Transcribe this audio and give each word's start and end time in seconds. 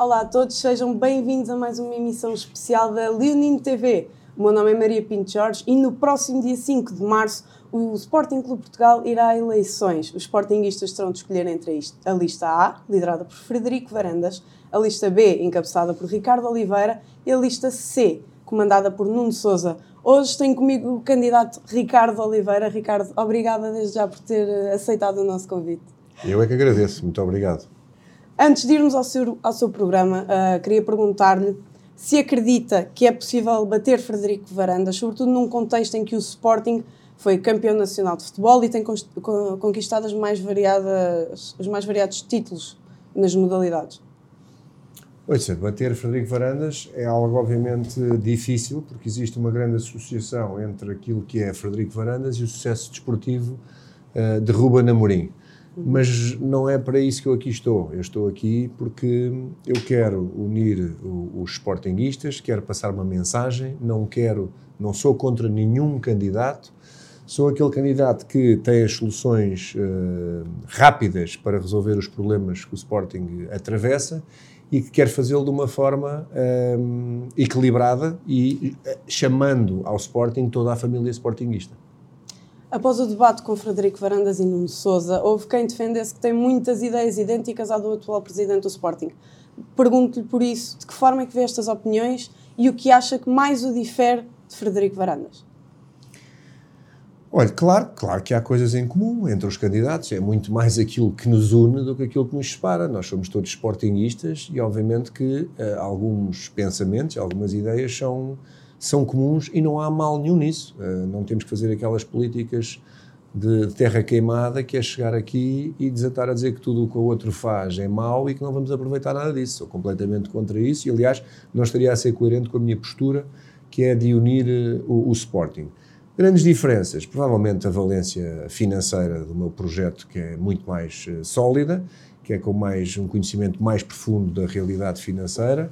Olá 0.00 0.22
a 0.22 0.24
todos, 0.24 0.56
sejam 0.56 0.94
bem-vindos 0.94 1.50
a 1.50 1.56
mais 1.56 1.78
uma 1.78 1.94
emissão 1.94 2.32
especial 2.32 2.90
da 2.90 3.10
Leonino 3.10 3.60
TV. 3.60 4.08
O 4.34 4.44
meu 4.44 4.50
nome 4.50 4.72
é 4.72 4.74
Maria 4.74 5.02
Pinto 5.02 5.30
Jorge 5.30 5.62
e 5.66 5.76
no 5.76 5.92
próximo 5.92 6.40
dia 6.40 6.56
5 6.56 6.94
de 6.94 7.02
março 7.02 7.44
o 7.70 7.92
Sporting 7.96 8.40
Clube 8.40 8.62
Portugal 8.62 9.06
irá 9.06 9.28
a 9.28 9.36
eleições. 9.36 10.08
Os 10.14 10.22
sportinguistas 10.22 10.92
terão 10.92 11.12
de 11.12 11.18
escolher 11.18 11.46
entre 11.46 11.78
a 12.06 12.12
lista 12.12 12.48
A, 12.48 12.80
liderada 12.88 13.26
por 13.26 13.34
Frederico 13.34 13.90
Varandas, 13.90 14.42
a 14.72 14.78
lista 14.78 15.10
B, 15.10 15.42
encabeçada 15.42 15.92
por 15.92 16.08
Ricardo 16.08 16.48
Oliveira, 16.48 17.02
e 17.26 17.30
a 17.30 17.36
lista 17.36 17.70
C, 17.70 18.22
comandada 18.46 18.90
por 18.90 19.06
Nuno 19.06 19.32
Souza. 19.32 19.76
Hoje 20.02 20.38
tenho 20.38 20.56
comigo 20.56 20.94
o 20.94 21.00
candidato 21.02 21.60
Ricardo 21.66 22.22
Oliveira. 22.22 22.70
Ricardo, 22.70 23.12
obrigada 23.14 23.70
desde 23.70 23.96
já 23.96 24.08
por 24.08 24.18
ter 24.20 24.48
aceitado 24.72 25.18
o 25.18 25.24
nosso 25.24 25.46
convite. 25.46 25.84
Eu 26.24 26.40
é 26.40 26.46
que 26.46 26.54
agradeço, 26.54 27.02
muito 27.04 27.20
obrigado. 27.20 27.68
Antes 28.42 28.66
de 28.66 28.72
irmos 28.72 28.94
ao 28.94 29.04
seu, 29.04 29.36
ao 29.42 29.52
seu 29.52 29.68
programa, 29.68 30.22
uh, 30.22 30.62
queria 30.62 30.80
perguntar-lhe 30.80 31.58
se 31.94 32.16
acredita 32.16 32.88
que 32.94 33.06
é 33.06 33.12
possível 33.12 33.66
bater 33.66 33.98
Frederico 33.98 34.46
Varandas, 34.54 34.96
sobretudo 34.96 35.30
num 35.30 35.46
contexto 35.46 35.94
em 35.96 36.06
que 36.06 36.16
o 36.16 36.18
Sporting 36.18 36.82
foi 37.18 37.36
campeão 37.36 37.76
nacional 37.76 38.16
de 38.16 38.24
futebol 38.24 38.64
e 38.64 38.70
tem 38.70 38.82
conquistado 38.82 40.06
as 40.06 40.14
mais 40.14 40.40
variadas, 40.40 41.54
os 41.58 41.66
mais 41.66 41.84
variados 41.84 42.22
títulos 42.22 42.78
nas 43.14 43.34
modalidades. 43.34 44.00
Ouça, 45.28 45.54
bater 45.54 45.94
Frederico 45.94 46.30
Varandas 46.30 46.88
é 46.94 47.04
algo 47.04 47.36
obviamente 47.36 48.00
difícil, 48.16 48.82
porque 48.88 49.06
existe 49.06 49.38
uma 49.38 49.50
grande 49.50 49.76
associação 49.76 50.58
entre 50.62 50.92
aquilo 50.92 51.20
que 51.20 51.42
é 51.42 51.52
Frederico 51.52 51.92
Varandas 51.92 52.36
e 52.36 52.42
o 52.42 52.48
sucesso 52.48 52.90
desportivo 52.90 53.58
uh, 54.14 54.40
de 54.40 54.50
Ruben 54.50 54.88
Amorim. 54.88 55.30
Mas 55.76 56.38
não 56.40 56.68
é 56.68 56.78
para 56.78 56.98
isso 56.98 57.22
que 57.22 57.28
eu 57.28 57.32
aqui 57.32 57.48
estou. 57.48 57.90
Eu 57.92 58.00
estou 58.00 58.28
aqui 58.28 58.70
porque 58.76 59.32
eu 59.66 59.80
quero 59.86 60.30
unir 60.36 60.96
os 61.34 61.52
sportinguistas, 61.52 62.40
quero 62.40 62.62
passar 62.62 62.92
uma 62.92 63.04
mensagem, 63.04 63.76
não 63.80 64.04
quero, 64.04 64.52
não 64.78 64.92
sou 64.92 65.14
contra 65.14 65.48
nenhum 65.48 65.98
candidato, 65.98 66.72
sou 67.24 67.48
aquele 67.48 67.70
candidato 67.70 68.26
que 68.26 68.56
tem 68.56 68.82
as 68.82 68.92
soluções 68.94 69.74
uh, 69.76 70.44
rápidas 70.66 71.36
para 71.36 71.58
resolver 71.58 71.96
os 71.96 72.08
problemas 72.08 72.64
que 72.64 72.74
o 72.74 72.76
Sporting 72.76 73.46
atravessa 73.52 74.22
e 74.72 74.80
que 74.80 74.90
quer 74.90 75.08
fazê-lo 75.08 75.44
de 75.44 75.50
uma 75.50 75.66
forma 75.66 76.28
eh, 76.32 76.78
equilibrada 77.36 78.16
e 78.24 78.76
uh, 78.86 78.98
chamando 79.08 79.82
ao 79.84 79.96
Sporting 79.96 80.48
toda 80.48 80.72
a 80.72 80.76
família 80.76 81.10
sportinguista. 81.10 81.79
Após 82.70 83.00
o 83.00 83.06
debate 83.06 83.42
com 83.42 83.56
Frederico 83.56 83.98
Varandas 83.98 84.38
e 84.38 84.44
Nuno 84.44 84.68
Souza, 84.68 85.20
houve 85.22 85.48
quem 85.48 85.66
defendesse 85.66 86.14
que 86.14 86.20
tem 86.20 86.32
muitas 86.32 86.84
ideias 86.84 87.18
idênticas 87.18 87.68
à 87.68 87.76
do 87.76 87.94
atual 87.94 88.22
presidente 88.22 88.62
do 88.62 88.68
Sporting. 88.68 89.10
Pergunto-lhe 89.74 90.24
por 90.24 90.40
isso, 90.40 90.78
de 90.78 90.86
que 90.86 90.94
forma 90.94 91.22
é 91.22 91.26
que 91.26 91.34
vê 91.34 91.42
estas 91.42 91.66
opiniões 91.66 92.30
e 92.56 92.68
o 92.68 92.72
que 92.72 92.92
acha 92.92 93.18
que 93.18 93.28
mais 93.28 93.64
o 93.64 93.74
difere 93.74 94.22
de 94.48 94.54
Frederico 94.54 94.94
Varandas? 94.94 95.44
Olha, 97.32 97.48
claro, 97.48 97.90
claro 97.96 98.22
que 98.22 98.32
há 98.34 98.40
coisas 98.40 98.72
em 98.72 98.86
comum 98.86 99.28
entre 99.28 99.48
os 99.48 99.56
candidatos, 99.56 100.12
é 100.12 100.20
muito 100.20 100.52
mais 100.52 100.78
aquilo 100.78 101.10
que 101.10 101.28
nos 101.28 101.52
une 101.52 101.84
do 101.84 101.96
que 101.96 102.04
aquilo 102.04 102.28
que 102.28 102.36
nos 102.36 102.52
separa. 102.52 102.86
Nós 102.86 103.06
somos 103.06 103.28
todos 103.28 103.50
sportinguistas 103.50 104.48
e, 104.52 104.60
obviamente, 104.60 105.10
que 105.10 105.42
uh, 105.42 105.80
alguns 105.80 106.48
pensamentos, 106.48 107.18
algumas 107.18 107.52
ideias 107.52 107.96
são 107.96 108.38
são 108.80 109.04
comuns 109.04 109.50
e 109.52 109.60
não 109.60 109.78
há 109.78 109.90
mal 109.90 110.18
nenhum 110.18 110.36
nisso. 110.36 110.74
Uh, 110.80 111.06
não 111.06 111.22
temos 111.22 111.44
que 111.44 111.50
fazer 111.50 111.70
aquelas 111.70 112.02
políticas 112.02 112.80
de 113.32 113.68
terra 113.74 114.02
queimada 114.02 114.62
que 114.62 114.76
é 114.76 114.82
chegar 114.82 115.14
aqui 115.14 115.72
e 115.78 115.88
desatar 115.88 116.28
a 116.28 116.34
dizer 116.34 116.52
que 116.54 116.60
tudo 116.60 116.82
o 116.84 116.88
que 116.88 116.98
o 116.98 117.02
outro 117.02 117.30
faz 117.30 117.78
é 117.78 117.86
mau 117.86 118.28
e 118.28 118.34
que 118.34 118.42
não 118.42 118.52
vamos 118.52 118.72
aproveitar 118.72 119.12
nada 119.14 119.32
disso. 119.32 119.58
Sou 119.58 119.66
completamente 119.66 120.30
contra 120.30 120.58
isso 120.58 120.88
e, 120.88 120.90
aliás, 120.90 121.22
não 121.54 121.62
estaria 121.62 121.92
a 121.92 121.96
ser 121.96 122.12
coerente 122.12 122.48
com 122.48 122.56
a 122.56 122.60
minha 122.60 122.76
postura, 122.76 123.26
que 123.70 123.84
é 123.84 123.94
de 123.94 124.14
unir 124.14 124.46
uh, 124.46 124.84
o, 124.90 125.10
o 125.10 125.12
Sporting. 125.12 125.68
Grandes 126.16 126.42
diferenças, 126.42 127.04
provavelmente 127.04 127.66
a 127.66 127.70
valência 127.70 128.46
financeira 128.48 129.24
do 129.24 129.34
meu 129.34 129.50
projeto, 129.50 130.08
que 130.08 130.18
é 130.18 130.36
muito 130.36 130.68
mais 130.68 131.06
uh, 131.06 131.22
sólida, 131.22 131.84
que 132.24 132.32
é 132.32 132.38
com 132.38 132.54
mais 132.54 132.96
um 132.96 133.06
conhecimento 133.06 133.62
mais 133.62 133.82
profundo 133.82 134.40
da 134.40 134.46
realidade 134.46 135.02
financeira, 135.02 135.70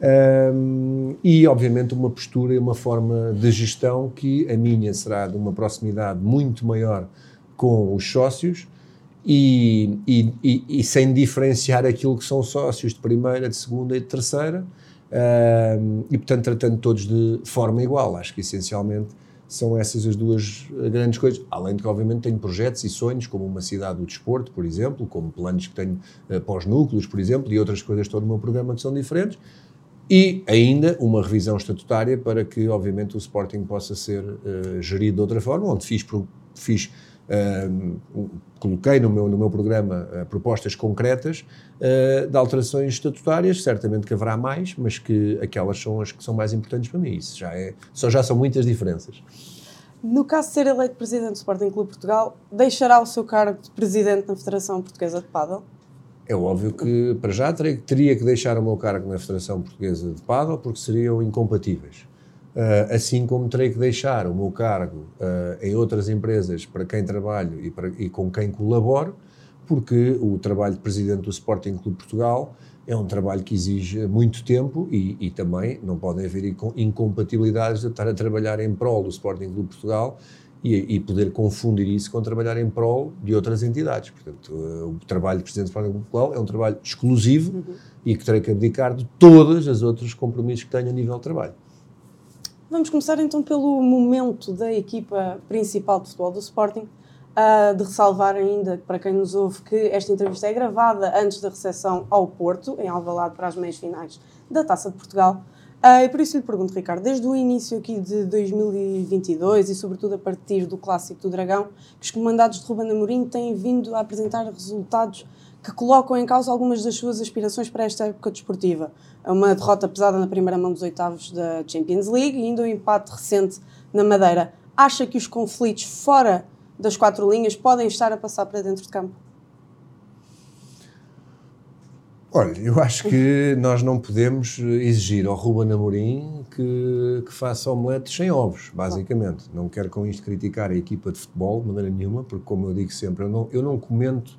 um, 0.00 1.14
e, 1.22 1.46
obviamente, 1.46 1.94
uma 1.94 2.10
postura 2.10 2.54
e 2.54 2.58
uma 2.58 2.74
forma 2.74 3.32
de 3.32 3.50
gestão 3.52 4.10
que 4.14 4.50
a 4.50 4.56
minha 4.56 4.92
será 4.92 5.28
de 5.28 5.36
uma 5.36 5.52
proximidade 5.52 6.18
muito 6.20 6.66
maior 6.66 7.08
com 7.56 7.94
os 7.94 8.10
sócios 8.10 8.66
e, 9.24 9.98
e, 10.06 10.32
e, 10.42 10.64
e 10.80 10.84
sem 10.84 11.12
diferenciar 11.12 11.86
aquilo 11.86 12.18
que 12.18 12.24
são 12.24 12.42
sócios 12.42 12.92
de 12.92 12.98
primeira, 12.98 13.48
de 13.48 13.54
segunda 13.54 13.96
e 13.96 14.00
de 14.00 14.06
terceira, 14.06 14.64
um, 15.80 16.04
e, 16.10 16.18
portanto, 16.18 16.44
tratando 16.44 16.78
todos 16.78 17.06
de 17.06 17.40
forma 17.44 17.80
igual. 17.82 18.16
Acho 18.16 18.34
que, 18.34 18.40
essencialmente, 18.40 19.14
são 19.46 19.78
essas 19.78 20.06
as 20.06 20.16
duas 20.16 20.66
grandes 20.90 21.18
coisas. 21.18 21.40
Além 21.50 21.76
de 21.76 21.82
que, 21.82 21.88
obviamente, 21.88 22.22
tenho 22.22 22.38
projetos 22.38 22.82
e 22.82 22.88
sonhos, 22.88 23.28
como 23.28 23.44
uma 23.44 23.60
cidade 23.60 24.00
do 24.00 24.06
desporto, 24.06 24.50
por 24.50 24.64
exemplo, 24.64 25.06
como 25.06 25.30
planos 25.30 25.68
que 25.68 25.74
tenho 25.74 26.00
uh, 26.28 26.40
pós-núcleos, 26.40 27.06
por 27.06 27.20
exemplo, 27.20 27.52
e 27.52 27.58
outras 27.58 27.82
coisas 27.82 28.08
todo 28.08 28.24
o 28.24 28.26
meu 28.26 28.38
programa 28.38 28.74
que 28.74 28.80
são 28.80 28.92
diferentes 28.92 29.38
e 30.14 30.44
ainda 30.46 30.94
uma 31.00 31.22
revisão 31.22 31.56
estatutária 31.56 32.18
para 32.18 32.44
que, 32.44 32.68
obviamente, 32.68 33.16
o 33.16 33.18
Sporting 33.18 33.64
possa 33.64 33.94
ser 33.94 34.22
uh, 34.22 34.82
gerido 34.82 35.14
de 35.14 35.20
outra 35.22 35.40
forma, 35.40 35.66
onde 35.66 35.86
fiz, 35.86 36.04
fiz 36.54 36.92
uh, 37.30 38.30
coloquei 38.60 39.00
no 39.00 39.08
meu, 39.08 39.26
no 39.26 39.38
meu 39.38 39.48
programa 39.48 40.06
uh, 40.12 40.26
propostas 40.26 40.74
concretas 40.74 41.46
de 42.30 42.36
alterações 42.36 42.92
estatutárias, 42.92 43.62
certamente 43.62 44.06
que 44.06 44.14
haverá 44.14 44.36
mais, 44.36 44.76
mas 44.76 44.98
que 44.98 45.36
aquelas 45.42 45.80
são 45.80 46.00
as 46.00 46.12
que 46.12 46.22
são 46.22 46.32
mais 46.32 46.52
importantes 46.52 46.88
para 46.88 47.00
mim. 47.00 47.16
Isso 47.16 47.36
já, 47.36 47.52
é, 47.56 47.74
só 47.92 48.08
já 48.08 48.22
são 48.22 48.36
muitas 48.36 48.64
diferenças. 48.64 49.20
No 50.00 50.24
caso 50.24 50.48
de 50.48 50.54
ser 50.54 50.66
eleito 50.68 50.94
presidente 50.94 51.32
do 51.32 51.36
Sporting 51.36 51.70
Clube 51.70 51.88
Portugal, 51.88 52.36
deixará 52.52 53.00
o 53.00 53.06
seu 53.06 53.24
cargo 53.24 53.60
de 53.62 53.70
presidente 53.70 54.28
na 54.28 54.36
Federação 54.36 54.80
Portuguesa 54.80 55.20
de 55.20 55.26
Padel? 55.26 55.64
É 56.26 56.34
óbvio 56.34 56.72
que, 56.72 57.16
para 57.20 57.32
já, 57.32 57.52
teria, 57.52 58.16
que 58.16 58.24
deixar 58.24 58.56
o 58.56 58.62
meu 58.62 58.76
cargo 58.76 59.10
na 59.10 59.18
Federação 59.18 59.60
Portuguesa 59.60 60.12
de 60.12 60.22
Paddle 60.22 60.58
porque 60.58 60.78
seriam 60.78 61.22
incompatíveis. 61.22 62.06
Uh, 62.54 62.94
assim 62.94 63.26
como 63.26 63.48
terei 63.48 63.70
que 63.70 63.78
deixar 63.78 64.26
o 64.26 64.34
meu 64.34 64.50
cargo 64.50 65.06
uh, 65.18 65.64
em 65.64 65.74
outras 65.74 66.08
empresas 66.10 66.66
para 66.66 66.84
quem 66.84 67.02
trabalho 67.02 67.58
e, 67.64 67.70
para, 67.70 67.88
e, 67.98 68.10
com 68.10 68.30
quem 68.30 68.50
colaboro, 68.50 69.16
porque 69.66 70.18
o 70.20 70.38
trabalho 70.38 70.74
de 70.74 70.80
presidente 70.80 71.22
do 71.22 71.30
Sporting 71.30 71.76
Clube 71.78 71.96
Portugal 71.96 72.54
é 72.86 72.94
um 72.94 73.06
trabalho 73.06 73.42
que 73.42 73.54
exige 73.54 74.06
muito 74.06 74.44
tempo 74.44 74.86
e, 74.90 75.16
e 75.18 75.30
também 75.30 75.80
não 75.82 75.96
podem 75.96 76.26
haver 76.26 76.54
incompatibilidades 76.76 77.80
de 77.80 77.88
estar 77.88 78.06
a 78.06 78.12
trabalhar 78.12 78.60
em 78.60 78.74
prol 78.74 79.02
do 79.02 79.08
Sporting 79.08 79.50
Clube 79.52 79.68
Portugal 79.70 80.18
e, 80.62 80.96
e, 80.96 81.00
poder 81.00 81.32
confundir 81.32 81.88
isso 81.88 82.10
com 82.10 82.22
trabalhar 82.22 82.56
em 82.56 82.70
prol 82.70 83.12
de 83.22 83.34
outras 83.34 83.62
entidades. 83.62 84.10
Portanto, 84.10 84.52
uh, 84.52 84.90
o 84.90 85.06
trabalho 85.06 85.38
de 85.38 85.44
Presidente 85.44 85.70
do 85.70 85.74
Parlamento 85.74 86.04
Popular 86.04 86.36
é 86.36 86.40
um 86.40 86.44
trabalho 86.44 86.78
exclusivo 86.82 87.56
uhum. 87.56 87.74
e 88.06 88.16
que 88.16 88.24
terei 88.24 88.40
que 88.40 88.50
abdicar 88.50 88.94
de 88.94 89.04
todos 89.18 89.66
os 89.66 89.82
outros 89.82 90.14
compromissos 90.14 90.64
que 90.64 90.70
tenho 90.70 90.88
a 90.88 90.92
nível 90.92 91.16
de 91.16 91.20
trabalho. 91.20 91.54
Vamos 92.70 92.88
começar 92.88 93.18
então 93.18 93.42
pelo 93.42 93.82
momento 93.82 94.52
da 94.52 94.72
equipa 94.72 95.40
principal 95.48 96.00
de 96.00 96.06
futebol 96.06 96.30
do 96.30 96.38
Sporting. 96.38 96.88
Uh, 97.32 97.74
de 97.74 97.82
ressalvar 97.84 98.36
ainda, 98.36 98.82
para 98.86 98.98
quem 98.98 99.14
nos 99.14 99.34
ouve, 99.34 99.62
que 99.62 99.74
esta 99.74 100.12
entrevista 100.12 100.46
é 100.46 100.52
gravada 100.52 101.18
antes 101.18 101.40
da 101.40 101.48
recepção 101.48 102.06
ao 102.10 102.26
Porto, 102.26 102.76
em 102.78 102.88
Alvalade, 102.88 103.34
para 103.34 103.48
as 103.48 103.56
meias 103.56 103.78
finais 103.78 104.20
da 104.50 104.62
Taça 104.62 104.90
de 104.90 104.98
Portugal. 104.98 105.42
Uh, 105.84 106.04
e 106.04 106.08
por 106.08 106.20
isso 106.20 106.36
lhe 106.36 106.44
pergunto, 106.44 106.72
Ricardo, 106.72 107.02
desde 107.02 107.26
o 107.26 107.34
início 107.34 107.76
aqui 107.76 107.98
de 107.98 108.24
2022 108.26 109.68
e 109.68 109.74
sobretudo 109.74 110.14
a 110.14 110.18
partir 110.18 110.64
do 110.64 110.76
Clássico 110.76 111.20
do 111.22 111.28
Dragão, 111.28 111.70
que 111.98 112.06
os 112.06 112.10
comandados 112.12 112.60
de 112.60 112.66
Ruben 112.66 112.88
Amorim 112.88 113.24
têm 113.24 113.52
vindo 113.56 113.92
a 113.96 113.98
apresentar 113.98 114.44
resultados 114.44 115.26
que 115.60 115.72
colocam 115.72 116.16
em 116.16 116.24
causa 116.24 116.52
algumas 116.52 116.84
das 116.84 116.94
suas 116.94 117.20
aspirações 117.20 117.68
para 117.68 117.82
esta 117.82 118.06
época 118.06 118.30
desportiva. 118.30 118.92
Uma 119.26 119.56
derrota 119.56 119.88
pesada 119.88 120.20
na 120.20 120.28
primeira 120.28 120.56
mão 120.56 120.72
dos 120.72 120.82
oitavos 120.82 121.32
da 121.32 121.64
Champions 121.66 122.06
League 122.06 122.38
e 122.38 122.44
ainda 122.44 122.62
um 122.62 122.66
empate 122.66 123.10
recente 123.10 123.58
na 123.92 124.04
Madeira. 124.04 124.54
Acha 124.76 125.04
que 125.04 125.18
os 125.18 125.26
conflitos 125.26 125.82
fora 125.82 126.46
das 126.78 126.96
quatro 126.96 127.28
linhas 127.28 127.56
podem 127.56 127.88
estar 127.88 128.12
a 128.12 128.16
passar 128.16 128.46
para 128.46 128.62
dentro 128.62 128.84
de 128.84 128.88
campo? 128.88 129.14
Olha, 132.34 132.58
eu 132.58 132.80
acho 132.80 133.10
que 133.10 133.54
nós 133.58 133.82
não 133.82 133.98
podemos 133.98 134.58
exigir 134.58 135.26
ao 135.26 135.34
Ruben 135.34 135.70
Amorim 135.70 136.46
que, 136.50 137.22
que 137.26 137.30
faça 137.32 137.70
omeletes 137.70 138.16
sem 138.16 138.30
ovos, 138.30 138.70
basicamente. 138.72 139.50
Não 139.52 139.68
quero 139.68 139.90
com 139.90 140.06
isto 140.06 140.22
criticar 140.22 140.70
a 140.70 140.74
equipa 140.74 141.12
de 141.12 141.18
futebol 141.18 141.60
de 141.60 141.68
maneira 141.68 141.90
nenhuma, 141.90 142.24
porque, 142.24 142.42
como 142.42 142.68
eu 142.68 142.74
digo 142.74 142.90
sempre, 142.90 143.24
eu 143.24 143.28
não, 143.28 143.48
eu 143.52 143.62
não 143.62 143.78
comento 143.78 144.38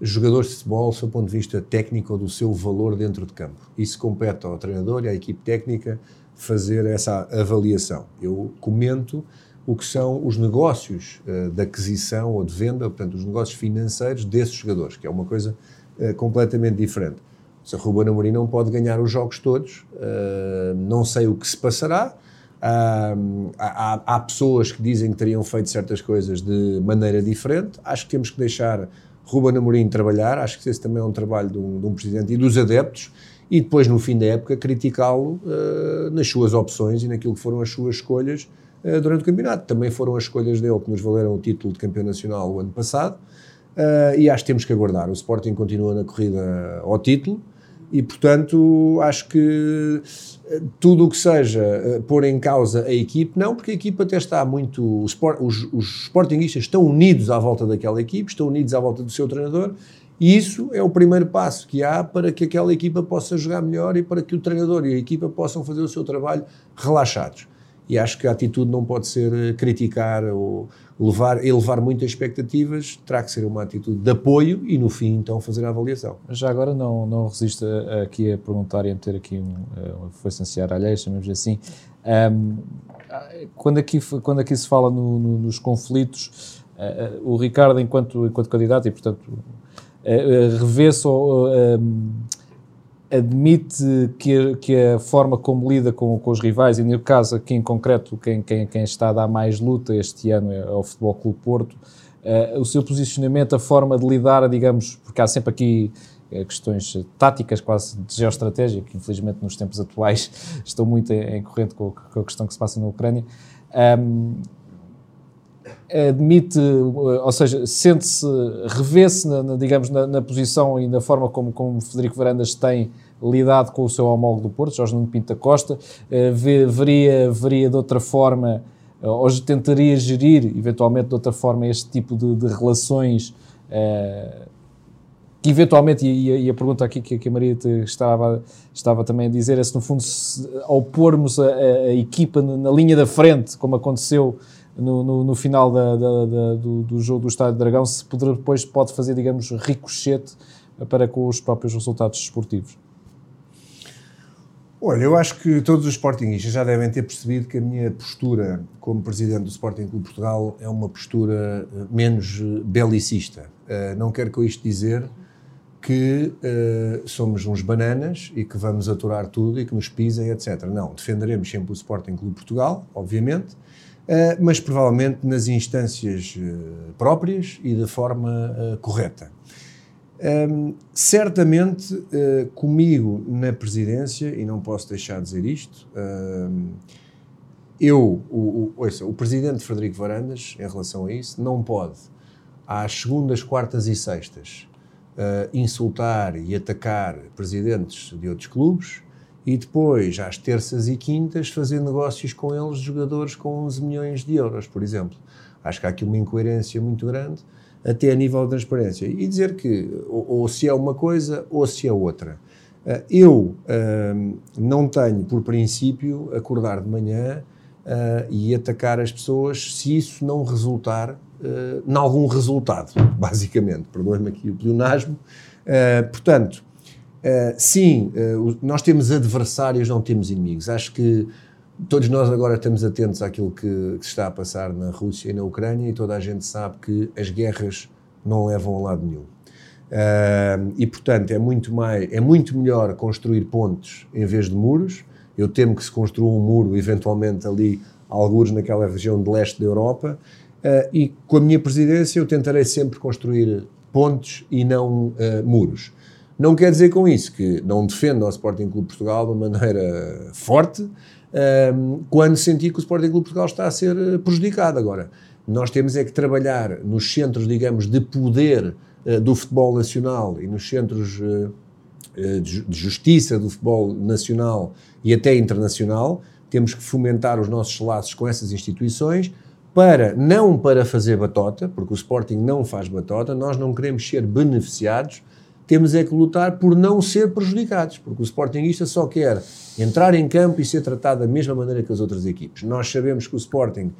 jogadores 0.00 0.50
de 0.50 0.54
futebol 0.58 0.90
do 0.90 0.96
seu 0.96 1.08
ponto 1.08 1.26
de 1.26 1.36
vista 1.36 1.60
técnico 1.60 2.12
ou 2.12 2.18
do 2.20 2.28
seu 2.28 2.52
valor 2.52 2.94
dentro 2.94 3.26
de 3.26 3.32
campo. 3.32 3.60
Isso 3.76 3.98
compete 3.98 4.46
ao 4.46 4.56
treinador 4.56 5.04
e 5.04 5.08
à 5.08 5.14
equipe 5.14 5.40
técnica 5.42 5.98
fazer 6.36 6.86
essa 6.86 7.26
avaliação. 7.32 8.06
Eu 8.22 8.52
comento 8.60 9.24
o 9.66 9.74
que 9.74 9.84
são 9.84 10.24
os 10.24 10.36
negócios 10.36 11.20
uh, 11.26 11.50
de 11.50 11.62
aquisição 11.62 12.32
ou 12.32 12.44
de 12.44 12.54
venda, 12.54 12.88
portanto, 12.88 13.14
os 13.14 13.24
negócios 13.24 13.58
financeiros 13.58 14.24
desses 14.24 14.54
jogadores, 14.54 14.96
que 14.96 15.04
é 15.04 15.10
uma 15.10 15.24
coisa 15.24 15.56
uh, 15.98 16.14
completamente 16.14 16.76
diferente. 16.76 17.16
Se 17.64 17.74
a 17.74 17.78
Ruben 17.78 18.08
Amorim 18.08 18.30
não 18.30 18.46
pode 18.46 18.70
ganhar 18.70 19.00
os 19.00 19.10
jogos 19.10 19.38
todos, 19.38 19.86
uh, 19.94 20.74
não 20.76 21.04
sei 21.04 21.26
o 21.26 21.34
que 21.34 21.46
se 21.46 21.56
passará. 21.56 22.14
Uh, 22.58 23.50
há, 23.58 24.00
há, 24.06 24.20
pessoas 24.20 24.72
que 24.72 24.82
dizem 24.82 25.10
que 25.10 25.16
teriam 25.16 25.42
feito 25.42 25.68
certas 25.68 26.00
coisas 26.00 26.42
de 26.42 26.80
maneira 26.84 27.22
diferente. 27.22 27.78
Acho 27.84 28.04
que 28.04 28.10
temos 28.10 28.30
que 28.30 28.38
deixar 28.38 28.88
Ruben 29.24 29.56
Amorim 29.56 29.88
trabalhar. 29.88 30.38
Acho 30.38 30.62
que 30.62 30.68
esse 30.68 30.80
também 30.80 30.98
é 30.98 31.04
um 31.04 31.12
trabalho 31.12 31.48
de 31.50 31.58
um, 31.58 31.80
de 31.80 31.86
um 31.86 31.94
presidente 31.94 32.32
e 32.32 32.36
dos 32.36 32.56
adeptos. 32.58 33.12
E 33.50 33.60
depois, 33.60 33.86
no 33.86 33.98
fim 33.98 34.16
da 34.18 34.26
época, 34.26 34.56
criticá-lo 34.56 35.38
nas 36.12 36.26
suas 36.26 36.54
opções 36.54 37.02
e 37.02 37.08
naquilo 37.08 37.34
que 37.34 37.40
foram 37.40 37.60
as 37.60 37.68
suas 37.68 37.96
escolhas 37.96 38.48
durante 39.02 39.20
o 39.20 39.24
campeonato. 39.24 39.66
Também 39.66 39.90
foram 39.90 40.16
as 40.16 40.24
escolhas 40.24 40.62
dele 40.62 40.80
que 40.80 40.90
nos 40.90 41.02
valeram 41.02 41.34
o 41.34 41.38
título 41.38 41.74
de 41.74 41.78
campeão 41.78 42.06
nacional 42.06 42.50
o 42.50 42.58
ano 42.58 42.70
passado. 42.70 43.18
Uh, 43.76 44.18
e 44.18 44.30
acho 44.30 44.44
que 44.44 44.46
temos 44.46 44.64
que 44.64 44.72
aguardar. 44.72 45.08
O 45.10 45.12
Sporting 45.12 45.54
continua 45.54 45.94
na 45.94 46.04
corrida 46.04 46.80
ao 46.84 46.98
título 46.98 47.40
e, 47.92 48.02
portanto, 48.02 48.98
acho 49.02 49.28
que 49.28 50.02
eh, 50.50 50.62
tudo 50.80 51.04
o 51.04 51.08
que 51.08 51.16
seja 51.16 51.62
uh, 51.62 52.02
pôr 52.02 52.24
em 52.24 52.40
causa 52.40 52.84
a 52.84 52.92
equipe, 52.92 53.38
não, 53.38 53.54
porque 53.54 53.70
a 53.70 53.74
equipe 53.74 54.02
até 54.02 54.16
está 54.16 54.44
muito. 54.44 55.02
Os, 55.02 55.16
os 55.72 56.02
Sportingistas 56.04 56.64
estão 56.64 56.84
unidos 56.84 57.30
à 57.30 57.38
volta 57.38 57.66
daquela 57.66 58.00
equipe, 58.00 58.30
estão 58.30 58.48
unidos 58.48 58.74
à 58.74 58.80
volta 58.80 59.02
do 59.02 59.10
seu 59.10 59.28
treinador. 59.28 59.74
E 60.20 60.36
isso 60.36 60.70
é 60.72 60.82
o 60.82 60.88
primeiro 60.88 61.26
passo 61.26 61.66
que 61.66 61.82
há 61.82 62.02
para 62.02 62.30
que 62.32 62.44
aquela 62.44 62.72
equipa 62.72 63.02
possa 63.02 63.36
jogar 63.36 63.60
melhor 63.60 63.96
e 63.96 64.02
para 64.02 64.22
que 64.22 64.34
o 64.34 64.40
treinador 64.40 64.86
e 64.86 64.94
a 64.94 64.98
equipa 64.98 65.28
possam 65.28 65.64
fazer 65.64 65.80
o 65.80 65.88
seu 65.88 66.04
trabalho 66.04 66.44
relaxados. 66.76 67.48
E 67.88 67.98
acho 67.98 68.18
que 68.18 68.26
a 68.26 68.30
atitude 68.30 68.70
não 68.70 68.84
pode 68.84 69.06
ser 69.06 69.54
criticar 69.56 70.24
ou 70.24 70.68
levar, 70.98 71.44
elevar 71.44 71.80
muitas 71.80 72.10
expectativas, 72.10 72.98
terá 73.04 73.22
que 73.22 73.30
ser 73.30 73.44
uma 73.44 73.62
atitude 73.62 73.98
de 73.98 74.10
apoio 74.10 74.62
e 74.66 74.78
no 74.78 74.88
fim 74.88 75.16
então 75.16 75.40
fazer 75.40 75.64
a 75.64 75.68
avaliação. 75.68 76.16
Já 76.30 76.48
agora 76.48 76.74
não, 76.74 77.06
não 77.06 77.26
resisto 77.26 77.66
aqui 78.02 78.32
a 78.32 78.38
perguntar 78.38 78.86
e 78.86 78.90
a 78.90 78.94
meter 78.94 79.16
aqui 79.16 79.38
um, 79.38 79.54
eh, 79.76 79.94
foi 80.12 80.30
licenciar 80.30 80.72
alheio, 80.72 80.96
chamemos 80.96 81.28
assim, 81.28 81.58
um, 82.32 82.56
quando, 83.54 83.78
aqui, 83.78 84.00
quando 84.22 84.40
aqui 84.40 84.56
se 84.56 84.66
fala 84.66 84.90
no, 84.90 85.18
no, 85.18 85.38
nos 85.38 85.58
conflitos, 85.58 86.62
uh, 86.78 87.18
uh, 87.18 87.32
o 87.32 87.36
Ricardo 87.36 87.80
enquanto, 87.80 88.26
enquanto 88.26 88.48
candidato 88.48 88.88
e 88.88 88.90
portanto 88.90 89.26
uh, 89.28 90.58
revê-se 90.58 91.06
ou 91.06 91.48
admite 93.16 94.10
que, 94.18 94.56
que 94.56 94.76
a 94.76 94.98
forma 94.98 95.38
como 95.38 95.70
lida 95.70 95.92
com, 95.92 96.18
com 96.18 96.30
os 96.30 96.40
rivais, 96.40 96.78
e 96.78 96.82
no 96.82 96.98
caso 96.98 97.36
aqui 97.36 97.54
em 97.54 97.62
concreto, 97.62 98.16
quem, 98.16 98.42
quem, 98.42 98.66
quem 98.66 98.82
está 98.82 99.10
a 99.10 99.12
dar 99.12 99.28
mais 99.28 99.60
luta 99.60 99.94
este 99.94 100.30
ano 100.32 100.52
é, 100.52 100.68
o 100.68 100.82
Futebol 100.82 101.14
Clube 101.14 101.38
Porto, 101.42 101.76
uh, 102.24 102.58
o 102.58 102.64
seu 102.64 102.82
posicionamento, 102.82 103.54
a 103.54 103.58
forma 103.58 103.96
de 103.96 104.06
lidar, 104.06 104.48
digamos, 104.48 104.96
porque 104.96 105.20
há 105.20 105.26
sempre 105.28 105.50
aqui 105.50 105.92
uh, 106.32 106.44
questões 106.44 107.06
táticas, 107.16 107.60
quase 107.60 107.96
de 107.98 108.16
geoestratégia, 108.16 108.82
que 108.82 108.96
infelizmente 108.96 109.38
nos 109.40 109.56
tempos 109.56 109.78
atuais 109.78 110.30
estão 110.66 110.84
muito 110.84 111.12
em 111.12 111.42
corrente 111.42 111.74
com, 111.74 111.92
com, 111.92 112.20
a 112.20 112.24
questão 112.24 112.46
que 112.46 112.52
se 112.52 112.58
passa 112.58 112.80
na 112.80 112.86
Ucrânia. 112.86 113.24
Um, 113.98 114.34
admite, 115.92 116.58
ou 116.58 117.30
seja, 117.32 117.66
sente-se, 117.66 118.26
revê-se, 118.68 119.28
digamos, 119.58 119.90
na, 119.90 120.06
na, 120.06 120.22
posição 120.22 120.80
e 120.80 120.88
na 120.88 121.00
forma 121.00 121.28
como, 121.28 121.52
como 121.52 121.80
Federico 121.80 122.16
Varandas 122.16 122.54
tem 122.54 122.90
lidado 123.22 123.72
com 123.72 123.84
o 123.84 123.88
seu 123.88 124.06
homólogo 124.06 124.42
do 124.42 124.50
Porto, 124.50 124.74
Jorge 124.74 124.94
Nuno 124.94 125.06
Pinto 125.06 125.34
da 125.34 125.38
Costa, 125.38 125.74
uh, 125.74 126.68
veria, 126.68 127.30
veria 127.30 127.70
de 127.70 127.76
outra 127.76 128.00
forma, 128.00 128.62
uh, 129.02 129.08
ou 129.08 129.30
tentaria 129.40 129.96
gerir, 129.96 130.44
eventualmente, 130.56 131.08
de 131.08 131.14
outra 131.14 131.32
forma, 131.32 131.66
este 131.66 131.90
tipo 131.90 132.16
de, 132.16 132.34
de 132.34 132.46
relações 132.46 133.34
uh, 133.70 134.44
que 135.44 135.50
eventualmente, 135.50 136.06
e, 136.06 136.46
e, 136.46 136.48
a 136.48 136.54
pergunta 136.54 136.86
aqui 136.86 137.02
que, 137.02 137.18
que 137.18 137.28
a 137.28 137.30
Maria 137.30 137.54
estava, 137.84 138.42
estava 138.72 139.04
também 139.04 139.26
a 139.26 139.30
dizer, 139.30 139.58
é 139.58 139.62
se 139.62 139.74
no 139.74 139.80
fundo, 139.82 140.02
se, 140.02 140.48
ao 140.62 140.80
pormos 140.80 141.38
a, 141.38 141.46
a, 141.46 141.94
equipa 141.94 142.40
na 142.40 142.70
linha 142.70 142.96
da 142.96 143.06
frente, 143.06 143.58
como 143.58 143.76
aconteceu 143.76 144.38
no, 144.76 145.04
no, 145.04 145.24
no 145.24 145.34
final 145.34 145.70
da, 145.70 145.96
da, 145.96 146.26
da, 146.26 146.54
do, 146.54 146.82
do, 146.82 147.00
jogo 147.00 147.22
do 147.22 147.28
Estádio 147.28 147.58
Dragão, 147.58 147.84
se 147.86 148.04
poder, 148.04 148.34
depois 148.34 148.64
pode 148.64 148.92
fazer, 148.92 149.14
digamos, 149.14 149.50
ricochete 149.50 150.34
para 150.88 151.06
com 151.06 151.28
os 151.28 151.40
próprios 151.40 151.72
resultados 151.72 152.18
esportivos. 152.18 152.76
Olha, 154.86 155.04
eu 155.04 155.16
acho 155.16 155.40
que 155.40 155.62
todos 155.62 155.86
os 155.86 155.94
Sportingistas 155.94 156.52
já 156.52 156.62
devem 156.62 156.90
ter 156.90 157.02
percebido 157.02 157.48
que 157.48 157.56
a 157.56 157.60
minha 157.60 157.90
postura 157.90 158.62
como 158.80 159.00
presidente 159.00 159.44
do 159.44 159.48
Sporting 159.48 159.86
Clube 159.86 160.04
Portugal 160.04 160.58
é 160.60 160.68
uma 160.68 160.90
postura 160.90 161.66
eh, 161.72 161.86
menos 161.90 162.38
eh, 162.38 162.60
belicista. 162.62 163.46
Uh, 163.64 163.96
não 163.96 164.12
quero 164.12 164.30
com 164.30 164.44
isto 164.44 164.62
dizer 164.62 165.08
que 165.80 166.32
somos 167.04 167.44
uns 167.44 167.60
bananas 167.60 168.32
e 168.34 168.42
que 168.42 168.56
vamos 168.56 168.88
aturar 168.88 169.26
tudo 169.26 169.60
e 169.60 169.66
que 169.66 169.74
nos 169.74 169.86
pisem, 169.86 170.30
etc. 170.30 170.64
Não, 170.64 170.94
defenderemos 170.94 171.50
sempre 171.50 171.72
o 171.72 171.74
Sporting 171.74 172.16
Clube 172.16 172.34
Portugal, 172.34 172.86
obviamente, 172.94 173.54
mas 174.40 174.60
provavelmente 174.60 175.26
nas 175.26 175.48
instâncias 175.48 176.38
próprias 176.98 177.58
e 177.62 177.74
da 177.74 177.86
forma 177.86 178.78
correta. 178.82 179.30
Um, 180.24 180.74
certamente, 180.94 181.92
uh, 181.92 182.46
comigo 182.54 183.22
na 183.28 183.52
presidência, 183.52 184.28
e 184.28 184.44
não 184.44 184.60
posso 184.60 184.88
deixar 184.88 185.16
de 185.16 185.24
dizer 185.24 185.44
isto, 185.44 185.88
um, 185.94 186.72
eu, 187.80 188.22
o, 188.30 188.38
o, 188.38 188.74
ouça, 188.76 189.04
o 189.04 189.12
presidente 189.12 189.62
Frederico 189.64 189.96
Varandas, 189.96 190.56
em 190.58 190.66
relação 190.66 191.06
a 191.06 191.12
isso, 191.12 191.42
não 191.42 191.62
pode, 191.62 191.98
às 192.66 193.02
segundas, 193.02 193.42
quartas 193.42 193.88
e 193.88 193.96
sextas, 193.96 194.68
uh, 195.18 195.50
insultar 195.52 196.36
e 196.36 196.54
atacar 196.54 197.18
presidentes 197.34 198.18
de 198.18 198.28
outros 198.28 198.46
clubes 198.46 199.02
e 199.46 199.56
depois, 199.56 200.18
às 200.18 200.38
terças 200.38 200.88
e 200.88 200.96
quintas, 200.96 201.48
fazer 201.48 201.80
negócios 201.80 202.32
com 202.32 202.54
eles, 202.54 202.78
jogadores 202.78 203.34
com 203.34 203.64
11 203.64 203.82
milhões 203.82 204.24
de 204.24 204.36
euros, 204.36 204.66
por 204.66 204.82
exemplo. 204.82 205.18
Acho 205.62 205.80
que 205.80 205.86
há 205.86 205.90
aqui 205.90 206.04
uma 206.04 206.16
incoerência 206.16 206.80
muito 206.80 207.06
grande 207.06 207.42
até 207.84 208.10
a 208.10 208.14
nível 208.14 208.42
de 208.44 208.50
transparência. 208.50 209.06
E 209.06 209.26
dizer 209.26 209.54
que 209.54 209.88
ou, 210.08 210.40
ou 210.40 210.48
se 210.48 210.66
é 210.66 210.72
uma 210.72 210.94
coisa 210.94 211.46
ou 211.50 211.66
se 211.66 211.86
é 211.86 211.92
outra. 211.92 212.38
Uh, 212.86 213.02
eu 213.10 213.32
uh, 213.32 214.38
não 214.58 214.88
tenho, 214.88 215.24
por 215.24 215.42
princípio, 215.42 216.30
acordar 216.34 216.80
de 216.80 216.88
manhã 216.88 217.42
uh, 217.84 218.26
e 218.30 218.54
atacar 218.54 219.00
as 219.00 219.12
pessoas 219.12 219.74
se 219.74 219.96
isso 219.96 220.24
não 220.24 220.42
resultar 220.44 221.12
uh, 221.12 221.82
em 221.86 221.94
algum 221.94 222.26
resultado, 222.26 222.92
basicamente. 223.18 223.84
Perdoe-me 223.92 224.28
aqui 224.28 224.50
o 224.50 224.54
pleonasmo. 224.54 225.18
portanto, 226.10 226.62
sim, 227.56 228.12
nós 228.62 228.82
temos 228.82 229.10
adversários, 229.10 229.88
não 229.88 230.00
temos 230.00 230.30
inimigos. 230.30 230.68
Acho 230.68 230.92
que 230.92 231.26
Todos 231.88 232.08
nós 232.08 232.30
agora 232.30 232.54
estamos 232.54 232.84
atentos 232.84 233.20
àquilo 233.20 233.50
que, 233.50 233.96
que, 233.98 234.04
se 234.04 234.10
está 234.10 234.28
a 234.28 234.30
passar 234.30 234.72
na 234.72 234.90
Rússia 234.90 235.30
e 235.30 235.32
na 235.32 235.42
Ucrânia 235.42 235.88
e 235.88 235.92
toda 235.92 236.14
a 236.14 236.20
gente 236.20 236.44
sabe 236.44 236.76
que 236.80 237.10
as 237.18 237.30
guerras 237.30 237.90
não 238.24 238.46
levam 238.46 238.76
a 238.76 238.90
lado 238.90 239.04
nenhum. 239.04 239.24
Uh, 239.90 240.72
e, 240.78 240.86
portanto, 240.86 241.32
é 241.32 241.38
muito, 241.38 241.74
mais, 241.74 242.10
é 242.12 242.20
muito 242.20 242.56
melhor 242.56 242.94
construir 242.94 243.42
pontes 243.46 244.06
em 244.14 244.24
vez 244.24 244.48
de 244.48 244.54
muros. 244.54 245.04
Eu 245.36 245.48
temo 245.48 245.74
que 245.74 245.82
se 245.82 245.90
construa 245.90 246.30
um 246.30 246.40
muro, 246.40 246.76
eventualmente, 246.76 247.46
ali, 247.46 247.80
alguns 248.08 248.52
naquela 248.52 248.86
região 248.86 249.20
de 249.20 249.28
leste 249.28 249.60
da 249.60 249.66
Europa. 249.66 250.16
Uh, 250.64 250.88
e 250.92 251.12
com 251.26 251.38
a 251.38 251.40
minha 251.40 251.58
presidência 251.58 252.20
eu 252.20 252.26
tentarei 252.26 252.64
sempre 252.64 253.00
construir 253.00 253.66
pontes 253.92 254.46
e 254.48 254.64
não 254.64 255.08
uh, 255.08 255.14
muros. 255.44 255.92
Não 256.38 256.54
quer 256.56 256.70
dizer 256.70 256.90
com 256.90 257.06
isso 257.06 257.32
que 257.32 257.62
não 257.62 257.86
defendo 257.86 258.24
o 258.24 258.28
Sporting 258.28 258.68
Clube 258.68 258.88
Portugal 258.88 259.26
de 259.26 259.32
uma 259.32 259.48
maneira 259.48 260.30
forte, 260.32 260.88
quando 262.10 262.36
sentir 262.36 262.70
que 262.72 262.78
o 262.78 262.80
Sporting 262.80 263.10
Clube 263.10 263.24
Portugal 263.24 263.46
está 263.46 263.66
a 263.66 263.70
ser 263.70 263.96
eh, 263.96 264.18
prejudicado. 264.18 264.78
Agora, 264.78 265.10
nós 265.46 265.70
temos 265.70 265.96
é 265.96 266.04
que 266.04 266.12
trabalhar 266.12 266.78
nos 266.84 267.12
centros, 267.12 267.46
digamos, 267.46 267.86
de 267.86 268.00
poder 268.00 268.74
uh, 269.04 269.20
do 269.20 269.34
futebol 269.34 269.76
nacional 269.76 270.40
e 270.40 270.46
nos 270.46 270.68
centros 270.68 271.20
uh, 271.20 271.52
de 272.40 272.64
justiça 272.70 273.38
do 273.38 273.50
futebol 273.50 273.92
nacional 273.92 274.72
e 275.02 275.12
até 275.12 275.34
internacional. 275.36 276.22
Temos 276.48 276.72
que 276.72 276.82
fomentar 276.82 277.40
os 277.40 277.48
nossos 277.48 277.80
laços 277.80 278.14
com 278.14 278.28
essas 278.28 278.52
instituições 278.52 279.34
para, 279.74 280.14
não 280.14 280.56
para 280.56 280.84
fazer 280.84 281.16
batota, 281.16 281.68
porque 281.68 281.92
o 281.92 281.96
Sporting 281.96 282.36
não 282.36 282.64
faz 282.64 282.86
batota, 282.86 283.34
nós 283.34 283.56
não 283.56 283.74
queremos 283.74 284.08
ser 284.08 284.22
beneficiados, 284.22 285.20
temos 285.66 285.94
é 285.94 286.04
que 286.04 286.14
lutar 286.14 286.58
por 286.58 286.76
não 286.76 287.00
ser 287.00 287.32
prejudicados, 287.32 287.98
porque 287.98 288.22
o 288.22 288.24
Sportingista 288.24 288.86
só 288.86 289.06
quer 289.06 289.42
entrar 289.78 290.14
em 290.14 290.28
campo 290.28 290.60
e 290.60 290.64
ser 290.64 290.82
tratado 290.82 291.20
da 291.20 291.26
mesma 291.26 291.54
maneira 291.54 291.82
que 291.82 291.92
as 291.92 292.00
outras 292.00 292.26
equipes. 292.26 292.62
Nós 292.62 292.90
sabemos 292.90 293.26
que 293.26 293.34
o 293.34 293.38
Sporting 293.38 293.92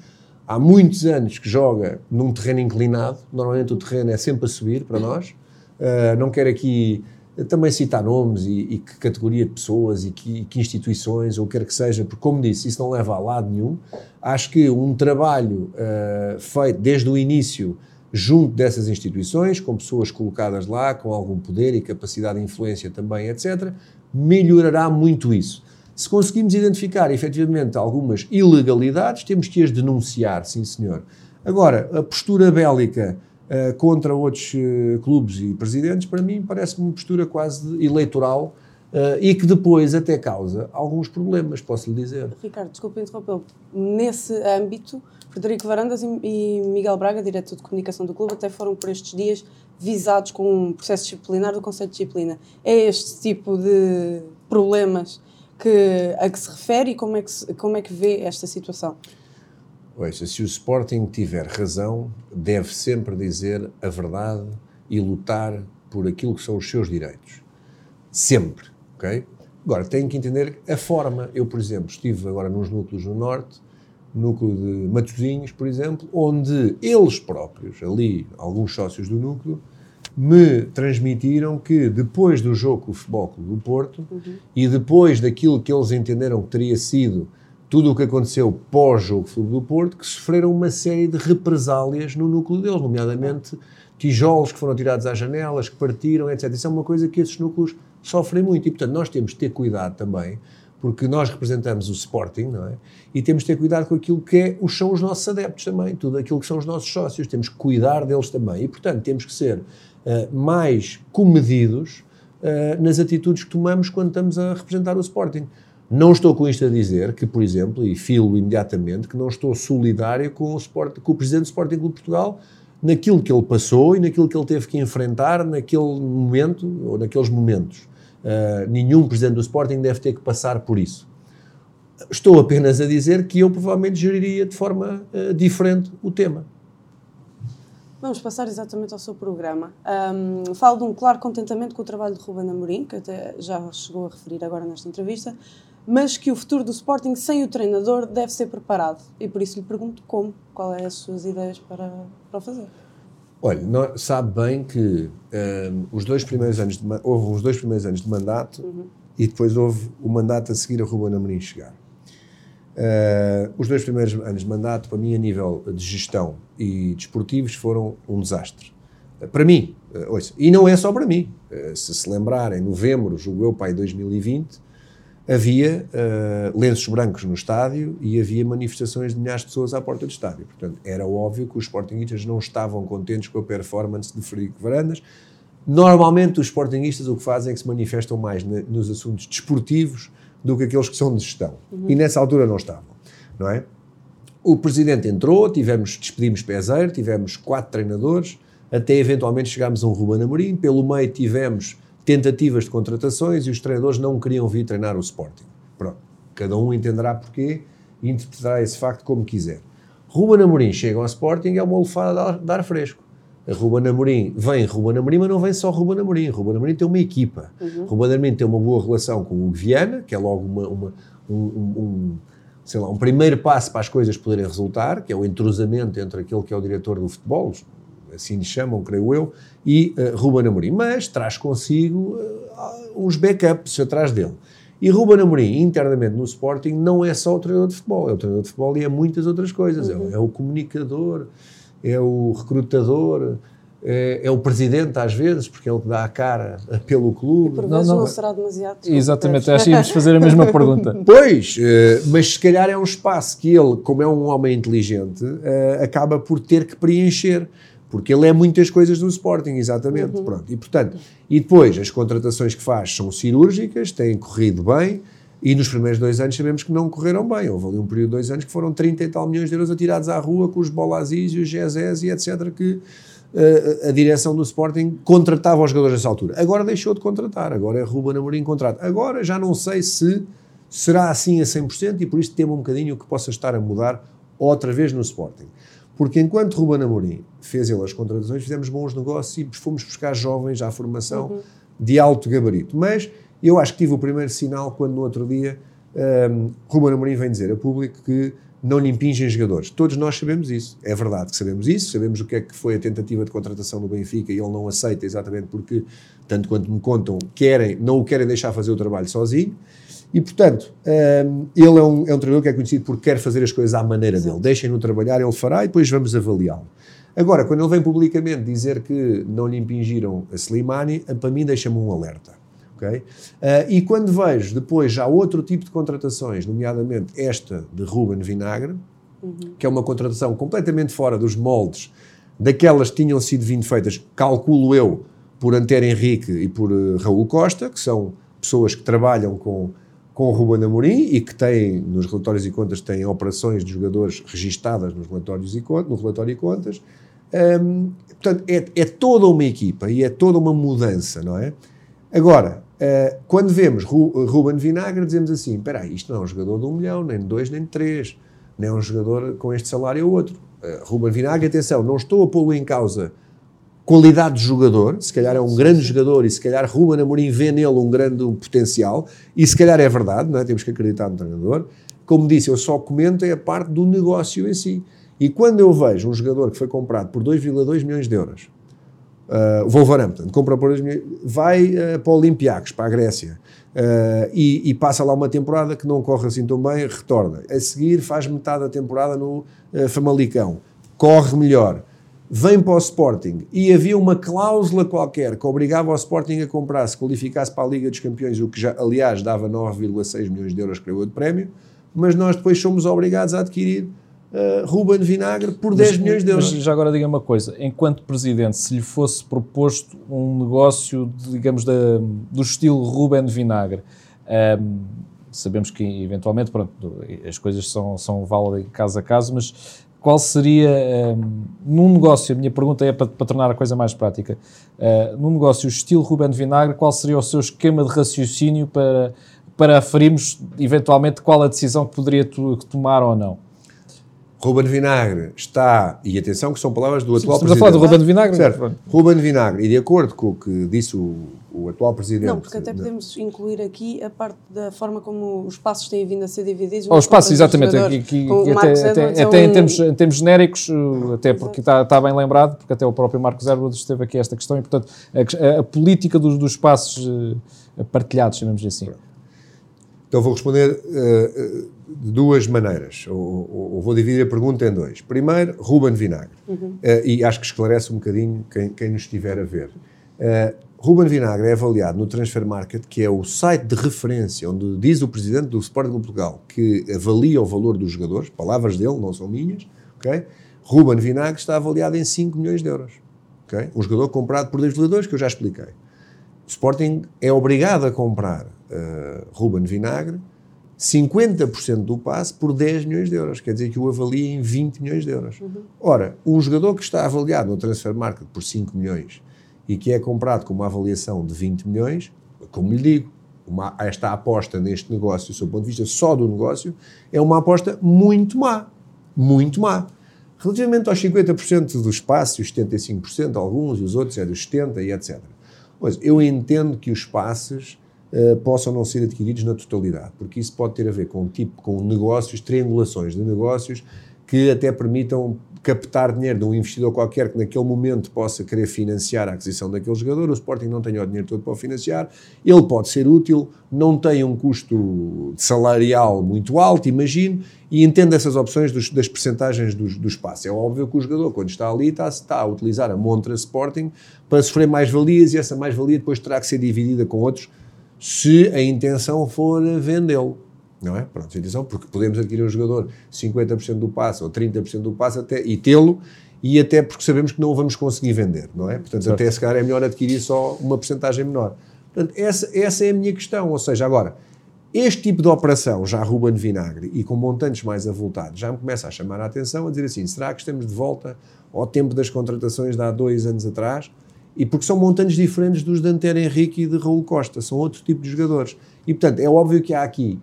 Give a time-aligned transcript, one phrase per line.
[0.47, 4.85] há muitos anos que joga num terreno inclinado, normalmente o terreno é sempre a subir
[4.85, 5.35] para nós.
[5.81, 7.03] Uh, não quero aqui
[7.49, 11.65] também citar nomes e, e que categoria de pessoas e que, que, instituições, ou quer
[11.65, 13.77] que seja, porque, como disse, isso não leva a lado nenhum.
[14.23, 17.77] Acho que um trabalho uh, feito desde o início
[18.17, 23.27] junto dessas instituições, com pessoas colocadas lá, com algum poder e capacidade de influência também,
[23.27, 23.73] etc.,
[24.15, 25.65] melhorará muito isso.
[25.97, 31.03] Se conseguimos identificar efetivamente algumas ilegalidades, temos que as denunciar, sim senhor.
[31.45, 33.17] Agora, a postura bélica
[33.51, 38.55] uh, contra outros uh, clubes e presidentes, para mim, parece-me uma postura quase eleitoral
[38.93, 42.29] uh, e que depois até causa alguns problemas, posso lhe dizer.
[42.41, 43.45] Ricardo, desculpe interrompê-lo.
[43.73, 45.03] Nesse âmbito,
[45.35, 49.45] Frederico Varandas e Miguel Braga, diretor de comunicação do clube, até foram por estes dias
[49.81, 52.39] visados com um processo disciplinar do Conselho de Disciplina.
[52.63, 55.21] É este tipo de problemas
[55.59, 58.97] que, a que se refere e como é que, como é que vê esta situação?
[59.97, 64.47] Ouça, se o Sporting tiver razão, deve sempre dizer a verdade
[64.89, 67.43] e lutar por aquilo que são os seus direitos.
[68.13, 69.27] Sempre, ok?
[69.65, 71.29] Agora, tem que entender a forma.
[71.35, 73.61] Eu, por exemplo, estive agora nos núcleos no Norte
[74.15, 79.61] núcleo de Matosinhos, por exemplo, onde eles próprios, ali, alguns sócios do núcleo,
[80.17, 84.35] me transmitiram que depois do jogo com o Futebol Clube do Porto uhum.
[84.55, 87.29] e depois daquilo que eles entenderam que teria sido
[87.69, 92.29] tudo o que aconteceu pós-jogo Clube do Porto, que sofreram uma série de represálias no
[92.29, 93.59] núcleo deles, nomeadamente
[93.99, 96.53] tijolos que foram tirados às janelas, que partiram, etc.
[96.53, 99.51] Isso é uma coisa que esses núcleos sofrem muito e, portanto, nós temos de ter
[99.51, 100.39] cuidado também
[100.85, 102.75] porque nós representamos o Sporting, não é?
[103.15, 106.19] E temos de ter cuidado com aquilo que é, são os nossos adeptos também, tudo
[106.19, 108.65] aquilo que são os nossos sócios, temos que cuidar deles também.
[108.65, 112.05] E, portanto, temos que ser uh, mais comedidos
[112.43, 115.47] uh, nas atitudes que tomamos quando estamos a representar o Sporting.
[115.91, 119.55] Não estou com isto a dizer que, por exemplo, e filo imediatamente, que não estou
[119.55, 122.41] solidário com o, Sport, com o Presidente do Sporting Clube de Portugal
[122.83, 127.31] naquilo que ele passou e naquilo que ele teve que enfrentar naquele momento, ou naqueles
[127.31, 127.89] momentos.
[128.25, 131.07] Uh, nenhum presidente do Sporting deve ter que passar por isso.
[132.11, 136.47] Estou apenas a dizer que eu provavelmente geriria de forma uh, diferente o tema.
[138.01, 139.73] Vamos passar exatamente ao seu programa.
[140.15, 143.73] Um, falo de um claro contentamento com o trabalho de Ruben Amorim, que até já
[143.73, 145.35] chegou a referir agora nesta entrevista,
[145.87, 149.03] mas que o futuro do Sporting sem o treinador deve ser preparado.
[149.19, 151.91] E por isso lhe pergunto como, qual é as suas ideias para,
[152.31, 152.67] para fazer.
[153.47, 155.11] Olha, nós, sabe bem que
[155.71, 158.87] um, os dois primeiros anos de, houve os dois primeiros anos de mandato uhum.
[159.19, 161.75] e depois houve o mandato a seguir a Ruben Amorim chegar.
[162.75, 167.55] Uh, os dois primeiros anos de mandato, para mim, a nível de gestão e desportivos,
[167.55, 168.73] foram um desastre.
[169.21, 171.31] Uh, para mim, uh, ouça, e não é só para mim.
[171.53, 174.59] Uh, se se lembrarem, em novembro, julgo eu, pai 2020,
[175.27, 180.07] havia uh, lenços brancos no estádio e havia manifestações de milhares de pessoas à porta
[180.07, 180.47] do estádio.
[180.47, 185.03] Portanto, era óbvio que os Sportingistas não estavam contentes com a performance de Frederico Varandas.
[185.67, 190.11] Normalmente, os Sportingistas o que fazem é que se manifestam mais ne, nos assuntos desportivos
[190.43, 191.55] do que aqueles que são de gestão.
[191.73, 191.87] Uhum.
[191.89, 192.95] E nessa altura não estavam,
[193.39, 193.65] não é?
[194.43, 198.39] O presidente entrou, tivemos, despedimos Peseiro, tivemos quatro treinadores,
[198.71, 203.61] até eventualmente chegámos a um Ruben Amorim, pelo meio tivemos tentativas de contratações e os
[203.61, 205.45] treinadores não queriam vir treinar o Sporting.
[205.79, 205.97] Pronto,
[206.35, 207.63] cada um entenderá porquê
[208.03, 209.61] e interpretará esse facto como quiser.
[210.09, 213.03] Ruben Amorim chega ao Sporting é uma alfada de ar fresco.
[213.47, 216.29] A Ruben Amorim vem Ruben Amorim, mas não vem só Ruben Amorim.
[216.29, 217.51] Ruben Amorim tem uma equipa.
[217.61, 217.85] Uhum.
[217.85, 220.95] Ruben Amorim tem uma boa relação com o Viana, que é logo uma, uma
[221.29, 222.17] um, um,
[222.65, 226.21] sei lá, um primeiro passo para as coisas poderem resultar, que é o entrosamento entre
[226.21, 227.53] aquele que é o diretor do futebol,
[228.15, 229.33] assim lhe chamam, creio eu,
[229.65, 230.71] e uh, Ruben Amorim.
[230.71, 234.35] Mas traz consigo uh, uns backups atrás dele.
[234.81, 238.17] E Ruben Amorim, internamente no Sporting, não é só o treinador de futebol, é o
[238.17, 239.89] treinador de futebol e é muitas outras coisas.
[239.89, 240.11] Uhum.
[240.11, 241.27] É, é, o comunicador,
[241.83, 243.37] é o recrutador,
[243.83, 246.57] é, é, o presidente às vezes, porque é ele que dá a cara
[246.87, 247.53] pelo clube.
[247.53, 248.79] E por vezes não, não, não será demasiado.
[248.87, 250.97] Exatamente, acho que íamos fazer a mesma pergunta.
[251.05, 255.25] Pois, uh, mas se calhar é um espaço que ele, como é um homem inteligente,
[255.25, 257.49] uh, acaba por ter que preencher
[257.95, 260.17] porque ele é muitas coisas do Sporting, exatamente.
[260.17, 260.25] Uhum.
[260.25, 260.53] Pronto.
[260.53, 260.97] E, portanto,
[261.31, 265.01] e depois as contratações que faz são cirúrgicas, têm corrido bem,
[265.41, 267.49] e nos primeiros dois anos sabemos que não correram bem.
[267.49, 269.71] Houve ali um período de dois anos que foram 30 e tal milhões de euros
[269.71, 272.51] atirados à rua com os Bolazis e os Gezés e etc.
[272.51, 276.35] que uh, a direção do Sporting contratava os jogadores nessa altura.
[276.37, 278.83] Agora deixou de contratar, agora é Ruben Amorim contrato.
[278.83, 280.25] Agora já não sei se
[280.69, 284.05] será assim a 100% e por isso temo um bocadinho que possa estar a mudar
[284.37, 285.47] outra vez no Sporting.
[285.97, 290.61] Porque enquanto Ruben Amorim fez ele as contratações, fizemos bons negócios e fomos buscar jovens
[290.61, 291.41] à formação uhum.
[291.79, 292.77] de alto gabarito.
[292.77, 293.11] Mas
[293.43, 295.59] eu acho que tive o primeiro sinal quando no outro dia
[296.31, 298.33] um, Ruben Amorim vem dizer a público que
[298.63, 299.69] não lhe impingem jogadores.
[299.69, 300.79] Todos nós sabemos isso.
[300.83, 303.79] É verdade que sabemos isso, sabemos o que é que foi a tentativa de contratação
[303.79, 305.85] do Benfica e ele não aceita exatamente porque,
[306.27, 309.55] tanto quanto me contam, querem, não o querem deixar fazer o trabalho sozinho.
[310.15, 310.73] E, portanto,
[311.27, 313.75] um, ele é um, é um treinador que é conhecido por quer fazer as coisas
[313.75, 314.35] à maneira Exato.
[314.35, 314.43] dele.
[314.45, 316.69] Deixem-no trabalhar, ele fará e depois vamos avaliá-lo.
[317.17, 321.77] Agora, quando ele vem publicamente dizer que não lhe impingiram a Slimani, para mim deixa-me
[321.77, 322.33] um alerta.
[322.77, 322.99] Okay?
[322.99, 323.03] Uh,
[323.69, 328.77] e quando vejo depois já outro tipo de contratações, nomeadamente esta de Ruben Vinagre,
[329.21, 329.55] uhum.
[329.59, 331.93] que é uma contratação completamente fora dos moldes
[332.39, 335.05] daquelas que tinham sido vindo feitas, calculo eu,
[335.41, 339.71] por Antero Henrique e por uh, Raul Costa, que são pessoas que trabalham com,
[340.15, 344.23] com o Ruben Amorim e que têm, nos relatórios e contas, têm operações de jogadores
[344.25, 346.81] registadas nos relatórios e contas, no relatório e contas.
[347.61, 347.91] Um,
[348.23, 351.53] portanto, é, é, toda uma equipa e é toda uma mudança, não é?
[352.13, 356.61] Agora, uh, quando vemos Ru, Ruben Vinagre, dizemos assim: espera isto não é um jogador
[356.61, 358.17] de um milhão, nem de dois, nem de três,
[358.57, 360.37] nem é um jogador com este salário ou outro.
[360.63, 363.13] Uh, Ruben Vinagre, atenção, não estou a pô-lo em causa
[363.85, 367.53] qualidade de jogador, se calhar é um grande jogador e se calhar Ruben Amorim vê
[367.53, 370.45] nele um grande potencial, e se calhar é verdade, não é?
[370.45, 371.67] temos que acreditar no treinador.
[372.07, 374.83] Como disse, eu só comento é a parte do negócio em si.
[375.19, 378.51] E quando eu vejo um jogador que foi comprado por 2,2 milhões de euros,
[379.29, 383.39] uh, Wolverhampton, compra por 2 milhões, vai uh, para o Olympiacos, para a Grécia,
[383.75, 387.43] uh, e, e, passa lá uma temporada que não corre assim tão bem, retorna.
[387.49, 390.59] A seguir faz metade da temporada no uh, Famalicão,
[390.99, 391.83] corre melhor
[392.31, 396.87] vem para o Sporting e havia uma cláusula qualquer que obrigava o Sporting a comprar
[396.87, 400.61] se qualificasse para a Liga dos Campeões, o que já, aliás, dava 9,6 milhões de
[400.61, 401.51] euros, creio eu, de prémio,
[401.95, 406.53] mas nós depois somos obrigados a adquirir uh, Ruben Vinagre por 10 milhões de euros.
[406.53, 411.65] Mas já agora diga uma coisa, enquanto Presidente, se lhe fosse proposto um negócio, digamos,
[411.65, 411.99] da,
[412.33, 413.83] do estilo Ruben Vinagre,
[414.27, 414.81] um, ehm,
[415.31, 416.73] sabemos que eventualmente pronto,
[417.27, 420.69] as coisas são, são válidas caso a caso, mas qual seria,
[421.17, 424.37] um, num negócio, a minha pergunta é para, para tornar a coisa mais prática,
[424.79, 429.15] uh, num negócio estilo Ruben Vinagre, qual seria o seu esquema de raciocínio para,
[429.57, 432.23] para aferirmos, eventualmente, qual a decisão que poderia
[432.69, 433.39] tomar ou não?
[434.45, 437.55] Ruben Vinagre está, e atenção que são palavras do atual Sim, presidente.
[437.55, 438.37] Estamos a falar do Ruben Vinagre.
[438.37, 438.75] Certo.
[438.87, 441.15] Ruben Vinagre, e de acordo com o que disse o,
[441.51, 442.27] o atual presidente...
[442.27, 446.25] Não, porque até podemos incluir aqui a parte da forma como os passos têm vindo
[446.25, 446.89] a ser divididos.
[446.91, 447.75] Oh, os passos, exatamente.
[447.75, 449.51] Aqui, aqui, até, até, até é um...
[449.51, 452.93] em, termos, em termos genéricos, uh, até porque está, está, bem lembrado, porque até o
[452.93, 457.07] próprio Marcos Edwards esteve aqui esta questão, e portanto a, a política dos, dos passos
[457.07, 458.91] uh, partilhados, chamamos assim.
[460.07, 464.73] Então vou responder uh, de duas maneiras, ou, ou, ou, vou dividir a pergunta em
[464.73, 465.01] dois.
[465.01, 466.79] Primeiro, Ruben Vinagre, uhum.
[466.83, 469.71] uh, e acho que esclarece um bocadinho quem, quem nos estiver a ver.
[470.19, 474.77] Uh, Ruben Vinagre é avaliado no Transfer Market, que é o site de referência onde
[474.77, 478.99] diz o presidente do Sporting de Portugal que avalia o valor dos jogadores, palavras dele,
[478.99, 479.67] não são minhas,
[479.97, 480.27] ok?
[480.63, 482.93] Ruben Vinagre está avaliado em 5 milhões de euros,
[483.47, 483.71] ok?
[483.75, 485.69] Um jogador comprado por dois jogadores que eu já expliquei.
[486.47, 490.21] O Sporting é obrigado a comprar uh, Ruben Vinagre
[490.79, 494.83] 50% do passe por 10 milhões de euros, quer dizer que o avalia em 20
[494.83, 495.41] milhões de euros.
[495.41, 495.63] Uhum.
[495.81, 499.23] Ora, um jogador que está avaliado no Transfer Market por 5 milhões
[499.69, 502.13] e que é comprado com uma avaliação de 20 milhões,
[502.51, 503.13] como lhe digo,
[503.47, 506.75] uma, esta aposta neste negócio, do seu ponto de vista só do negócio,
[507.13, 508.69] é uma aposta muito má.
[509.17, 509.87] Muito má.
[510.39, 514.93] Relativamente aos 50% do espaço, os 75%, alguns e os outros é dos 70% e
[514.93, 515.21] etc.
[515.79, 517.79] Pois, eu entendo que os passes
[518.15, 521.61] uh, possam não ser adquiridos na totalidade, porque isso pode ter a ver com tipo,
[521.61, 523.85] com negócios, triangulações de negócios
[524.27, 529.29] que até permitam captar dinheiro de um investidor qualquer que naquele momento possa querer financiar
[529.29, 532.11] a aquisição daquele jogador, o Sporting não tem o dinheiro todo para o financiar,
[532.45, 538.37] ele pode ser útil, não tem um custo salarial muito alto, imagino, e entende essas
[538.37, 540.47] opções dos, das percentagens dos, do espaço.
[540.47, 543.91] É óbvio que o jogador, quando está ali, está, está a utilizar a montra Sporting
[544.29, 547.49] para sofrer mais-valias e essa mais-valia depois terá que ser dividida com outros
[548.05, 550.37] se a intenção for vendê-lo
[550.83, 551.07] não é?
[551.11, 555.41] Pronto, atenção, porque podemos adquirir um jogador 50% do passe ou 30% do passe até,
[555.41, 555.99] e tê-lo,
[556.43, 558.79] e até porque sabemos que não o vamos conseguir vender, não é?
[558.79, 559.15] Portanto, certo.
[559.15, 561.57] até se calhar é melhor adquirir só uma porcentagem menor.
[561.95, 564.15] Portanto, essa, essa é a minha questão, ou seja, agora,
[564.75, 568.87] este tipo de operação, já Ruben Vinagre, e com montantes mais avultados, já me começa
[568.87, 571.17] a chamar a atenção, a dizer assim, será que estamos de volta
[571.51, 573.91] ao tempo das contratações de há dois anos atrás?
[574.37, 577.83] E porque são montantes diferentes dos de Antero Henrique e de Raul Costa, são outro
[577.83, 578.57] tipo de jogadores.
[578.87, 580.19] E, portanto, é óbvio que há aqui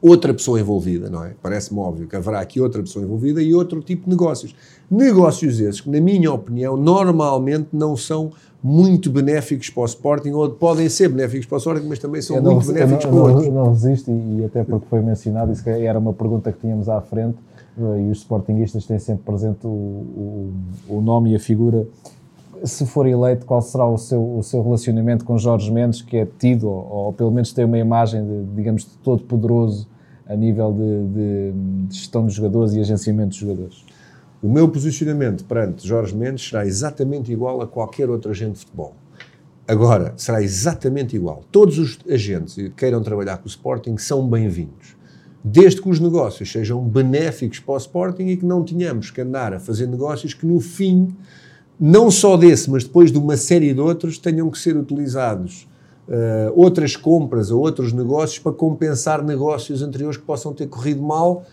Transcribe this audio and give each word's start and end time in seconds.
outra 0.00 0.32
pessoa 0.32 0.60
envolvida, 0.60 1.10
não 1.10 1.24
é? 1.24 1.34
Parece-me 1.42 1.80
óbvio 1.80 2.06
que 2.06 2.14
haverá 2.14 2.40
aqui 2.40 2.60
outra 2.60 2.82
pessoa 2.82 3.04
envolvida 3.04 3.42
e 3.42 3.52
outro 3.54 3.80
tipo 3.80 4.04
de 4.04 4.10
negócios. 4.10 4.54
Negócios 4.90 5.60
esses 5.60 5.80
que, 5.80 5.90
na 5.90 6.00
minha 6.00 6.32
opinião, 6.32 6.76
normalmente 6.76 7.68
não 7.72 7.96
são 7.96 8.30
muito 8.62 9.10
benéficos 9.10 9.70
para 9.70 9.82
o 9.82 9.86
Sporting, 9.86 10.30
ou 10.30 10.50
podem 10.50 10.88
ser 10.88 11.08
benéficos 11.08 11.46
para 11.46 11.56
o 11.56 11.58
Sporting, 11.58 11.86
mas 11.88 11.98
também 11.98 12.20
são 12.20 12.40
muito 12.40 12.66
benéficos 12.66 13.04
não, 13.04 13.12
para 13.12 13.20
outros. 13.20 13.48
Não 13.52 13.70
resisto, 13.70 14.10
e 14.10 14.44
até 14.44 14.64
porque 14.64 14.86
foi 14.88 15.00
mencionado, 15.00 15.52
isso 15.52 15.68
era 15.68 15.98
uma 15.98 16.12
pergunta 16.12 16.52
que 16.52 16.60
tínhamos 16.60 16.88
à 16.88 17.00
frente, 17.00 17.36
eh, 17.78 18.06
e 18.08 18.10
os 18.10 18.18
Sportingistas 18.18 18.84
têm 18.84 18.98
sempre 18.98 19.22
presente 19.24 19.64
o, 19.64 19.68
o, 19.68 20.52
o 20.88 21.00
nome 21.00 21.32
e 21.32 21.36
a 21.36 21.40
figura 21.40 21.86
se 22.64 22.86
for 22.86 23.06
eleito, 23.06 23.46
qual 23.46 23.60
será 23.62 23.86
o 23.86 23.98
seu, 23.98 24.38
o 24.38 24.42
seu 24.42 24.62
relacionamento 24.62 25.24
com 25.24 25.38
Jorge 25.38 25.70
Mendes, 25.70 26.02
que 26.02 26.16
é 26.16 26.26
tido, 26.38 26.68
ou, 26.68 27.06
ou 27.06 27.12
pelo 27.12 27.30
menos 27.30 27.52
tem 27.52 27.64
uma 27.64 27.78
imagem, 27.78 28.24
de, 28.24 28.44
digamos, 28.54 28.82
de 28.82 28.96
todo 28.98 29.22
poderoso 29.22 29.88
a 30.26 30.36
nível 30.36 30.72
de, 30.72 31.06
de, 31.08 31.52
de, 31.86 31.94
gestão 31.94 32.24
dos 32.24 32.34
jogadores 32.34 32.74
e 32.74 32.80
agenciamento 32.80 33.30
dos 33.30 33.38
jogadores? 33.38 33.84
O 34.42 34.48
meu 34.48 34.68
posicionamento 34.68 35.44
perante 35.44 35.86
Jorge 35.86 36.14
Mendes 36.14 36.48
será 36.48 36.64
exatamente 36.64 37.32
igual 37.32 37.60
a 37.60 37.66
qualquer 37.66 38.08
outro 38.08 38.30
agente 38.30 38.52
de 38.52 38.58
futebol. 38.60 38.94
Agora, 39.66 40.14
será 40.16 40.42
exatamente 40.42 41.14
igual. 41.14 41.42
Todos 41.50 41.78
os 41.78 41.98
agentes 42.08 42.54
que 42.54 42.70
queiram 42.70 43.02
trabalhar 43.02 43.38
com 43.38 43.44
o 43.44 43.48
Sporting 43.48 43.98
são 43.98 44.26
bem-vindos. 44.26 44.96
Desde 45.42 45.82
que 45.82 45.88
os 45.88 46.00
negócios 46.00 46.50
sejam 46.50 46.82
benéficos 46.82 47.60
para 47.60 47.74
o 47.74 47.76
Sporting 47.76 48.26
e 48.28 48.36
que 48.36 48.46
não 48.46 48.64
tenhamos 48.64 49.10
que 49.10 49.20
andar 49.20 49.52
a 49.52 49.60
fazer 49.60 49.86
negócios 49.86 50.34
que, 50.34 50.46
no 50.46 50.58
fim, 50.60 51.14
não 51.80 52.10
só 52.10 52.36
desse, 52.36 52.70
mas 52.70 52.84
depois 52.84 53.12
de 53.12 53.18
uma 53.18 53.36
série 53.36 53.72
de 53.72 53.80
outros, 53.80 54.18
tenham 54.18 54.50
que 54.50 54.58
ser 54.58 54.76
utilizados 54.76 55.68
uh, 56.08 56.52
outras 56.54 56.96
compras 56.96 57.50
ou 57.50 57.60
outros 57.60 57.92
negócios 57.92 58.38
para 58.38 58.52
compensar 58.52 59.22
negócios 59.22 59.82
anteriores 59.82 60.16
que 60.16 60.24
possam 60.24 60.52
ter 60.52 60.66
corrido 60.66 61.02
mal, 61.02 61.44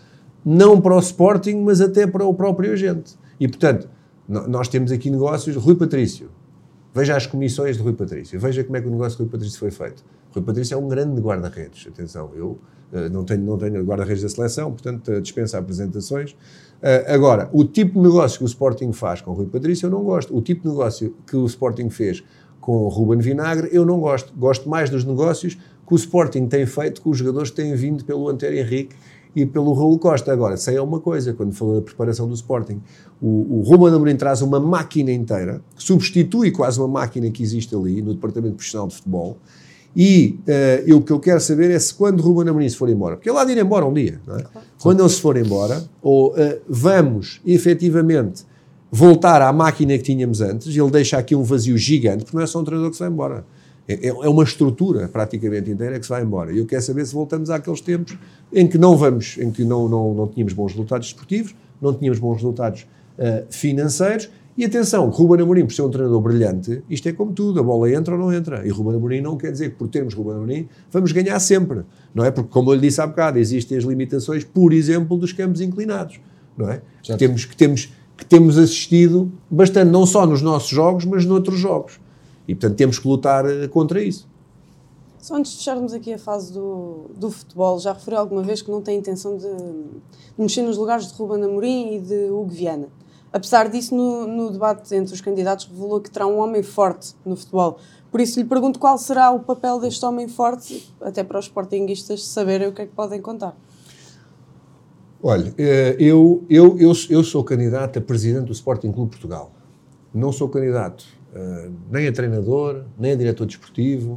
não 0.44 0.80
para 0.80 0.96
o 0.96 0.98
Sporting, 0.98 1.56
mas 1.62 1.80
até 1.80 2.06
para 2.06 2.24
o 2.24 2.34
próprio 2.34 2.72
agente. 2.72 3.14
E, 3.38 3.46
portanto, 3.46 3.88
nós 4.28 4.68
temos 4.68 4.90
aqui 4.90 5.10
negócios. 5.10 5.54
Rui 5.56 5.76
Patrício, 5.76 6.28
veja 6.92 7.16
as 7.16 7.26
comissões 7.26 7.76
de 7.76 7.82
Rui 7.82 7.92
Patrício, 7.92 8.38
veja 8.40 8.64
como 8.64 8.76
é 8.76 8.80
que 8.80 8.88
o 8.88 8.90
negócio 8.90 9.16
de 9.16 9.22
Rui 9.24 9.30
Patrício 9.30 9.58
foi 9.58 9.70
feito. 9.70 10.04
Rui 10.36 10.44
Patrício 10.44 10.74
é 10.74 10.76
um 10.76 10.86
grande 10.86 11.20
guarda-redes, 11.20 11.86
atenção, 11.86 12.30
eu 12.34 12.58
uh, 12.92 13.08
não 13.10 13.24
tenho, 13.24 13.40
não 13.40 13.56
tenho 13.56 13.82
guarda-redes 13.82 14.22
da 14.22 14.28
seleção, 14.28 14.70
portanto 14.70 15.10
uh, 15.10 15.20
dispensa 15.20 15.58
apresentações. 15.58 16.32
Uh, 16.32 17.08
agora, 17.08 17.48
o 17.54 17.64
tipo 17.64 17.94
de 17.94 18.06
negócio 18.06 18.38
que 18.38 18.44
o 18.44 18.46
Sporting 18.46 18.92
faz 18.92 19.22
com 19.22 19.30
o 19.30 19.34
Rui 19.34 19.46
Patrício 19.46 19.86
eu 19.86 19.90
não 19.90 20.04
gosto. 20.04 20.36
O 20.36 20.42
tipo 20.42 20.62
de 20.62 20.68
negócio 20.68 21.16
que 21.26 21.36
o 21.36 21.46
Sporting 21.46 21.88
fez 21.88 22.22
com 22.60 22.72
o 22.84 22.88
Ruben 22.88 23.18
Vinagre, 23.18 23.70
eu 23.72 23.86
não 23.86 23.98
gosto. 23.98 24.34
Gosto 24.36 24.68
mais 24.68 24.90
dos 24.90 25.04
negócios 25.04 25.54
que 25.54 25.94
o 25.94 25.96
Sporting 25.96 26.48
tem 26.48 26.66
feito 26.66 27.00
com 27.00 27.10
os 27.10 27.16
jogadores 27.16 27.48
que 27.48 27.56
têm 27.56 27.74
vindo 27.74 28.04
pelo 28.04 28.28
Antero 28.28 28.56
Henrique 28.56 28.94
e 29.34 29.46
pelo 29.46 29.72
Raul 29.72 29.98
Costa. 29.98 30.32
Agora, 30.32 30.56
sei 30.56 30.76
é 30.76 30.82
uma 30.82 31.00
coisa, 31.00 31.32
quando 31.32 31.54
falou 31.54 31.76
da 31.76 31.82
preparação 31.82 32.28
do 32.28 32.34
Sporting, 32.34 32.82
o, 33.22 33.58
o 33.58 33.62
Ruben 33.62 33.94
Amorim 33.94 34.16
traz 34.16 34.42
uma 34.42 34.60
máquina 34.60 35.12
inteira, 35.12 35.62
substitui 35.76 36.50
quase 36.50 36.78
uma 36.78 36.88
máquina 36.88 37.30
que 37.30 37.42
existe 37.42 37.74
ali 37.74 38.02
no 38.02 38.12
Departamento 38.12 38.56
Profissional 38.56 38.88
de 38.88 38.96
Futebol, 38.96 39.38
e 39.96 40.38
uh, 40.46 40.84
eu, 40.86 40.98
o 40.98 41.00
que 41.00 41.10
eu 41.10 41.18
quero 41.18 41.40
saber 41.40 41.70
é 41.70 41.78
se 41.78 41.94
quando 41.94 42.20
o 42.20 42.22
Ruben 42.22 42.50
Amorim 42.50 42.68
se 42.68 42.76
for 42.76 42.90
embora, 42.90 43.16
porque 43.16 43.30
ele 43.30 43.38
há 43.38 43.44
de 43.46 43.52
ir 43.52 43.58
embora 43.58 43.86
um 43.86 43.94
dia, 43.94 44.20
é? 44.28 44.44
quando 44.78 45.00
ele 45.00 45.08
se 45.08 45.18
for 45.22 45.38
embora, 45.38 45.82
ou 46.02 46.32
uh, 46.32 46.36
vamos 46.68 47.40
efetivamente 47.46 48.44
voltar 48.92 49.40
à 49.40 49.50
máquina 49.54 49.96
que 49.96 50.04
tínhamos 50.04 50.42
antes, 50.42 50.76
ele 50.76 50.90
deixa 50.90 51.16
aqui 51.16 51.34
um 51.34 51.42
vazio 51.42 51.78
gigante, 51.78 52.24
porque 52.24 52.36
não 52.36 52.44
é 52.44 52.46
só 52.46 52.60
um 52.60 52.64
treinador 52.64 52.90
que 52.90 52.96
se 52.96 53.02
vai 53.02 53.10
embora. 53.10 53.46
É, 53.88 53.94
é, 53.94 54.08
é 54.08 54.28
uma 54.28 54.42
estrutura 54.42 55.08
praticamente 55.08 55.70
inteira 55.70 55.98
que 55.98 56.04
se 56.04 56.10
vai 56.10 56.22
embora. 56.22 56.52
E 56.52 56.58
eu 56.58 56.66
quero 56.66 56.82
saber 56.82 57.06
se 57.06 57.14
voltamos 57.14 57.48
àqueles 57.48 57.80
tempos 57.80 58.18
em 58.52 58.66
que 58.66 58.76
não 58.76 58.96
vamos, 58.96 59.38
em 59.38 59.50
que 59.50 59.64
não, 59.64 59.88
não, 59.88 60.12
não 60.12 60.28
tínhamos 60.28 60.52
bons 60.52 60.72
resultados 60.72 61.06
esportivos, 61.06 61.54
não 61.80 61.94
tínhamos 61.94 62.18
bons 62.18 62.34
resultados 62.34 62.86
uh, 63.18 63.46
financeiros. 63.48 64.28
E 64.56 64.64
atenção, 64.64 65.10
Ruben 65.10 65.42
Amorim, 65.42 65.66
por 65.66 65.74
ser 65.74 65.82
um 65.82 65.90
treinador 65.90 66.20
brilhante, 66.20 66.82
isto 66.88 67.06
é 67.08 67.12
como 67.12 67.32
tudo, 67.32 67.60
a 67.60 67.62
bola 67.62 67.92
entra 67.92 68.14
ou 68.14 68.20
não 68.20 68.32
entra. 68.32 68.66
E 68.66 68.70
Ruben 68.70 68.96
Amorim 68.96 69.20
não 69.20 69.36
quer 69.36 69.52
dizer 69.52 69.70
que 69.70 69.76
por 69.76 69.88
termos 69.88 70.14
Ruben 70.14 70.36
Amorim 70.36 70.68
vamos 70.90 71.12
ganhar 71.12 71.38
sempre, 71.40 71.82
não 72.14 72.24
é? 72.24 72.30
Porque, 72.30 72.48
como 72.50 72.70
eu 72.70 72.74
lhe 72.74 72.80
disse 72.80 73.00
há 73.00 73.06
bocado, 73.06 73.38
existem 73.38 73.76
as 73.76 73.84
limitações, 73.84 74.44
por 74.44 74.72
exemplo, 74.72 75.16
dos 75.18 75.32
campos 75.32 75.60
inclinados, 75.60 76.18
não 76.56 76.70
é? 76.70 76.80
Que 77.02 77.16
temos, 77.16 77.44
que 77.44 77.56
temos 77.56 77.90
que 78.16 78.24
temos 78.24 78.56
assistido 78.56 79.30
bastante, 79.50 79.90
não 79.90 80.06
só 80.06 80.26
nos 80.26 80.40
nossos 80.40 80.70
jogos, 80.70 81.04
mas 81.04 81.24
noutros 81.26 81.58
jogos. 81.58 82.00
E, 82.48 82.54
portanto, 82.54 82.76
temos 82.76 82.98
que 82.98 83.06
lutar 83.06 83.44
eh, 83.44 83.68
contra 83.68 84.02
isso. 84.02 84.26
Só 85.18 85.34
antes 85.34 85.52
de 85.52 85.58
fecharmos 85.58 85.92
aqui 85.92 86.12
a 86.14 86.18
fase 86.18 86.52
do, 86.52 87.10
do 87.16 87.30
futebol, 87.30 87.78
já 87.78 87.92
referi 87.92 88.16
alguma 88.16 88.42
vez 88.42 88.62
que 88.62 88.70
não 88.70 88.80
tem 88.80 88.98
intenção 88.98 89.36
de, 89.36 89.48
de 89.48 90.38
mexer 90.38 90.62
nos 90.62 90.78
lugares 90.78 91.08
de 91.08 91.14
Ruben 91.14 91.44
Amorim 91.44 91.96
e 91.96 92.00
de 92.00 92.30
Hugo 92.30 92.48
Viana. 92.48 92.88
Apesar 93.36 93.68
disso, 93.68 93.94
no, 93.94 94.26
no, 94.26 94.50
debate 94.50 94.94
entre 94.94 95.12
os 95.12 95.20
candidatos, 95.20 95.66
revelou 95.66 96.00
que 96.00 96.10
terá 96.10 96.26
um 96.26 96.38
homem 96.38 96.62
forte 96.62 97.14
no 97.22 97.36
futebol. 97.36 97.78
Por 98.10 98.18
isso 98.18 98.40
lhe 98.40 98.46
pergunto 98.46 98.78
qual 98.78 98.96
será 98.96 99.30
o 99.30 99.40
papel 99.40 99.78
deste 99.78 100.02
homem 100.06 100.26
forte, 100.26 100.90
até 101.02 101.22
para 101.22 101.38
os 101.38 101.44
sportinguistas 101.44 102.26
saberem 102.26 102.68
o 102.68 102.72
que 102.72 102.80
é 102.80 102.86
que 102.86 102.94
podem 102.94 103.20
contar. 103.20 103.54
Olha, 105.22 105.52
eh, 105.58 105.96
eu, 106.00 106.46
eu, 106.48 106.78
eu, 106.78 106.92
eu 107.10 107.22
sou 107.22 107.44
candidato 107.44 107.98
a 107.98 108.00
presidente 108.00 108.46
do 108.46 108.52
Sporting 108.52 108.90
Clube 108.90 109.10
Portugal. 109.10 109.52
Não 110.14 110.32
sou 110.32 110.48
candidato 110.48 111.04
uh, 111.34 111.70
nem 111.90 112.08
a 112.08 112.12
treinador, 112.12 112.84
nem 112.98 113.12
a 113.12 113.16
diretor 113.16 113.44
desportivo, 113.44 114.12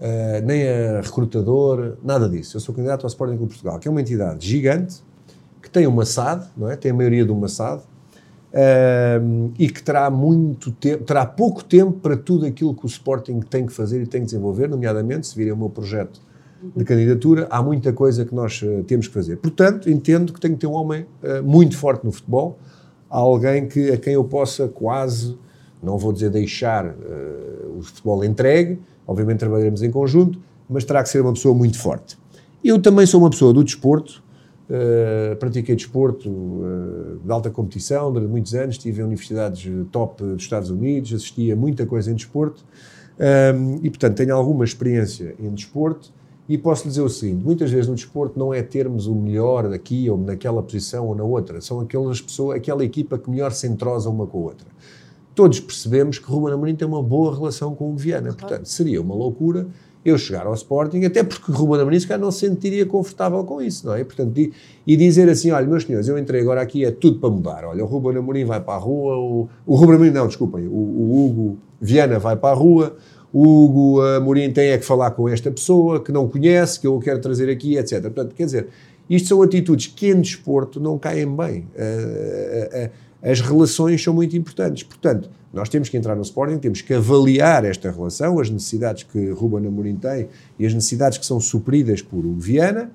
uh, 0.00 0.46
nem 0.46 0.66
a 0.66 1.02
recrutador, 1.02 1.98
nada 2.02 2.26
disso. 2.26 2.56
Eu 2.56 2.62
sou 2.62 2.74
candidato 2.74 3.04
ao 3.04 3.08
Sporting 3.08 3.36
Clube 3.36 3.52
Portugal, 3.52 3.78
que 3.78 3.86
é 3.86 3.90
uma 3.90 4.00
entidade 4.00 4.48
gigante, 4.48 5.04
que 5.60 5.68
tem 5.68 5.86
uma 5.86 6.06
SAD, 6.06 6.46
não 6.56 6.70
é? 6.70 6.76
tem 6.76 6.92
a 6.92 6.94
maioria 6.94 7.26
de 7.26 7.30
uma 7.30 7.46
SAD, 7.46 7.82
uh, 8.52 9.52
e 9.58 9.68
que 9.68 9.82
terá 9.82 10.10
muito 10.10 10.70
tempo, 10.72 11.04
terá 11.04 11.26
pouco 11.26 11.64
tempo 11.64 11.92
para 11.92 12.16
tudo 12.16 12.46
aquilo 12.46 12.74
que 12.74 12.84
o 12.84 12.88
Sporting 12.88 13.40
tem 13.40 13.66
que 13.66 13.72
fazer 13.72 14.02
e 14.02 14.06
tem 14.06 14.20
que 14.20 14.26
desenvolver, 14.26 14.68
nomeadamente, 14.68 15.26
se 15.26 15.36
virem 15.36 15.52
o 15.52 15.56
meu 15.56 15.70
projeto 15.70 16.20
de 16.74 16.84
candidatura, 16.84 17.46
há 17.50 17.62
muita 17.62 17.92
coisa 17.92 18.24
que 18.24 18.34
nós 18.34 18.60
uh, 18.62 18.82
temos 18.84 19.06
que 19.06 19.14
fazer. 19.14 19.36
Portanto, 19.36 19.88
entendo 19.90 20.32
que 20.32 20.40
tenho 20.40 20.54
que 20.54 20.60
ter 20.60 20.66
um 20.66 20.72
homem 20.72 21.06
uh, 21.22 21.42
muito 21.42 21.76
forte 21.76 22.04
no 22.04 22.10
futebol, 22.10 22.58
alguém 23.08 23.68
que, 23.68 23.90
a 23.90 23.96
quem 23.96 24.14
eu 24.14 24.24
possa 24.24 24.68
quase, 24.68 25.38
não 25.82 25.96
vou 25.96 26.12
dizer 26.12 26.30
deixar 26.30 26.86
uh, 26.86 27.78
o 27.78 27.82
futebol 27.82 28.24
entregue, 28.24 28.80
obviamente 29.06 29.38
trabalharemos 29.38 29.82
em 29.82 29.90
conjunto, 29.90 30.38
mas 30.68 30.84
terá 30.84 31.02
que 31.02 31.08
ser 31.08 31.20
uma 31.20 31.32
pessoa 31.32 31.54
muito 31.54 31.78
forte. 31.78 32.18
Eu 32.62 32.80
também 32.80 33.06
sou 33.06 33.20
uma 33.20 33.30
pessoa 33.30 33.52
do 33.52 33.62
desporto, 33.62 34.22
pratiquei 35.38 35.74
desporto 35.74 36.30
de 37.24 37.32
alta 37.32 37.50
competição 37.50 38.12
durante 38.12 38.30
muitos 38.30 38.54
anos, 38.54 38.76
estive 38.76 39.00
em 39.00 39.04
universidades 39.04 39.70
top 39.90 40.22
dos 40.22 40.42
Estados 40.42 40.70
Unidos, 40.70 41.12
assisti 41.14 41.50
a 41.50 41.56
muita 41.56 41.86
coisa 41.86 42.10
em 42.10 42.14
desporto, 42.14 42.64
e 43.82 43.88
portanto 43.88 44.16
tenho 44.16 44.34
alguma 44.34 44.64
experiência 44.64 45.34
em 45.40 45.50
desporto, 45.50 46.12
e 46.48 46.56
posso 46.56 46.88
dizer 46.88 47.02
o 47.02 47.08
seguinte: 47.08 47.44
muitas 47.44 47.70
vezes 47.70 47.86
no 47.88 47.94
desporto 47.94 48.38
não 48.38 48.54
é 48.54 48.62
termos 48.62 49.06
o 49.06 49.14
melhor 49.14 49.68
daqui 49.68 50.08
ou 50.08 50.16
naquela 50.16 50.62
posição 50.62 51.06
ou 51.06 51.14
na 51.14 51.24
outra, 51.24 51.60
são 51.60 51.80
aquelas 51.80 52.20
pessoas, 52.20 52.56
aquela 52.56 52.84
equipa 52.84 53.18
que 53.18 53.28
melhor 53.30 53.52
se 53.52 53.66
entrosa 53.66 54.08
uma 54.08 54.26
com 54.26 54.38
a 54.38 54.42
outra. 54.42 54.68
Todos 55.34 55.60
percebemos 55.60 56.18
que 56.18 56.26
Ruben 56.30 56.52
Amorim 56.52 56.74
tem 56.74 56.88
uma 56.88 57.02
boa 57.02 57.34
relação 57.34 57.74
com 57.74 57.92
o 57.92 57.96
Viana, 57.96 58.32
portanto 58.32 58.66
seria 58.66 59.00
uma 59.00 59.14
loucura 59.14 59.68
eu 60.04 60.16
chegar 60.16 60.46
ao 60.46 60.54
Sporting, 60.54 61.04
até 61.04 61.22
porque 61.22 61.50
Ruben 61.52 61.80
Amorim 61.80 61.98
se 61.98 62.16
não 62.16 62.30
se 62.30 62.46
sentiria 62.46 62.86
confortável 62.86 63.42
com 63.44 63.60
isso, 63.60 63.86
não 63.86 63.94
é? 63.94 64.04
Portanto, 64.04 64.36
e, 64.38 64.52
e, 64.86 64.96
dizer 64.96 65.28
assim, 65.28 65.50
olha, 65.50 65.66
meus 65.66 65.84
senhores, 65.84 66.08
eu 66.08 66.18
entrei 66.18 66.40
agora 66.40 66.60
aqui, 66.60 66.84
é 66.84 66.90
tudo 66.90 67.18
para 67.18 67.30
mudar. 67.30 67.64
Olha, 67.64 67.84
o 67.84 67.86
Ruben 67.86 68.16
Amorim 68.16 68.44
vai 68.44 68.60
para 68.60 68.74
a 68.74 68.78
rua, 68.78 69.16
o, 69.16 69.48
o 69.66 69.74
Ruben 69.74 69.96
Amorim, 69.96 70.10
não, 70.10 70.26
desculpem, 70.26 70.66
o, 70.66 70.70
o 70.70 71.26
Hugo 71.26 71.58
Viana 71.80 72.18
vai 72.18 72.36
para 72.36 72.50
a 72.50 72.54
rua, 72.54 72.96
o 73.32 73.42
Hugo 73.42 74.02
Amorim 74.02 74.50
tem 74.50 74.70
é 74.70 74.78
que 74.78 74.84
falar 74.84 75.10
com 75.10 75.28
esta 75.28 75.50
pessoa 75.50 76.02
que 76.02 76.10
não 76.10 76.28
conhece, 76.28 76.80
que 76.80 76.86
eu 76.86 76.98
quero 76.98 77.20
trazer 77.20 77.50
aqui, 77.50 77.76
etc. 77.76 78.00
Portanto, 78.02 78.34
quer 78.34 78.44
dizer, 78.44 78.68
isto 79.10 79.28
são 79.28 79.42
atitudes 79.42 79.86
que 79.88 80.08
em 80.08 80.20
desporto 80.20 80.80
não 80.80 80.98
caem 80.98 81.26
bem. 81.34 81.66
As 83.22 83.40
relações 83.40 84.02
são 84.02 84.14
muito 84.14 84.36
importantes. 84.36 84.82
Portanto, 84.82 85.28
nós 85.52 85.68
temos 85.68 85.88
que 85.88 85.96
entrar 85.96 86.14
no 86.14 86.22
Sporting, 86.22 86.58
temos 86.58 86.82
que 86.82 86.92
avaliar 86.92 87.64
esta 87.64 87.90
relação, 87.90 88.38
as 88.38 88.50
necessidades 88.50 89.02
que 89.02 89.30
Ruben 89.30 89.66
Amorim 89.66 89.96
tem 89.96 90.28
e 90.58 90.66
as 90.66 90.74
necessidades 90.74 91.18
que 91.18 91.24
são 91.24 91.40
supridas 91.40 92.02
por 92.02 92.22
Viana, 92.36 92.90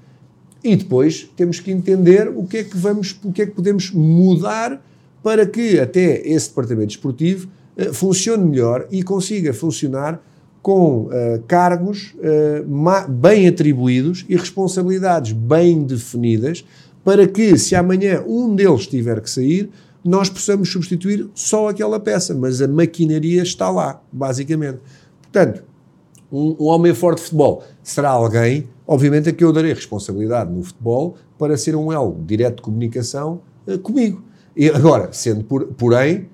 e 0.64 0.76
depois 0.76 1.30
temos 1.36 1.60
que 1.60 1.72
entender 1.72 2.30
o 2.30 2.46
que 2.46 2.58
é 2.58 2.64
que 2.64 2.78
vamos, 2.78 3.20
o 3.24 3.32
que 3.32 3.42
é 3.42 3.46
que 3.46 3.52
podemos 3.52 3.92
mudar 3.92 4.82
para 5.22 5.46
que 5.46 5.80
até 5.80 6.26
esse 6.28 6.50
departamento 6.50 6.92
esportivo 6.92 7.50
eh, 7.76 7.92
funcione 7.92 8.46
melhor 8.46 8.88
e 8.92 9.04
consiga 9.04 9.54
funcionar 9.54 10.22
com 10.62 11.08
uh, 11.08 11.10
cargos 11.46 12.16
uh, 12.16 13.12
bem 13.12 13.50
atribuídos 13.50 14.26
e 14.30 14.38
responsabilidades 14.38 15.34
bem 15.34 15.84
definidas, 15.84 16.64
para 17.04 17.28
que, 17.28 17.58
se 17.58 17.76
amanhã 17.76 18.24
um 18.26 18.56
deles 18.56 18.88
tiver 18.88 19.20
que 19.20 19.30
sair, 19.30 19.70
nós 20.04 20.30
possamos 20.30 20.72
substituir 20.72 21.30
só 21.34 21.70
aquela 21.70 22.00
peça, 22.00 22.34
mas 22.34 22.62
a 22.62 22.68
maquinaria 22.68 23.42
está 23.42 23.70
lá, 23.70 24.02
basicamente. 24.12 24.80
Portanto, 25.22 25.64
um, 26.32 26.56
um 26.60 26.66
homem 26.66 26.94
forte 26.94 27.20
de 27.20 27.24
futebol 27.26 27.64
será 27.82 28.10
alguém, 28.10 28.68
obviamente, 28.86 29.30
a 29.30 29.34
que 29.34 29.44
eu 29.44 29.54
darei 29.54 29.74
responsabilidade 29.74 30.52
no 30.52 30.64
futebol 30.64 31.16
para 31.38 31.56
ser 31.56 31.76
um 31.76 31.92
elo 31.92 32.20
direto 32.26 32.58
de 32.58 32.62
comunicação 32.64 33.42
uh, 33.68 33.78
comigo. 33.80 34.24
E 34.56 34.70
agora, 34.70 35.10
sendo 35.14 35.44
por, 35.44 35.66
porém 35.68 36.30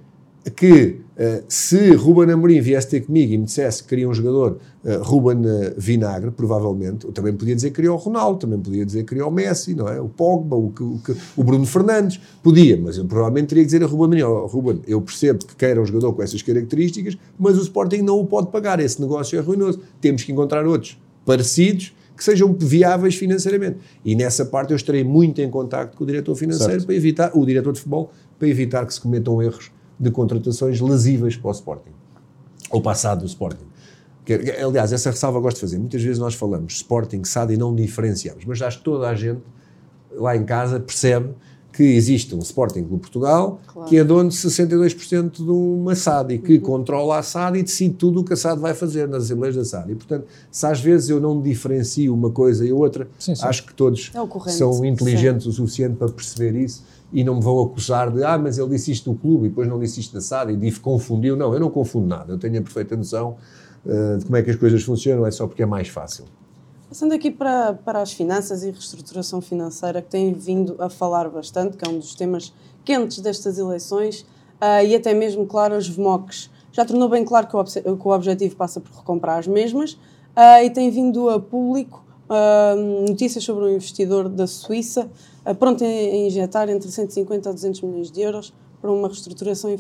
que 0.49 1.01
uh, 1.17 1.43
se 1.47 1.93
Ruben 1.95 2.31
Amorim 2.31 2.61
viesse 2.61 2.87
ter 2.87 3.01
comigo 3.01 3.33
e 3.33 3.37
me 3.37 3.45
dissesse 3.45 3.83
que 3.83 3.89
queria 3.89 4.07
um 4.07 4.13
jogador 4.13 4.57
uh, 4.83 5.03
Ruben 5.03 5.39
uh, 5.39 5.73
Vinagre, 5.77 6.31
provavelmente, 6.31 7.05
eu 7.05 7.11
também 7.11 7.33
podia 7.33 7.55
dizer 7.55 7.69
que 7.69 7.77
queria 7.77 7.91
o 7.91 7.95
Ronaldo, 7.95 8.39
também 8.39 8.59
podia 8.59 8.85
dizer 8.85 8.99
que 8.99 9.09
queria 9.09 9.25
o 9.25 9.31
Messi, 9.31 9.73
não 9.75 9.87
é? 9.87 9.99
o 9.99 10.07
Pogba, 10.07 10.55
o, 10.55 10.73
o, 10.79 11.01
o 11.37 11.43
Bruno 11.43 11.65
Fernandes, 11.65 12.19
podia, 12.41 12.79
mas 12.81 12.97
eu 12.97 13.05
provavelmente 13.05 13.47
teria 13.47 13.63
que 13.63 13.67
dizer 13.67 13.83
a 13.83 13.87
Ruben 13.87 14.21
Amorim, 14.21 14.23
oh, 14.23 14.47
Ruben, 14.47 14.81
eu 14.87 15.01
percebo 15.01 15.45
que 15.45 15.55
queira 15.55 15.81
um 15.81 15.85
jogador 15.85 16.13
com 16.13 16.23
essas 16.23 16.41
características, 16.41 17.17
mas 17.37 17.57
o 17.57 17.61
Sporting 17.61 18.01
não 18.01 18.19
o 18.19 18.25
pode 18.25 18.51
pagar, 18.51 18.79
esse 18.79 19.01
negócio 19.01 19.37
é 19.37 19.41
ruinoso, 19.41 19.79
temos 19.99 20.23
que 20.23 20.31
encontrar 20.31 20.65
outros 20.65 20.97
parecidos 21.25 21.93
que 22.19 22.23
sejam 22.23 22.53
viáveis 22.53 23.15
financeiramente. 23.15 23.77
E 24.03 24.13
nessa 24.13 24.45
parte 24.45 24.71
eu 24.71 24.75
estarei 24.75 25.05
muito 25.05 25.39
em 25.39 25.49
contacto 25.49 25.95
com 25.95 26.03
o 26.03 26.07
diretor 26.07 26.35
financeiro 26.35 26.73
certo. 26.73 26.85
para 26.85 26.95
evitar, 26.95 27.31
o 27.33 27.45
diretor 27.45 27.71
de 27.71 27.79
futebol, 27.79 28.11
para 28.37 28.47
evitar 28.49 28.85
que 28.85 28.93
se 28.93 28.99
cometam 28.99 29.41
erros 29.41 29.71
de 29.99 30.09
contratações 30.11 30.79
lesivas 30.79 31.35
para 31.35 31.49
o 31.49 31.51
Sporting, 31.51 31.91
ou 32.71 32.81
passado 32.81 33.19
do 33.19 33.25
Sporting. 33.25 33.65
Aliás, 34.63 34.93
essa 34.93 35.09
ressalva 35.09 35.39
gosto 35.39 35.55
de 35.55 35.61
fazer. 35.61 35.79
Muitas 35.79 36.03
vezes 36.03 36.19
nós 36.19 36.35
falamos 36.35 36.73
Sporting, 36.73 37.23
SAD 37.23 37.55
e 37.55 37.57
não 37.57 37.75
diferenciamos, 37.75 38.45
mas 38.45 38.61
acho 38.61 38.77
que 38.77 38.83
toda 38.83 39.09
a 39.09 39.15
gente 39.15 39.41
lá 40.11 40.35
em 40.35 40.45
casa 40.45 40.79
percebe 40.79 41.33
que 41.71 41.83
existe 41.83 42.35
um 42.35 42.39
Sporting 42.39 42.83
Clube 42.83 43.01
Portugal 43.01 43.59
claro. 43.67 43.87
que 43.87 43.97
é 43.97 44.03
dono 44.03 44.29
de 44.29 44.35
62% 44.35 45.31
de 45.31 45.49
uma 45.49 45.95
SAD 45.95 46.33
e 46.33 46.37
que 46.39 46.55
uhum. 46.55 46.61
controla 46.61 47.19
a 47.19 47.23
SAD 47.23 47.59
e 47.59 47.63
decide 47.63 47.93
tudo 47.93 48.21
o 48.21 48.23
que 48.23 48.33
a 48.33 48.35
SAD 48.35 48.59
vai 48.59 48.73
fazer 48.73 49.07
nas 49.07 49.25
Assembleias 49.25 49.55
da 49.55 49.63
SAD. 49.63 49.91
E, 49.91 49.95
portanto, 49.95 50.25
se 50.51 50.65
às 50.65 50.81
vezes 50.81 51.09
eu 51.09 51.19
não 51.19 51.41
diferencio 51.41 52.13
uma 52.13 52.31
coisa 52.31 52.65
e 52.65 52.73
outra, 52.73 53.07
sim, 53.19 53.35
sim. 53.35 53.45
acho 53.45 53.65
que 53.65 53.73
todos 53.73 54.11
é 54.13 54.49
são 54.49 54.83
inteligentes 54.83 55.43
sim. 55.43 55.49
o 55.49 55.53
suficiente 55.53 55.95
para 55.95 56.09
perceber 56.09 56.55
isso 56.55 56.83
e 57.11 57.23
não 57.23 57.35
me 57.35 57.41
vão 57.41 57.61
acusar 57.61 58.11
de 58.11 58.23
ah, 58.23 58.37
mas 58.37 58.57
ele 58.57 58.69
disse 58.69 58.91
isto 58.91 59.11
no 59.11 59.17
clube 59.17 59.47
e 59.47 59.49
depois 59.49 59.67
não 59.67 59.79
disse 59.79 59.99
isto 59.99 60.13
na 60.13 60.21
SAD 60.21 60.53
e 60.53 60.57
disse, 60.57 60.79
confundiu. 60.79 61.35
Não, 61.35 61.53
eu 61.53 61.59
não 61.59 61.69
confundo 61.69 62.07
nada. 62.07 62.33
Eu 62.33 62.37
tenho 62.37 62.59
a 62.59 62.61
perfeita 62.61 62.95
noção 62.95 63.37
uh, 63.85 64.17
de 64.17 64.25
como 64.25 64.37
é 64.37 64.43
que 64.43 64.51
as 64.51 64.55
coisas 64.55 64.83
funcionam, 64.83 65.25
é 65.25 65.31
só 65.31 65.47
porque 65.47 65.63
é 65.63 65.65
mais 65.65 65.87
fácil. 65.87 66.25
Passando 66.87 67.13
aqui 67.13 67.29
para, 67.29 67.73
para 67.73 68.01
as 68.01 68.13
finanças 68.13 68.63
e 68.63 68.71
reestruturação 68.71 69.41
financeira, 69.41 70.01
que 70.01 70.09
tem 70.09 70.33
vindo 70.33 70.75
a 70.79 70.89
falar 70.89 71.29
bastante, 71.29 71.77
que 71.77 71.87
é 71.87 71.89
um 71.89 71.99
dos 71.99 72.15
temas 72.15 72.53
quentes 72.83 73.19
destas 73.19 73.57
eleições, 73.57 74.21
uh, 74.61 74.85
e 74.85 74.95
até 74.95 75.13
mesmo, 75.13 75.45
claro, 75.45 75.75
as 75.75 75.87
VMOCs. 75.87 76.49
Já 76.71 76.85
tornou 76.85 77.09
bem 77.09 77.25
claro 77.25 77.47
que 77.47 77.55
o, 77.55 77.63
que 77.97 78.07
o 78.07 78.11
objetivo 78.11 78.55
passa 78.55 78.79
por 78.79 78.91
recomprar 78.91 79.39
as 79.39 79.47
mesmas, 79.47 79.93
uh, 79.93 80.63
e 80.63 80.69
tem 80.69 80.89
vindo 80.89 81.29
a 81.29 81.39
público 81.39 82.03
uh, 82.29 83.07
notícias 83.07 83.43
sobre 83.43 83.65
um 83.65 83.69
investidor 83.69 84.29
da 84.29 84.47
Suíça 84.47 85.09
pronto 85.53 85.83
a 85.83 85.87
injetar 85.87 86.69
entre 86.69 86.89
150 86.89 87.49
a 87.49 87.53
200 87.53 87.81
milhões 87.81 88.11
de 88.11 88.21
euros 88.21 88.53
para 88.81 88.91
uma 88.91 89.07
reestruturação 89.07 89.75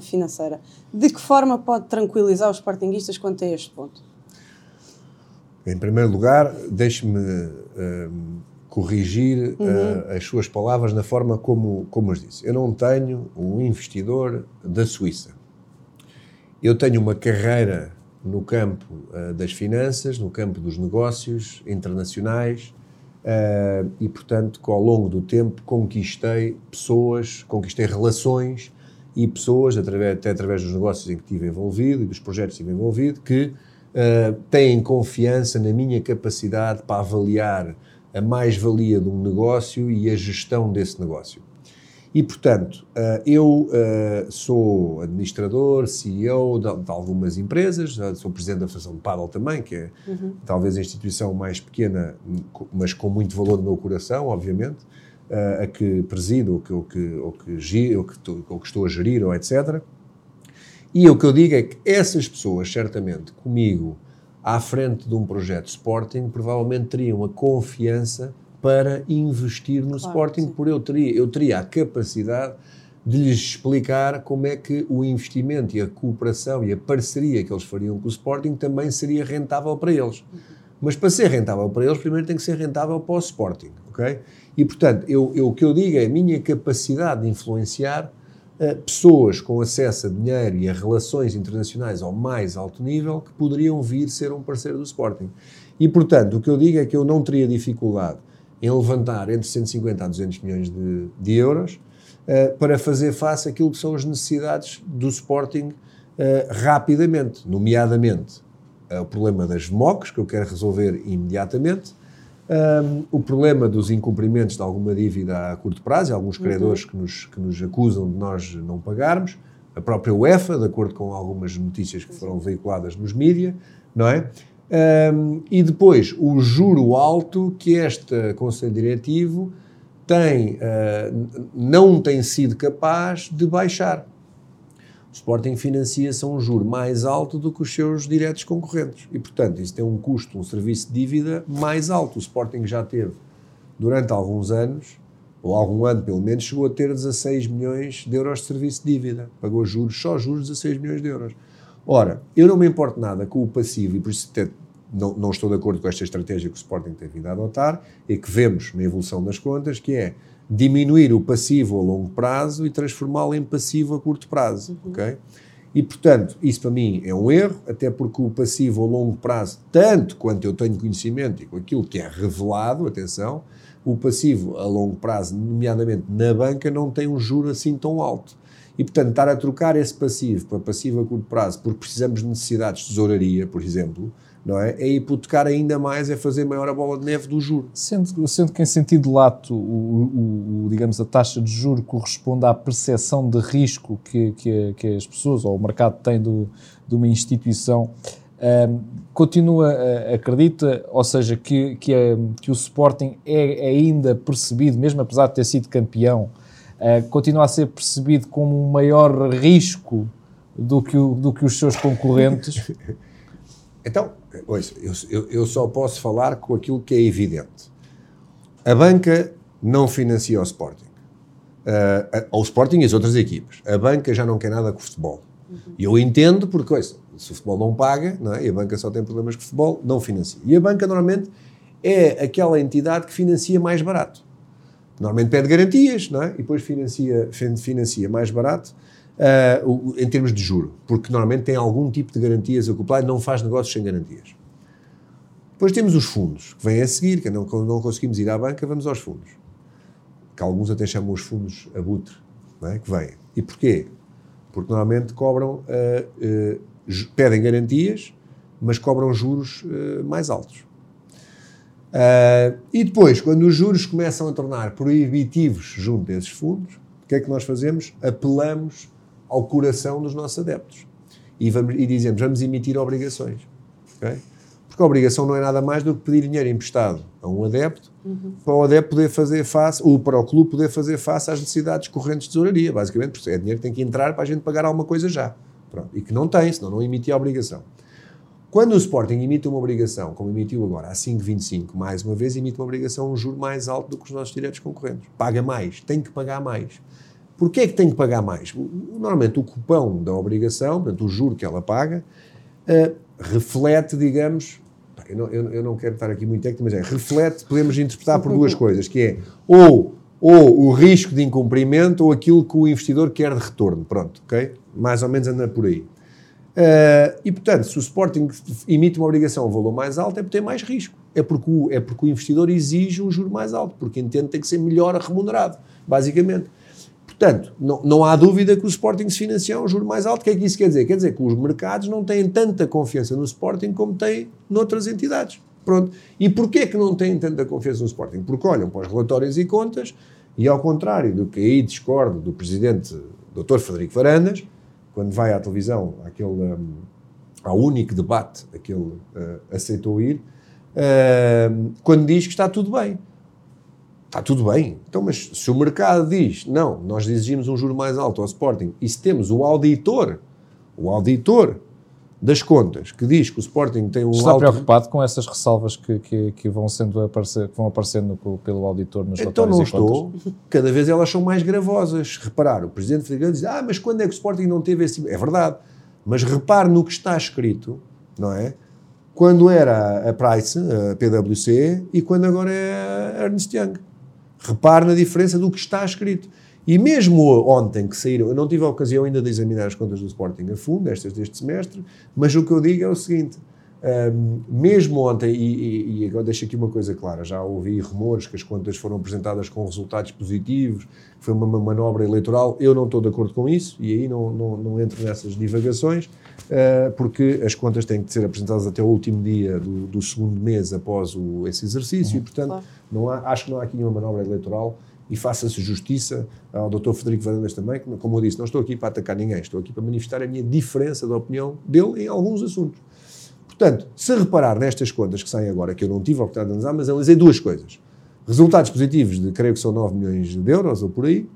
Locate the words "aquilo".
171.56-171.82, 216.54-216.80, 312.12-312.44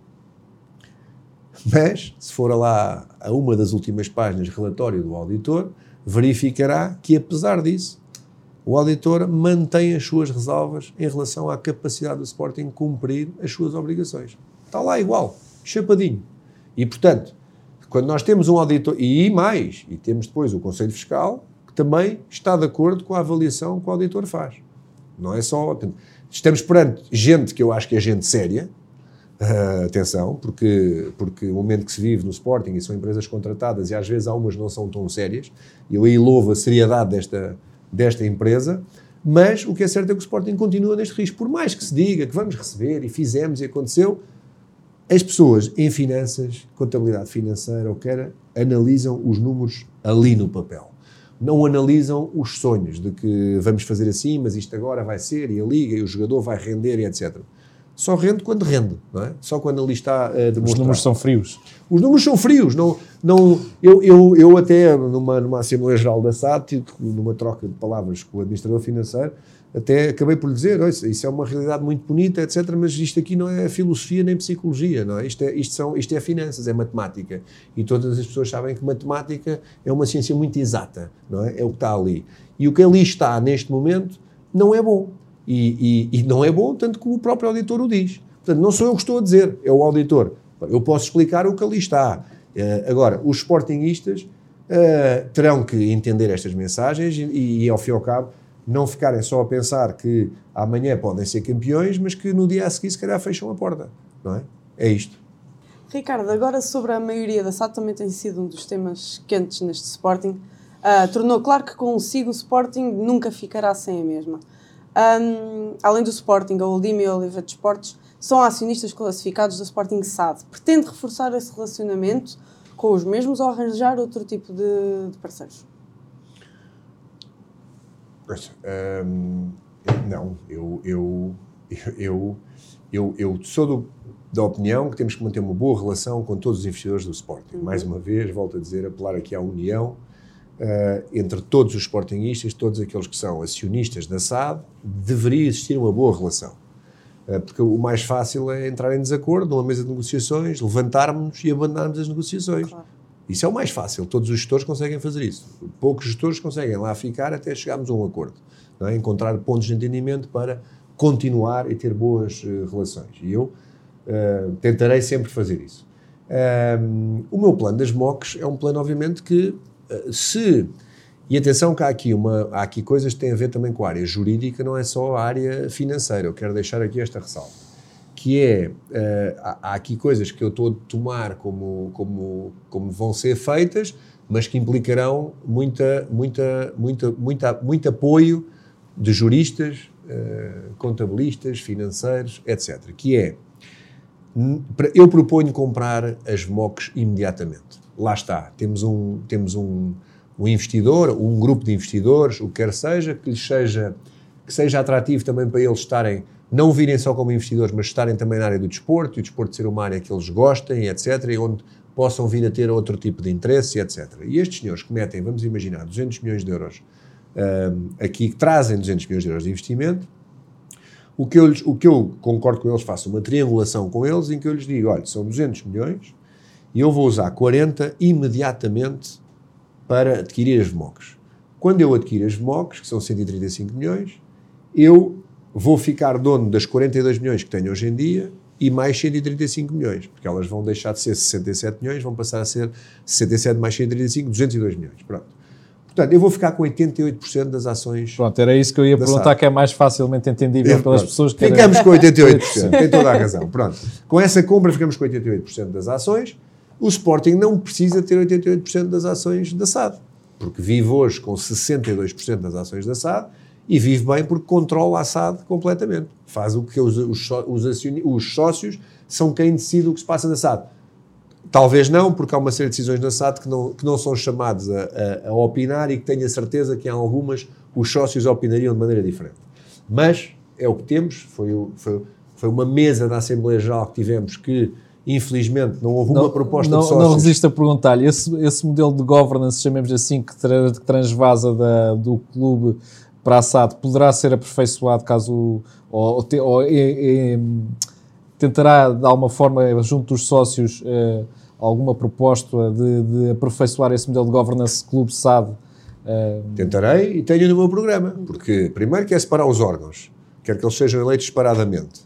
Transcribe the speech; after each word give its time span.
mas, 1.65 2.15
se 2.19 2.33
for 2.33 2.55
lá 2.55 3.07
a 3.21 3.33
uma 3.33 3.57
das 3.57 3.73
últimas 3.73 4.09
páginas 4.09 4.49
relatório 4.49 5.03
do 5.03 5.15
auditor, 5.15 5.71
verificará 6.05 6.99
que, 7.03 7.17
apesar 7.17 7.63
disso, 7.63 8.01
o 8.65 8.77
auditor 8.77 9.29
mantém 9.29 9.95
as 9.95 10.05
suas 10.05 10.31
ressalvas 10.31 10.93
em 10.99 11.09
relação 11.09 11.49
à 11.49 11.57
capacidade 11.57 12.19
do 12.19 12.25
Sporting 12.25 12.71
cumprir 12.71 13.29
as 13.41 13.53
suas 13.53 13.75
obrigações. 13.75 14.37
Está 14.65 14.81
lá 14.81 14.99
igual, 14.99 15.37
chapadinho. 15.63 16.23
E, 16.77 16.85
portanto, 16.85 17.35
quando 17.89 18.07
nós 18.07 18.23
temos 18.23 18.49
um 18.49 18.59
auditor, 18.59 18.97
e 18.99 19.31
mais, 19.31 19.87
e 19.89 19.97
temos 19.97 20.27
depois 20.27 20.53
o 20.53 20.59
Conselho 20.59 20.91
Fiscal, 20.91 21.45
também 21.75 22.21
está 22.29 22.57
de 22.57 22.65
acordo 22.65 23.05
com 23.05 23.15
a 23.15 23.21
avaliação 23.21 23.79
que 23.79 23.89
o 23.89 23.93
auditor 23.93 24.27
faz. 24.27 24.57
Não 25.19 25.35
é 25.35 25.43
só. 25.43 25.79
Estamos 26.31 26.61
perante 26.61 27.05
gente 27.13 27.55
que 27.55 27.63
eu 27.63 27.73
acho 27.73 27.89
que 27.89 27.95
é 27.95 28.01
gente 28.01 28.27
séria, 28.27 28.69
uh, 29.41 29.87
atenção, 29.87 30.35
porque, 30.37 31.13
porque 31.17 31.47
o 31.47 31.55
momento 31.55 31.85
que 31.85 31.93
se 31.93 32.01
vive 32.01 32.25
no 32.25 32.31
Sporting 32.31 32.75
e 32.75 32.81
são 32.81 32.95
empresas 32.95 33.27
contratadas 33.27 33.91
e 33.91 33.95
às 33.95 34.09
vezes 34.09 34.27
algumas 34.27 34.57
não 34.57 34.69
são 34.69 34.89
tão 34.89 35.09
sérias, 35.09 35.53
eu 35.91 36.05
aí 36.05 36.19
louvo 36.19 36.53
a 36.53 36.57
seriedade 36.57 37.11
desta, 37.11 37.57
desta 37.93 38.27
empresa, 38.27 38.83
mas 39.25 39.67
o 39.67 39.75
que 39.75 39.83
é 39.83 39.89
certo 39.89 40.11
é 40.11 40.15
que 40.15 40.21
o 40.21 40.23
Sporting 40.23 40.55
continua 40.57 40.95
neste 40.95 41.15
risco. 41.15 41.37
Por 41.37 41.49
mais 41.49 41.75
que 41.75 41.85
se 41.85 41.95
diga 41.95 42.27
que 42.27 42.35
vamos 42.35 42.55
receber 42.55 43.05
e 43.05 43.09
fizemos 43.09 43.61
e 43.61 43.65
aconteceu, 43.65 44.21
as 45.11 45.23
pessoas 45.23 45.73
em 45.77 45.91
finanças, 45.91 46.69
contabilidade 46.75 47.31
financeira 47.31 47.89
ou 47.89 47.97
quer, 47.97 48.33
analisam 48.57 49.21
os 49.25 49.39
números 49.39 49.87
ali 50.03 50.37
no 50.37 50.49
papel 50.49 50.91
não 51.41 51.65
analisam 51.67 52.31
os 52.35 52.59
sonhos 52.59 52.99
de 52.99 53.11
que 53.11 53.59
vamos 53.61 53.83
fazer 53.83 54.09
assim, 54.09 54.39
mas 54.39 54.57
isto 54.57 54.75
agora 54.75 55.05
vai 55.05 55.19
ser, 55.19 55.51
e 55.51 55.61
a 55.61 55.65
liga, 55.65 55.97
e 55.97 56.03
o 56.03 56.07
jogador 56.07 56.41
vai 56.41 56.57
render, 56.57 56.99
e 56.99 57.05
etc. 57.05 57.37
Só 57.97 58.15
rende 58.15 58.45
quando 58.45 58.63
rende, 58.63 58.97
não 59.11 59.23
é? 59.23 59.33
Só 59.41 59.59
quando 59.59 59.83
ali 59.83 59.95
está 59.95 60.27
a 60.27 60.31
demonstrar. 60.31 60.65
Os 60.65 60.79
números 60.79 61.03
são 61.03 61.15
frios. 61.15 61.59
Os 61.89 62.03
números 62.03 62.23
são 62.23 62.37
frios. 62.37 62.75
Não, 62.75 62.99
não, 63.25 63.59
eu, 63.83 64.03
eu, 64.03 64.37
eu 64.37 64.57
até, 64.59 64.95
numa, 64.95 65.41
numa 65.41 65.61
Assembleia 65.61 65.97
Geral 65.97 66.21
da 66.21 66.31
SAT, 66.31 66.73
numa 67.01 67.35
troca 67.35 67.67
de 67.67 67.73
palavras 67.73 68.23
com 68.23 68.37
o 68.37 68.41
administrador 68.43 68.81
financeiro, 68.81 69.33
até 69.75 70.11
acabei 70.11 70.37
por 70.37 70.49
lhe 70.49 70.55
dizer, 70.55 70.81
isso 70.89 71.27
é 71.27 71.29
uma 71.29 71.45
realidade 71.47 71.83
muito 71.83 72.07
bonita, 72.07 72.43
etc., 72.43 72.71
mas 72.77 72.93
isto 72.93 73.19
aqui 73.19 73.35
não 73.35 73.49
é 73.49 73.69
filosofia 73.69 74.23
nem 74.23 74.37
psicologia, 74.37 75.05
não 75.05 75.19
é? 75.19 75.27
Isto, 75.27 75.45
é, 75.45 75.55
isto, 75.55 75.75
são, 75.75 75.97
isto 75.97 76.15
é 76.15 76.21
finanças, 76.21 76.69
é 76.69 76.75
matemática. 76.75 77.43
E 77.75 77.83
todas 77.83 78.19
as 78.19 78.27
pessoas 78.27 78.49
sabem 78.51 78.75
que 78.75 78.85
matemática 78.85 79.61
é 79.85 79.93
uma 79.93 80.07
ciência 80.07 80.35
muito 80.35 80.59
exata, 80.59 81.11
não 81.29 81.45
é? 81.45 81.59
É 81.59 81.65
o 81.65 81.69
que 81.69 81.77
está 81.77 81.95
ali. 81.95 82.25
E 82.59 82.69
o 82.69 82.73
que 82.73 82.83
ali 82.83 83.03
está 83.03 83.41
neste 83.41 83.71
momento 83.71 84.19
não 84.53 84.75
é 84.75 84.83
bom. 84.83 85.11
E, 85.47 86.09
e, 86.13 86.21
e 86.21 86.23
não 86.25 86.45
é 86.45 86.51
bom, 86.51 86.75
tanto 86.75 86.99
como 86.99 87.15
o 87.15 87.19
próprio 87.19 87.49
auditor 87.49 87.81
o 87.81 87.89
diz. 87.89 88.21
Portanto, 88.45 88.63
não 88.63 88.71
sou 88.71 88.87
eu 88.89 88.93
que 88.95 89.01
estou 89.01 89.19
a 89.19 89.23
dizer, 89.23 89.59
é 89.65 89.71
o 89.71 89.83
auditor. 89.83 90.33
Eu 90.63 90.81
posso 90.81 91.05
explicar 91.07 91.47
o 91.47 91.55
que 91.55 91.63
ali 91.63 91.79
está. 91.79 92.25
Uh, 92.57 92.91
agora, 92.91 93.21
os 93.25 93.39
sportinguistas 93.39 94.23
uh, 94.23 95.29
terão 95.33 95.63
que 95.63 95.91
entender 95.91 96.31
estas 96.31 96.55
mensagens 96.55 97.17
e, 97.17 97.65
e, 97.65 97.69
ao 97.69 97.77
fim 97.77 97.91
e 97.91 97.95
ao 97.95 98.01
cabo, 98.01 98.31
não 98.67 98.87
ficarem 98.87 99.23
só 99.23 99.41
a 99.41 99.45
pensar 99.45 99.93
que 99.97 100.31
amanhã 100.55 100.97
podem 100.97 101.25
ser 101.25 101.41
campeões, 101.43 101.99
mas 101.99 102.15
que 102.15 102.33
no 102.33 102.49
dia 102.49 102.67
a 102.67 102.71
seguir 102.71 102.91
se 102.91 102.99
calhar 102.99 103.21
fecham 103.21 103.51
a 103.51 103.55
porta, 103.55 103.89
não 104.25 104.37
é? 104.37 104.43
É 104.77 104.89
isto. 104.89 105.17
Ricardo, 105.89 106.29
agora 106.31 106.61
sobre 106.61 106.93
a 106.93 107.01
maioria 107.01 107.45
da 107.45 107.53
SAD 107.53 107.75
também 107.75 107.95
tem 107.95 108.11
sido 108.11 108.43
um 108.43 108.47
dos 108.47 108.67
temas 108.67 109.23
quentes 109.27 109.61
neste 109.61 109.85
Sporting. 109.85 110.31
Uh, 110.31 111.13
tornou 111.13 111.41
claro 111.41 111.65
que 111.65 111.77
consigo 111.77 112.29
o 112.29 112.33
Sporting 112.33 112.91
nunca 112.93 113.31
ficará 113.31 113.75
sem 113.75 114.01
a 114.01 114.05
mesma. 114.05 114.41
Um, 114.97 115.75
além 115.83 116.03
do 116.03 116.09
Sporting, 116.09 116.59
a 116.59 116.67
Oldime 116.67 117.03
e 117.03 117.07
a 117.07 117.15
Oliva 117.15 117.43
de 117.43 117.51
Esportes 117.51 117.99
são 118.19 118.41
acionistas 118.41 118.95
classificados 118.95 119.59
do 119.59 119.63
Sporting 119.63 120.03
SAD. 120.03 120.45
Pretende 120.51 120.87
reforçar 120.87 121.35
esse 121.35 121.55
relacionamento 121.55 122.39
com 122.77 122.93
os 122.93 123.05
mesmos 123.05 123.39
ou 123.39 123.49
arranjar 123.49 123.99
outro 123.99 124.25
tipo 124.25 124.55
de, 124.55 125.11
de 125.11 125.19
parceiros? 125.19 125.67
Um, 129.05 129.51
não, 130.09 130.37
eu, 130.49 130.81
eu, 130.83 131.35
eu, 131.99 132.37
eu, 132.91 133.15
eu 133.19 133.39
sou 133.45 133.67
do, 133.67 133.89
da 134.33 134.43
opinião 134.43 134.89
que 134.91 134.97
temos 134.97 135.15
que 135.15 135.23
manter 135.23 135.41
uma 135.41 135.55
boa 135.55 135.79
relação 135.79 136.25
com 136.25 136.37
todos 136.37 136.61
os 136.61 136.67
investidores 136.67 137.05
do 137.05 137.13
Sporting. 137.13 137.57
Uhum. 137.59 137.63
Mais 137.63 137.83
uma 137.83 137.99
vez, 137.99 138.35
volto 138.35 138.57
a 138.57 138.61
dizer, 138.61 138.87
apelar 138.87 139.15
aqui 139.15 139.35
à 139.35 139.41
união 139.41 139.97
uh, 140.61 141.05
entre 141.13 141.41
todos 141.41 141.75
os 141.75 141.83
Sportingistas, 141.83 142.55
todos 142.55 142.81
aqueles 142.81 143.07
que 143.07 143.17
são 143.17 143.43
acionistas 143.43 144.07
da 144.07 144.19
SAD, 144.19 144.61
deveria 144.83 145.47
existir 145.47 145.79
uma 145.79 145.93
boa 145.93 146.17
relação. 146.17 146.55
Uh, 147.29 147.41
porque 147.41 147.63
o 147.63 147.77
mais 147.79 148.03
fácil 148.03 148.51
é 148.51 148.69
entrar 148.69 148.95
em 148.97 149.01
desacordo 149.01 149.55
numa 149.55 149.65
mesa 149.65 149.83
de 149.83 149.89
negociações, 149.89 150.61
levantarmos 150.61 151.43
e 151.45 151.51
abandonarmos 151.51 151.99
as 151.99 152.09
negociações. 152.09 152.69
Claro. 152.69 152.85
Isso 153.29 153.45
é 153.45 153.49
o 153.49 153.53
mais 153.53 153.71
fácil, 153.71 154.07
todos 154.07 154.31
os 154.31 154.37
gestores 154.39 154.65
conseguem 154.65 155.01
fazer 155.01 155.25
isso. 155.25 155.47
Poucos 155.81 156.07
gestores 156.07 156.39
conseguem 156.39 156.77
lá 156.77 156.95
ficar 156.95 157.33
até 157.33 157.55
chegarmos 157.55 157.91
a 157.91 157.93
um 157.93 158.05
acordo. 158.05 158.35
É? 158.81 158.95
Encontrar 158.95 159.37
pontos 159.39 159.67
de 159.67 159.75
entendimento 159.75 160.29
para 160.29 160.63
continuar 160.97 161.71
e 161.71 161.75
ter 161.75 161.93
boas 161.93 162.45
uh, 162.45 162.67
relações. 162.71 163.11
E 163.21 163.33
eu 163.33 163.53
uh, 164.07 164.53
tentarei 164.61 165.03
sempre 165.03 165.31
fazer 165.31 165.61
isso. 165.61 165.87
Um, 166.81 167.25
o 167.31 167.41
meu 167.41 167.53
plano 167.53 167.79
das 167.79 167.93
MOCs 167.93 168.37
é 168.41 168.47
um 168.47 168.57
plano, 168.57 168.81
obviamente, 168.81 169.23
que 169.23 169.55
se. 170.13 170.69
E 171.29 171.37
atenção 171.37 171.75
que 171.75 171.83
há 171.83 171.89
aqui, 171.89 172.15
uma, 172.15 172.49
há 172.53 172.63
aqui 172.63 172.83
coisas 172.83 173.13
que 173.13 173.19
têm 173.19 173.33
a 173.33 173.35
ver 173.37 173.49
também 173.49 173.73
com 173.73 173.85
a 173.85 173.89
área 173.89 174.07
jurídica, 174.07 174.63
não 174.63 174.77
é 174.77 174.85
só 174.85 175.17
a 175.17 175.25
área 175.25 175.69
financeira. 175.69 176.29
Eu 176.29 176.33
quero 176.33 176.55
deixar 176.55 176.81
aqui 176.81 177.01
esta 177.01 177.19
ressalva 177.19 177.67
que 178.17 178.41
é, 178.41 178.69
uh, 178.69 179.41
há, 179.41 179.59
há, 179.63 179.75
aqui 179.75 179.95
coisas 179.95 180.33
que 180.33 180.43
eu 180.43 180.49
estou 180.49 180.71
a 180.71 180.75
tomar 180.89 181.37
como, 181.37 181.91
como, 181.93 182.53
como 182.71 182.91
vão 182.91 183.13
ser 183.13 183.37
feitas, 183.37 183.95
mas 184.29 184.49
que 184.49 184.59
implicarão 184.59 185.35
muita, 185.45 186.09
muita, 186.11 186.75
muita, 186.77 187.13
muita, 187.13 187.61
muito 187.63 187.89
apoio 187.89 188.47
de 188.97 189.13
juristas, 189.13 189.91
uh, 190.07 190.75
contabilistas, 190.79 191.61
financeiros, 191.61 192.43
etc. 192.47 192.91
Que 192.97 193.17
é, 193.17 193.37
eu 194.95 195.07
proponho 195.07 195.53
comprar 195.53 196.17
as 196.27 196.47
MOCs 196.47 196.91
imediatamente. 196.97 197.86
Lá 197.99 198.15
está, 198.15 198.53
temos 198.57 198.83
um, 198.83 199.19
temos 199.27 199.55
um, 199.55 199.95
um 200.39 200.47
investidor, 200.47 201.11
um 201.11 201.39
grupo 201.41 201.65
de 201.65 201.73
investidores, 201.73 202.41
o 202.41 202.49
que 202.49 202.63
quer 202.63 202.73
seja, 202.73 203.15
que 203.15 203.31
lhes 203.31 203.47
seja, 203.47 203.97
que 204.47 204.53
seja 204.53 204.81
atrativo 204.81 205.25
também 205.25 205.49
para 205.49 205.61
eles 205.61 205.79
estarem 205.79 206.25
não 206.51 206.73
virem 206.73 206.97
só 206.97 207.13
como 207.13 207.33
investidores, 207.33 207.75
mas 207.75 207.87
estarem 207.87 208.15
também 208.17 208.39
na 208.39 208.47
área 208.47 208.59
do 208.59 208.69
desporto, 208.69 209.19
e 209.19 209.21
o 209.21 209.23
desporto 209.23 209.57
ser 209.57 209.67
uma 209.67 209.85
área 209.85 210.01
que 210.01 210.13
eles 210.13 210.29
gostem, 210.29 210.87
etc., 210.87 211.25
e 211.29 211.39
onde 211.39 211.65
possam 211.95 212.29
vir 212.29 212.47
a 212.47 212.51
ter 212.51 212.71
outro 212.71 212.97
tipo 212.97 213.23
de 213.23 213.31
interesse, 213.31 213.81
etc. 213.81 214.19
E 214.25 214.39
estes 214.39 214.61
senhores 214.61 214.83
que 214.83 214.93
metem, 214.93 215.23
vamos 215.23 215.43
imaginar, 215.43 215.85
200 215.85 216.21
milhões 216.21 216.45
de 216.45 216.51
euros 216.51 216.83
um, 217.35 217.89
aqui, 217.99 218.29
que 218.29 218.37
trazem 218.37 218.79
200 218.79 219.07
milhões 219.07 219.23
de 219.23 219.29
euros 219.29 219.45
de 219.45 219.51
investimento, 219.51 220.07
o 221.17 221.27
que, 221.27 221.39
eu 221.39 221.53
o 221.65 221.75
que 221.75 221.87
eu 221.87 222.15
concordo 222.21 222.61
com 222.61 222.69
eles, 222.69 222.83
faço 222.83 223.09
uma 223.09 223.23
triangulação 223.23 223.89
com 223.89 224.05
eles, 224.05 224.31
em 224.31 224.39
que 224.39 224.47
eu 224.47 224.53
lhes 224.53 224.67
digo, 224.67 224.89
olha, 224.89 225.07
são 225.07 225.25
200 225.25 225.65
milhões, 225.65 226.15
e 226.77 226.81
eu 226.81 226.93
vou 226.93 227.07
usar 227.07 227.31
40 227.31 227.95
imediatamente 227.99 229.19
para 229.89 230.19
adquirir 230.19 230.61
as 230.61 230.69
VMOCs. 230.69 231.17
Quando 231.59 231.81
eu 231.81 231.95
adquiro 231.95 232.27
as 232.27 232.35
VMOCs, 232.35 232.81
que 232.81 232.87
são 232.87 233.01
135 233.01 233.73
milhões, 233.73 234.21
eu 234.75 235.17
vou 235.55 235.79
ficar 235.79 236.19
dono 236.19 236.51
das 236.51 236.67
42 236.67 237.19
milhões 237.19 237.43
que 237.43 237.49
tenho 237.49 237.73
hoje 237.73 237.89
em 237.89 237.95
dia 237.95 238.31
e 238.61 238.71
mais 238.71 239.01
135 239.01 239.73
milhões, 239.73 240.07
porque 240.07 240.29
elas 240.29 240.47
vão 240.49 240.63
deixar 240.63 240.93
de 240.93 241.01
ser 241.01 241.15
67 241.15 241.79
milhões, 241.81 242.03
vão 242.03 242.15
passar 242.15 242.43
a 242.43 242.45
ser 242.45 242.71
67 243.07 243.59
mais 243.59 243.75
135, 243.75 244.29
202 244.29 244.77
milhões. 244.77 245.03
Pronto. 245.07 245.25
Portanto, 245.87 246.13
eu 246.13 246.21
vou 246.21 246.31
ficar 246.31 246.53
com 246.53 246.63
88% 246.63 247.45
das 247.45 247.67
ações. 247.67 248.15
Pronto, 248.15 248.39
era 248.39 248.55
isso 248.55 248.75
que 248.75 248.81
eu 248.81 248.85
ia 248.85 248.99
perguntar, 248.99 249.25
SAD. 249.31 249.39
que 249.39 249.47
é 249.47 249.51
mais 249.51 249.73
facilmente 249.73 250.29
entendível 250.29 250.83
pelas 250.83 251.01
pronto. 251.01 251.11
pessoas 251.11 251.33
que 251.33 251.47
Ficamos 251.47 251.81
com 251.81 251.89
88%, 251.97 252.69
tem 252.71 252.91
toda 252.91 253.11
a 253.13 253.17
razão. 253.17 253.49
Pronto. 253.49 253.79
Com 254.07 254.21
essa 254.21 254.43
compra, 254.43 254.71
ficamos 254.71 254.95
com 254.99 255.07
88% 255.07 255.71
das 255.71 255.89
ações. 255.89 256.37
O 256.79 256.89
Sporting 256.89 257.35
não 257.35 257.59
precisa 257.59 258.03
ter 258.03 258.19
88% 258.27 258.85
das 258.85 259.05
ações 259.05 259.53
da 259.53 259.67
SAD, 259.67 259.99
porque 260.39 260.61
vive 260.61 260.89
hoje 260.89 261.21
com 261.21 261.33
62% 261.35 262.37
das 262.37 262.55
ações 262.55 262.85
da 262.85 262.95
SAD 262.95 263.29
e 263.69 263.79
vive 263.79 264.05
bem 264.05 264.25
porque 264.25 264.45
controla 264.47 265.01
a 265.01 265.05
SAD 265.05 265.45
completamente. 265.45 266.09
Faz 266.27 266.55
o 266.55 266.63
que 266.63 266.81
os, 266.81 266.97
os, 266.97 267.31
os, 267.47 267.85
os 268.05 268.35
sócios 268.35 268.79
são 269.09 269.33
quem 269.33 269.53
decide 269.53 269.89
o 269.89 269.95
que 269.95 270.01
se 270.01 270.07
passa 270.07 270.29
na 270.29 270.37
SAD. 270.37 270.65
Talvez 271.51 271.89
não, 271.89 272.13
porque 272.13 272.35
há 272.35 272.39
uma 272.39 272.51
série 272.51 272.69
de 272.69 272.77
decisões 272.77 273.01
na 273.01 273.11
SAD 273.11 273.41
que 273.41 273.49
não, 273.49 273.73
que 273.73 273.85
não 273.85 273.97
são 273.97 274.15
chamados 274.15 274.69
a, 274.69 274.83
a, 275.25 275.29
a, 275.29 275.33
opinar 275.33 275.91
e 275.91 275.97
que 275.97 276.05
tenho 276.05 276.25
a 276.27 276.29
certeza 276.29 276.77
que 276.77 276.89
em 276.89 276.91
algumas 276.91 277.49
os 277.75 277.91
sócios 277.91 278.27
opinariam 278.27 278.75
de 278.75 278.81
maneira 278.81 279.03
diferente. 279.03 279.37
Mas 279.89 280.31
é 280.59 280.69
o 280.69 280.75
que 280.75 280.83
temos, 280.83 281.27
foi, 281.31 281.51
foi, 281.77 282.03
foi 282.35 282.49
uma 282.49 282.65
mesa 282.65 283.09
da 283.09 283.19
Assembleia 283.19 283.61
Geral 283.61 283.87
que 283.87 283.95
tivemos 283.95 284.37
que, 284.37 284.73
infelizmente, 285.07 285.79
não 285.81 285.93
houve 285.93 286.13
não, 286.13 286.23
uma 286.23 286.31
proposta 286.31 286.71
não, 286.71 286.81
de 286.81 286.87
sócios. 286.87 287.05
Não 287.05 287.15
resisto 287.15 287.47
a 287.47 287.51
perguntar-lhe, 287.51 288.07
esse, 288.07 288.35
esse 288.45 288.67
modelo 288.67 288.93
de 288.93 289.03
governance, 289.03 289.63
chamemos 289.63 289.93
assim, 289.93 290.21
que, 290.21 290.35
tra, 290.37 290.73
que 290.73 290.81
transvasa 290.81 291.55
da, 291.55 291.95
do 291.95 292.21
clube 292.33 292.77
para 293.23 293.39
a 293.39 293.43
SAD 293.43 293.77
poderá 293.77 294.13
ser 294.13 294.35
aperfeiçoado 294.35 295.05
caso 295.05 295.63
ou, 295.91 296.19
ou, 296.19 296.29
ou 296.41 296.63
é, 296.63 296.69
é, 296.69 297.39
tentará 298.39 298.91
de 298.91 299.05
alguma 299.07 299.29
forma 299.29 299.83
junto 299.83 300.15
dos 300.15 300.27
sócios 300.27 300.83
é, 300.85 301.25
alguma 301.59 301.95
proposta 301.95 302.71
de, 302.71 303.03
de, 303.03 303.31
aperfeiçoar 303.31 303.93
esse 303.93 304.09
modelo 304.09 304.27
de 304.27 304.33
governance 304.33 304.85
clube 304.85 305.13
SAD? 305.13 305.51
Eh, 306.07 306.41
Tentarei 306.55 307.19
e 307.19 307.23
tenho 307.23 307.49
no 307.49 307.57
meu 307.57 307.69
programa, 307.69 308.15
porque 308.27 308.71
primeiro 308.73 309.07
quer 309.07 309.21
separar 309.21 309.47
os 309.47 309.61
órgãos, 309.61 310.11
quer 310.45 310.57
que 310.57 310.65
eles 310.65 310.77
sejam 310.77 311.01
eleitos 311.01 311.27
separadamente, 311.27 312.03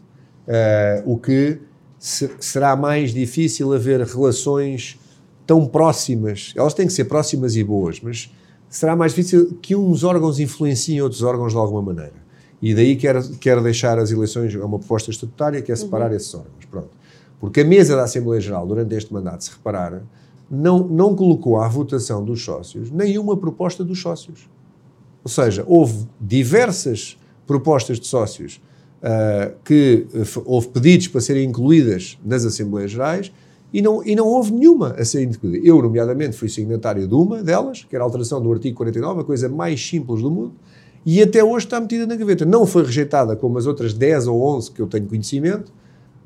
uh, 0.47 1.03
o 1.05 1.17
que 1.17 1.59
será 2.01 2.75
mais 2.75 3.13
difícil 3.13 3.71
haver 3.73 4.01
relações 4.01 4.99
tão 5.45 5.67
próximas, 5.67 6.51
elas 6.57 6.73
têm 6.73 6.87
que 6.87 6.93
ser 6.93 7.05
próximas 7.05 7.55
e 7.55 7.63
boas, 7.63 8.01
mas 8.01 8.31
será 8.67 8.95
mais 8.95 9.11
difícil 9.13 9.57
que 9.61 9.75
uns 9.75 10.03
órgãos 10.03 10.39
influenciem 10.39 10.99
outros 11.01 11.21
órgãos 11.21 11.51
de 11.51 11.59
alguma 11.59 11.81
maneira. 11.81 12.15
E 12.59 12.73
daí 12.73 12.95
quero, 12.95 13.21
quero 13.37 13.61
deixar 13.61 13.99
as 13.99 14.11
eleições, 14.11 14.55
é 14.55 14.57
uma 14.63 14.79
proposta 14.79 15.11
estatutária, 15.11 15.61
que 15.61 15.71
é 15.71 15.75
separar 15.75 16.09
uhum. 16.09 16.15
esses 16.15 16.33
órgãos. 16.33 16.65
Pronto. 16.69 16.89
Porque 17.39 17.61
a 17.61 17.65
mesa 17.65 17.95
da 17.95 18.03
Assembleia 18.03 18.41
Geral, 18.41 18.65
durante 18.65 18.95
este 18.95 19.13
mandato, 19.13 19.43
se 19.43 19.51
reparar, 19.51 20.01
não, 20.49 20.79
não 20.87 21.15
colocou 21.15 21.59
à 21.59 21.67
votação 21.67 22.23
dos 22.23 22.43
sócios 22.43 22.89
nenhuma 22.89 23.37
proposta 23.37 23.83
dos 23.83 24.01
sócios. 24.01 24.49
Ou 25.23 25.29
seja, 25.29 25.63
houve 25.67 26.07
diversas 26.19 27.17
propostas 27.45 27.99
de 27.99 28.07
sócios 28.07 28.61
uh, 29.01 29.53
que 29.63 30.07
uh, 30.13 30.43
houve 30.45 30.69
pedidos 30.69 31.07
para 31.07 31.21
serem 31.21 31.47
incluídas 31.47 32.17
nas 32.23 32.45
Assembleias 32.45 32.91
Gerais 32.91 33.31
e 33.73 33.81
não, 33.81 34.03
e 34.05 34.15
não 34.15 34.27
houve 34.27 34.51
nenhuma 34.51 34.89
a 34.97 35.05
ser 35.05 35.23
incluída. 35.23 35.65
Eu, 35.65 35.81
nomeadamente, 35.81 36.35
fui 36.35 36.49
signatário 36.49 37.07
de 37.07 37.13
uma 37.13 37.41
delas, 37.41 37.85
que 37.85 37.95
era 37.95 38.03
a 38.03 38.05
alteração 38.05 38.41
do 38.41 38.51
artigo 38.51 38.75
49, 38.75 39.21
a 39.21 39.23
coisa 39.23 39.47
mais 39.47 39.85
simples 39.85 40.21
do 40.21 40.29
mundo, 40.29 40.53
e 41.05 41.21
até 41.21 41.43
hoje 41.43 41.65
está 41.65 41.79
metida 41.79 42.05
na 42.05 42.15
gaveta. 42.15 42.45
Não 42.45 42.65
foi 42.65 42.83
rejeitada 42.83 43.35
como 43.35 43.57
as 43.57 43.65
outras 43.65 43.93
10 43.93 44.27
ou 44.27 44.41
11 44.57 44.71
que 44.71 44.81
eu 44.81 44.87
tenho 44.87 45.07
conhecimento, 45.07 45.71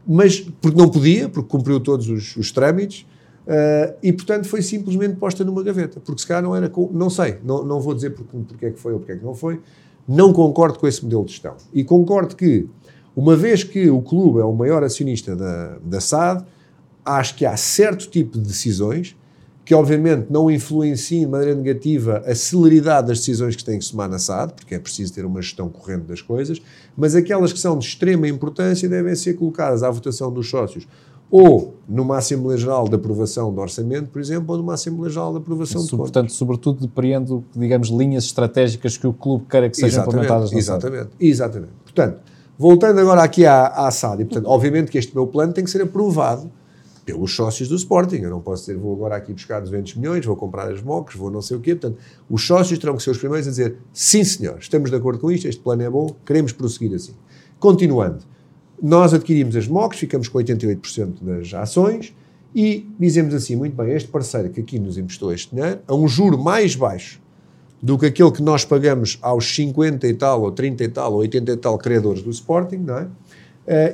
mas 0.05 0.39
porque 0.39 0.78
não 0.78 0.89
podia, 0.89 1.30
porque 1.30 1.47
cumpriu 1.47 1.80
todos 1.80 2.09
os, 2.09 2.36
os 2.36 2.51
trâmites, 2.51 3.05
uh, 3.47 3.95
e 4.01 4.11
portanto 4.11 4.47
foi 4.47 4.61
simplesmente 4.61 5.15
posta 5.15 5.43
numa 5.43 5.63
gaveta. 5.63 5.99
Porque 5.99 6.21
se 6.21 6.28
calhar 6.28 6.43
não 6.43 6.55
era. 6.55 6.71
Não 6.91 7.09
sei, 7.09 7.38
não, 7.43 7.63
não 7.63 7.80
vou 7.80 7.93
dizer 7.93 8.11
porque, 8.11 8.38
porque 8.47 8.65
é 8.65 8.71
que 8.71 8.80
foi 8.80 8.93
ou 8.93 8.99
porque 8.99 9.13
é 9.13 9.15
que 9.17 9.23
não 9.23 9.36
foi. 9.36 9.61
Não 10.08 10.32
concordo 10.32 10.80
com 10.80 10.88
esse 10.88 11.03
modelo 11.03 11.26
de 11.26 11.32
gestão. 11.32 11.56
E 11.74 11.84
concordo 11.84 12.36
que, 12.36 12.68
uma 13.16 13.36
vez 13.36 13.64
que 13.64 13.89
o 13.89 14.01
clube 14.01 14.39
é 14.39 14.43
o 14.43 14.53
maior 14.53 14.84
acionista 14.84 15.36
da, 15.36 15.78
da 15.84 15.99
SAD, 15.99 16.45
acho 17.03 17.36
que 17.36 17.45
há 17.45 17.56
certo 17.58 18.10
tipo 18.10 18.38
de 18.38 18.47
decisões 18.47 19.16
que 19.66 19.74
obviamente 19.74 20.28
não 20.30 20.49
influenciem 20.49 21.22
de 21.22 21.28
maneira 21.28 21.56
negativa 21.56 22.22
a 22.28 22.36
celeridade 22.36 23.08
das 23.08 23.18
decisões 23.18 23.56
que 23.56 23.64
têm 23.64 23.80
que 23.80 23.89
tomar 23.89 24.08
na 24.08 24.20
SAD, 24.20 24.53
porque 24.53 24.76
é 24.76 24.80
preciso 24.80 25.12
ter 25.12 25.26
uma 25.26 25.41
gestão 25.41 25.68
corrente 25.70 26.03
das 26.03 26.22
coisas, 26.22 26.62
mas 26.95 27.16
aquelas 27.16 27.51
que 27.51 27.58
são 27.58 27.78
de 27.78 27.84
extrema 27.84 28.28
importância 28.28 28.88
devem 28.88 29.16
ser 29.16 29.34
colocadas 29.34 29.82
à 29.82 29.89
votação 29.89 30.32
dos 30.32 30.47
sócios 30.47 30.88
ou 31.30 31.76
numa 31.88 32.17
Assembleia 32.17 32.57
Geral 32.57 32.88
de 32.88 32.95
aprovação 32.95 33.53
do 33.53 33.61
orçamento, 33.61 34.09
por 34.09 34.19
exemplo, 34.19 34.53
ou 34.53 34.57
numa 34.57 34.73
Assembleia 34.73 35.11
Geral 35.11 35.32
de 35.34 35.38
aprovação 35.39 35.84
de 35.84 35.89
contas. 35.89 36.11
Portanto, 36.11 36.32
sobretudo 36.32 36.82
depreendo, 36.82 37.43
digamos, 37.55 37.89
linhas 37.89 38.26
estratégicas 38.26 38.97
que 38.97 39.05
o 39.05 39.13
clube 39.13 39.45
queira 39.49 39.69
que 39.69 39.76
sejam 39.76 40.01
Exatamente, 40.01 40.15
implementadas 40.15 40.51
na 40.51 40.57
Exatamente, 40.57 41.03
SAD. 41.03 41.15
exatamente. 41.19 41.73
Portanto, 41.84 42.19
voltando 42.57 42.99
agora 42.99 43.23
aqui 43.23 43.45
à, 43.45 43.67
à 43.67 43.91
SAD, 43.91 44.21
e, 44.21 44.26
portanto, 44.26 44.47
obviamente 44.47 44.91
que 44.91 44.97
este 44.97 45.13
meu 45.13 45.28
plano 45.28 45.53
tem 45.53 45.63
que 45.63 45.69
ser 45.69 45.82
aprovado 45.82 46.49
pelos 47.05 47.36
sócios 47.36 47.69
do 47.69 47.76
Sporting. 47.76 48.17
Eu 48.17 48.32
não 48.32 48.41
posso 48.41 48.65
dizer, 48.65 48.78
vou 48.78 48.93
agora 48.93 49.15
aqui 49.15 49.32
buscar 49.32 49.59
200 49.59 49.95
milhões, 49.95 50.26
vou 50.26 50.36
comprar 50.36 50.71
as 50.71 50.82
MOCs, 50.82 51.15
vou 51.15 51.30
não 51.30 51.41
sei 51.41 51.55
o 51.55 51.59
quê. 51.59 51.76
Portanto, 51.76 51.99
os 52.28 52.45
sócios 52.45 52.80
terão 52.80 52.97
que 52.97 53.03
ser 53.03 53.11
os 53.11 53.17
primeiros 53.19 53.47
a 53.47 53.51
dizer, 53.51 53.78
sim 53.93 54.23
senhor, 54.23 54.57
estamos 54.59 54.89
de 54.89 54.95
acordo 54.95 55.19
com 55.19 55.32
isto, 55.32 55.47
este 55.47 55.61
plano 55.61 55.84
é 55.84 55.89
bom, 55.89 56.15
queremos 56.26 56.51
prosseguir 56.51 56.95
assim. 56.95 57.13
Continuando, 57.59 58.23
nós 58.82 59.13
adquirimos 59.13 59.55
as 59.55 59.67
MOCs, 59.67 59.99
ficamos 59.99 60.28
com 60.28 60.38
88% 60.39 61.15
das 61.21 61.53
ações 61.53 62.13
e 62.53 62.88
dizemos 62.99 63.34
assim, 63.34 63.55
muito 63.55 63.76
bem, 63.76 63.91
este 63.91 64.07
parceiro 64.07 64.49
que 64.49 64.61
aqui 64.61 64.80
nos 64.80 64.97
emprestou 64.97 65.34
este 65.34 65.53
dinheiro, 65.53 65.80
a 65.88 65.93
um 65.93 66.07
juro 66.07 66.38
mais 66.38 66.76
baixo 66.76 67.21
do 67.82 67.97
que 67.97 68.05
aquele 68.05 68.32
que 68.32 68.41
nós 68.41 68.63
pagamos 68.65 69.17
aos 69.21 69.45
50 69.53 70.07
e 70.07 70.13
tal, 70.13 70.41
ou 70.41 70.51
30 70.51 70.84
e 70.84 70.88
tal, 70.88 71.13
ou 71.13 71.19
80 71.19 71.51
e 71.51 71.57
tal 71.57 71.78
credores 71.78 72.21
do 72.21 72.30
Sporting, 72.30 72.78
não 72.78 72.97
é? 72.97 73.03
Uh, 73.03 73.09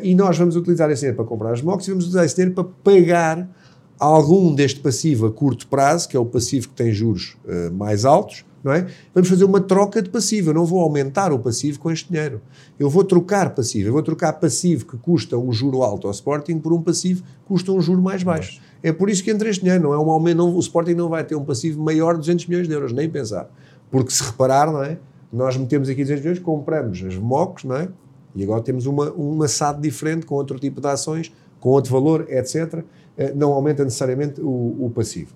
e 0.04 0.16
nós 0.16 0.38
vamos 0.38 0.56
utilizar 0.56 0.90
esse 0.92 1.02
dinheiro 1.02 1.16
para 1.16 1.26
comprar 1.26 1.52
as 1.52 1.62
MOCs 1.62 1.88
e 1.88 1.92
vamos 1.92 2.06
utilizar 2.06 2.26
esse 2.26 2.36
dinheiro 2.36 2.54
para 2.54 2.64
pagar 2.64 3.50
algum 3.98 4.54
deste 4.54 4.80
passivo 4.80 5.28
a 5.28 5.32
curto 5.32 5.68
prazo, 5.68 6.08
que 6.08 6.16
é 6.16 6.20
o 6.20 6.26
passivo 6.26 6.70
que 6.70 6.76
tem 6.76 6.92
juros 6.92 7.38
uh, 7.46 7.74
mais 7.74 8.06
altos, 8.06 8.46
não 8.64 8.72
é? 8.72 8.88
Vamos 9.14 9.30
fazer 9.30 9.44
uma 9.44 9.60
troca 9.60 10.02
de 10.02 10.10
passivo. 10.10 10.50
Eu 10.50 10.54
não 10.54 10.66
vou 10.66 10.80
aumentar 10.82 11.32
o 11.32 11.40
passivo 11.40 11.80
com 11.80 11.92
este 11.92 12.12
dinheiro. 12.12 12.42
Eu 12.80 12.90
vou 12.90 13.04
trocar 13.04 13.56
passivo. 13.56 13.90
Eu 13.90 13.94
vou 13.94 14.04
trocar 14.04 14.34
passivo 14.34 14.86
que 14.86 14.98
custa 14.98 15.38
um 15.38 15.52
juro 15.52 15.82
alto 15.84 16.08
ao 16.08 16.12
Sporting 16.12 16.60
por 16.60 16.74
um 16.74 16.82
passivo 16.82 17.24
que 17.24 17.46
custa 17.48 17.72
um 17.72 17.82
juro 17.82 18.02
mais 18.02 18.24
baixo. 18.24 18.62
É 18.84 18.92
por 18.92 19.10
isso 19.10 19.24
que 19.24 19.32
entra 19.32 19.50
este 19.50 19.64
dinheiro. 19.64 19.84
Não 19.84 19.94
é 19.94 20.00
um 20.00 20.10
aumento, 20.10 20.38
não, 20.38 20.56
o 20.56 20.60
Sporting 20.60 20.94
não 20.94 21.10
vai 21.10 21.24
ter 21.24 21.36
um 21.36 21.44
passivo 21.46 21.82
maior 21.82 22.14
de 22.14 22.20
200 22.20 22.48
milhões 22.48 22.68
de 22.68 22.74
euros, 22.74 22.92
nem 22.94 23.10
pensar. 23.10 23.50
Porque 23.90 24.12
se 24.12 24.24
reparar, 24.24 24.72
não 24.72 24.84
é? 24.84 24.98
Nós 25.32 25.56
metemos 25.58 25.90
aqui 25.90 26.02
200 26.02 26.24
milhões, 26.24 26.40
compramos 26.40 27.04
as 27.04 27.16
MOCs, 27.16 27.64
não 27.64 27.76
é? 27.76 27.90
E 28.36 28.44
agora 28.44 28.62
temos 28.62 28.86
uma, 28.86 29.12
uma 29.12 29.48
SAD 29.48 29.82
diferente, 29.82 30.26
com 30.26 30.36
outro 30.36 30.58
tipo 30.60 30.80
de 30.80 30.88
ações, 30.88 31.32
com 31.60 31.70
outro 31.70 31.92
valor, 31.92 32.26
etc. 32.30 32.84
Eh, 33.18 33.34
não 33.36 33.54
aumenta 33.54 33.84
necessariamente 33.84 34.42
o, 34.42 34.86
o 34.86 34.92
passivo. 34.94 35.34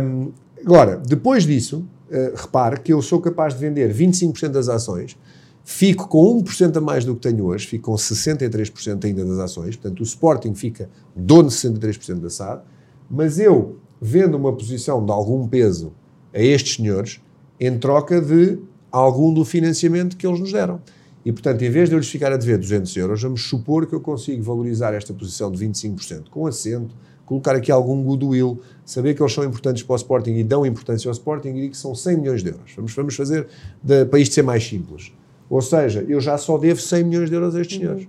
Um, 0.00 0.32
agora, 0.64 0.96
depois 0.96 1.44
disso, 1.44 1.86
uh, 2.10 2.36
repare 2.36 2.80
que 2.80 2.92
eu 2.92 3.00
sou 3.02 3.20
capaz 3.20 3.54
de 3.54 3.60
vender 3.60 3.92
25% 3.92 4.48
das 4.48 4.68
ações, 4.68 5.16
fico 5.64 6.08
com 6.08 6.42
1% 6.42 6.76
a 6.76 6.80
mais 6.80 7.04
do 7.04 7.14
que 7.14 7.28
tenho 7.28 7.44
hoje, 7.44 7.66
fico 7.66 7.90
com 7.90 7.96
63% 7.96 9.04
ainda 9.04 9.24
das 9.24 9.38
ações, 9.38 9.76
portanto 9.76 10.00
o 10.00 10.02
Sporting 10.02 10.54
fica 10.54 10.88
dono 11.14 11.48
de 11.48 11.54
63% 11.54 12.20
da 12.20 12.30
SAD, 12.30 12.62
mas 13.10 13.38
eu 13.38 13.76
vendo 14.00 14.36
uma 14.36 14.52
posição 14.52 15.04
de 15.04 15.10
algum 15.10 15.46
peso 15.48 15.92
a 16.32 16.40
estes 16.40 16.76
senhores 16.76 17.20
em 17.58 17.78
troca 17.78 18.20
de 18.20 18.58
algum 18.90 19.32
do 19.32 19.44
financiamento 19.44 20.16
que 20.16 20.26
eles 20.26 20.40
nos 20.40 20.52
deram. 20.52 20.80
E, 21.24 21.32
portanto, 21.32 21.60
em 21.62 21.70
vez 21.70 21.88
de 21.88 21.94
eu 21.96 21.98
lhes 21.98 22.08
ficar 22.08 22.32
a 22.32 22.36
dever 22.36 22.56
200 22.56 22.96
euros, 22.96 23.20
vamos 23.20 23.48
supor 23.48 23.86
que 23.86 23.94
eu 23.94 24.00
consigo 24.00 24.42
valorizar 24.42 24.94
esta 24.94 25.12
posição 25.12 25.50
de 25.50 25.58
25%, 25.66 26.28
com 26.30 26.46
assento, 26.46 26.94
colocar 27.26 27.54
aqui 27.54 27.70
algum 27.70 28.02
goodwill, 28.02 28.60
saber 28.84 29.14
que 29.14 29.22
eles 29.22 29.34
são 29.34 29.44
importantes 29.44 29.82
para 29.82 29.92
o 29.92 29.96
Sporting 29.96 30.30
e 30.30 30.44
dão 30.44 30.64
importância 30.64 31.08
ao 31.08 31.12
Sporting 31.12 31.48
e 31.48 31.68
que 31.68 31.76
são 31.76 31.94
100 31.94 32.16
milhões 32.16 32.42
de 32.42 32.50
euros. 32.50 32.72
Vamos, 32.74 32.94
vamos 32.94 33.14
fazer 33.14 33.48
de, 33.82 34.06
para 34.06 34.18
isto 34.20 34.34
ser 34.34 34.42
mais 34.42 34.66
simples. 34.66 35.12
Ou 35.50 35.60
seja, 35.60 36.04
eu 36.08 36.20
já 36.20 36.38
só 36.38 36.56
devo 36.56 36.80
100 36.80 37.04
milhões 37.04 37.28
de 37.28 37.34
euros 37.34 37.54
a 37.54 37.60
estes 37.60 37.78
senhores. 37.78 38.08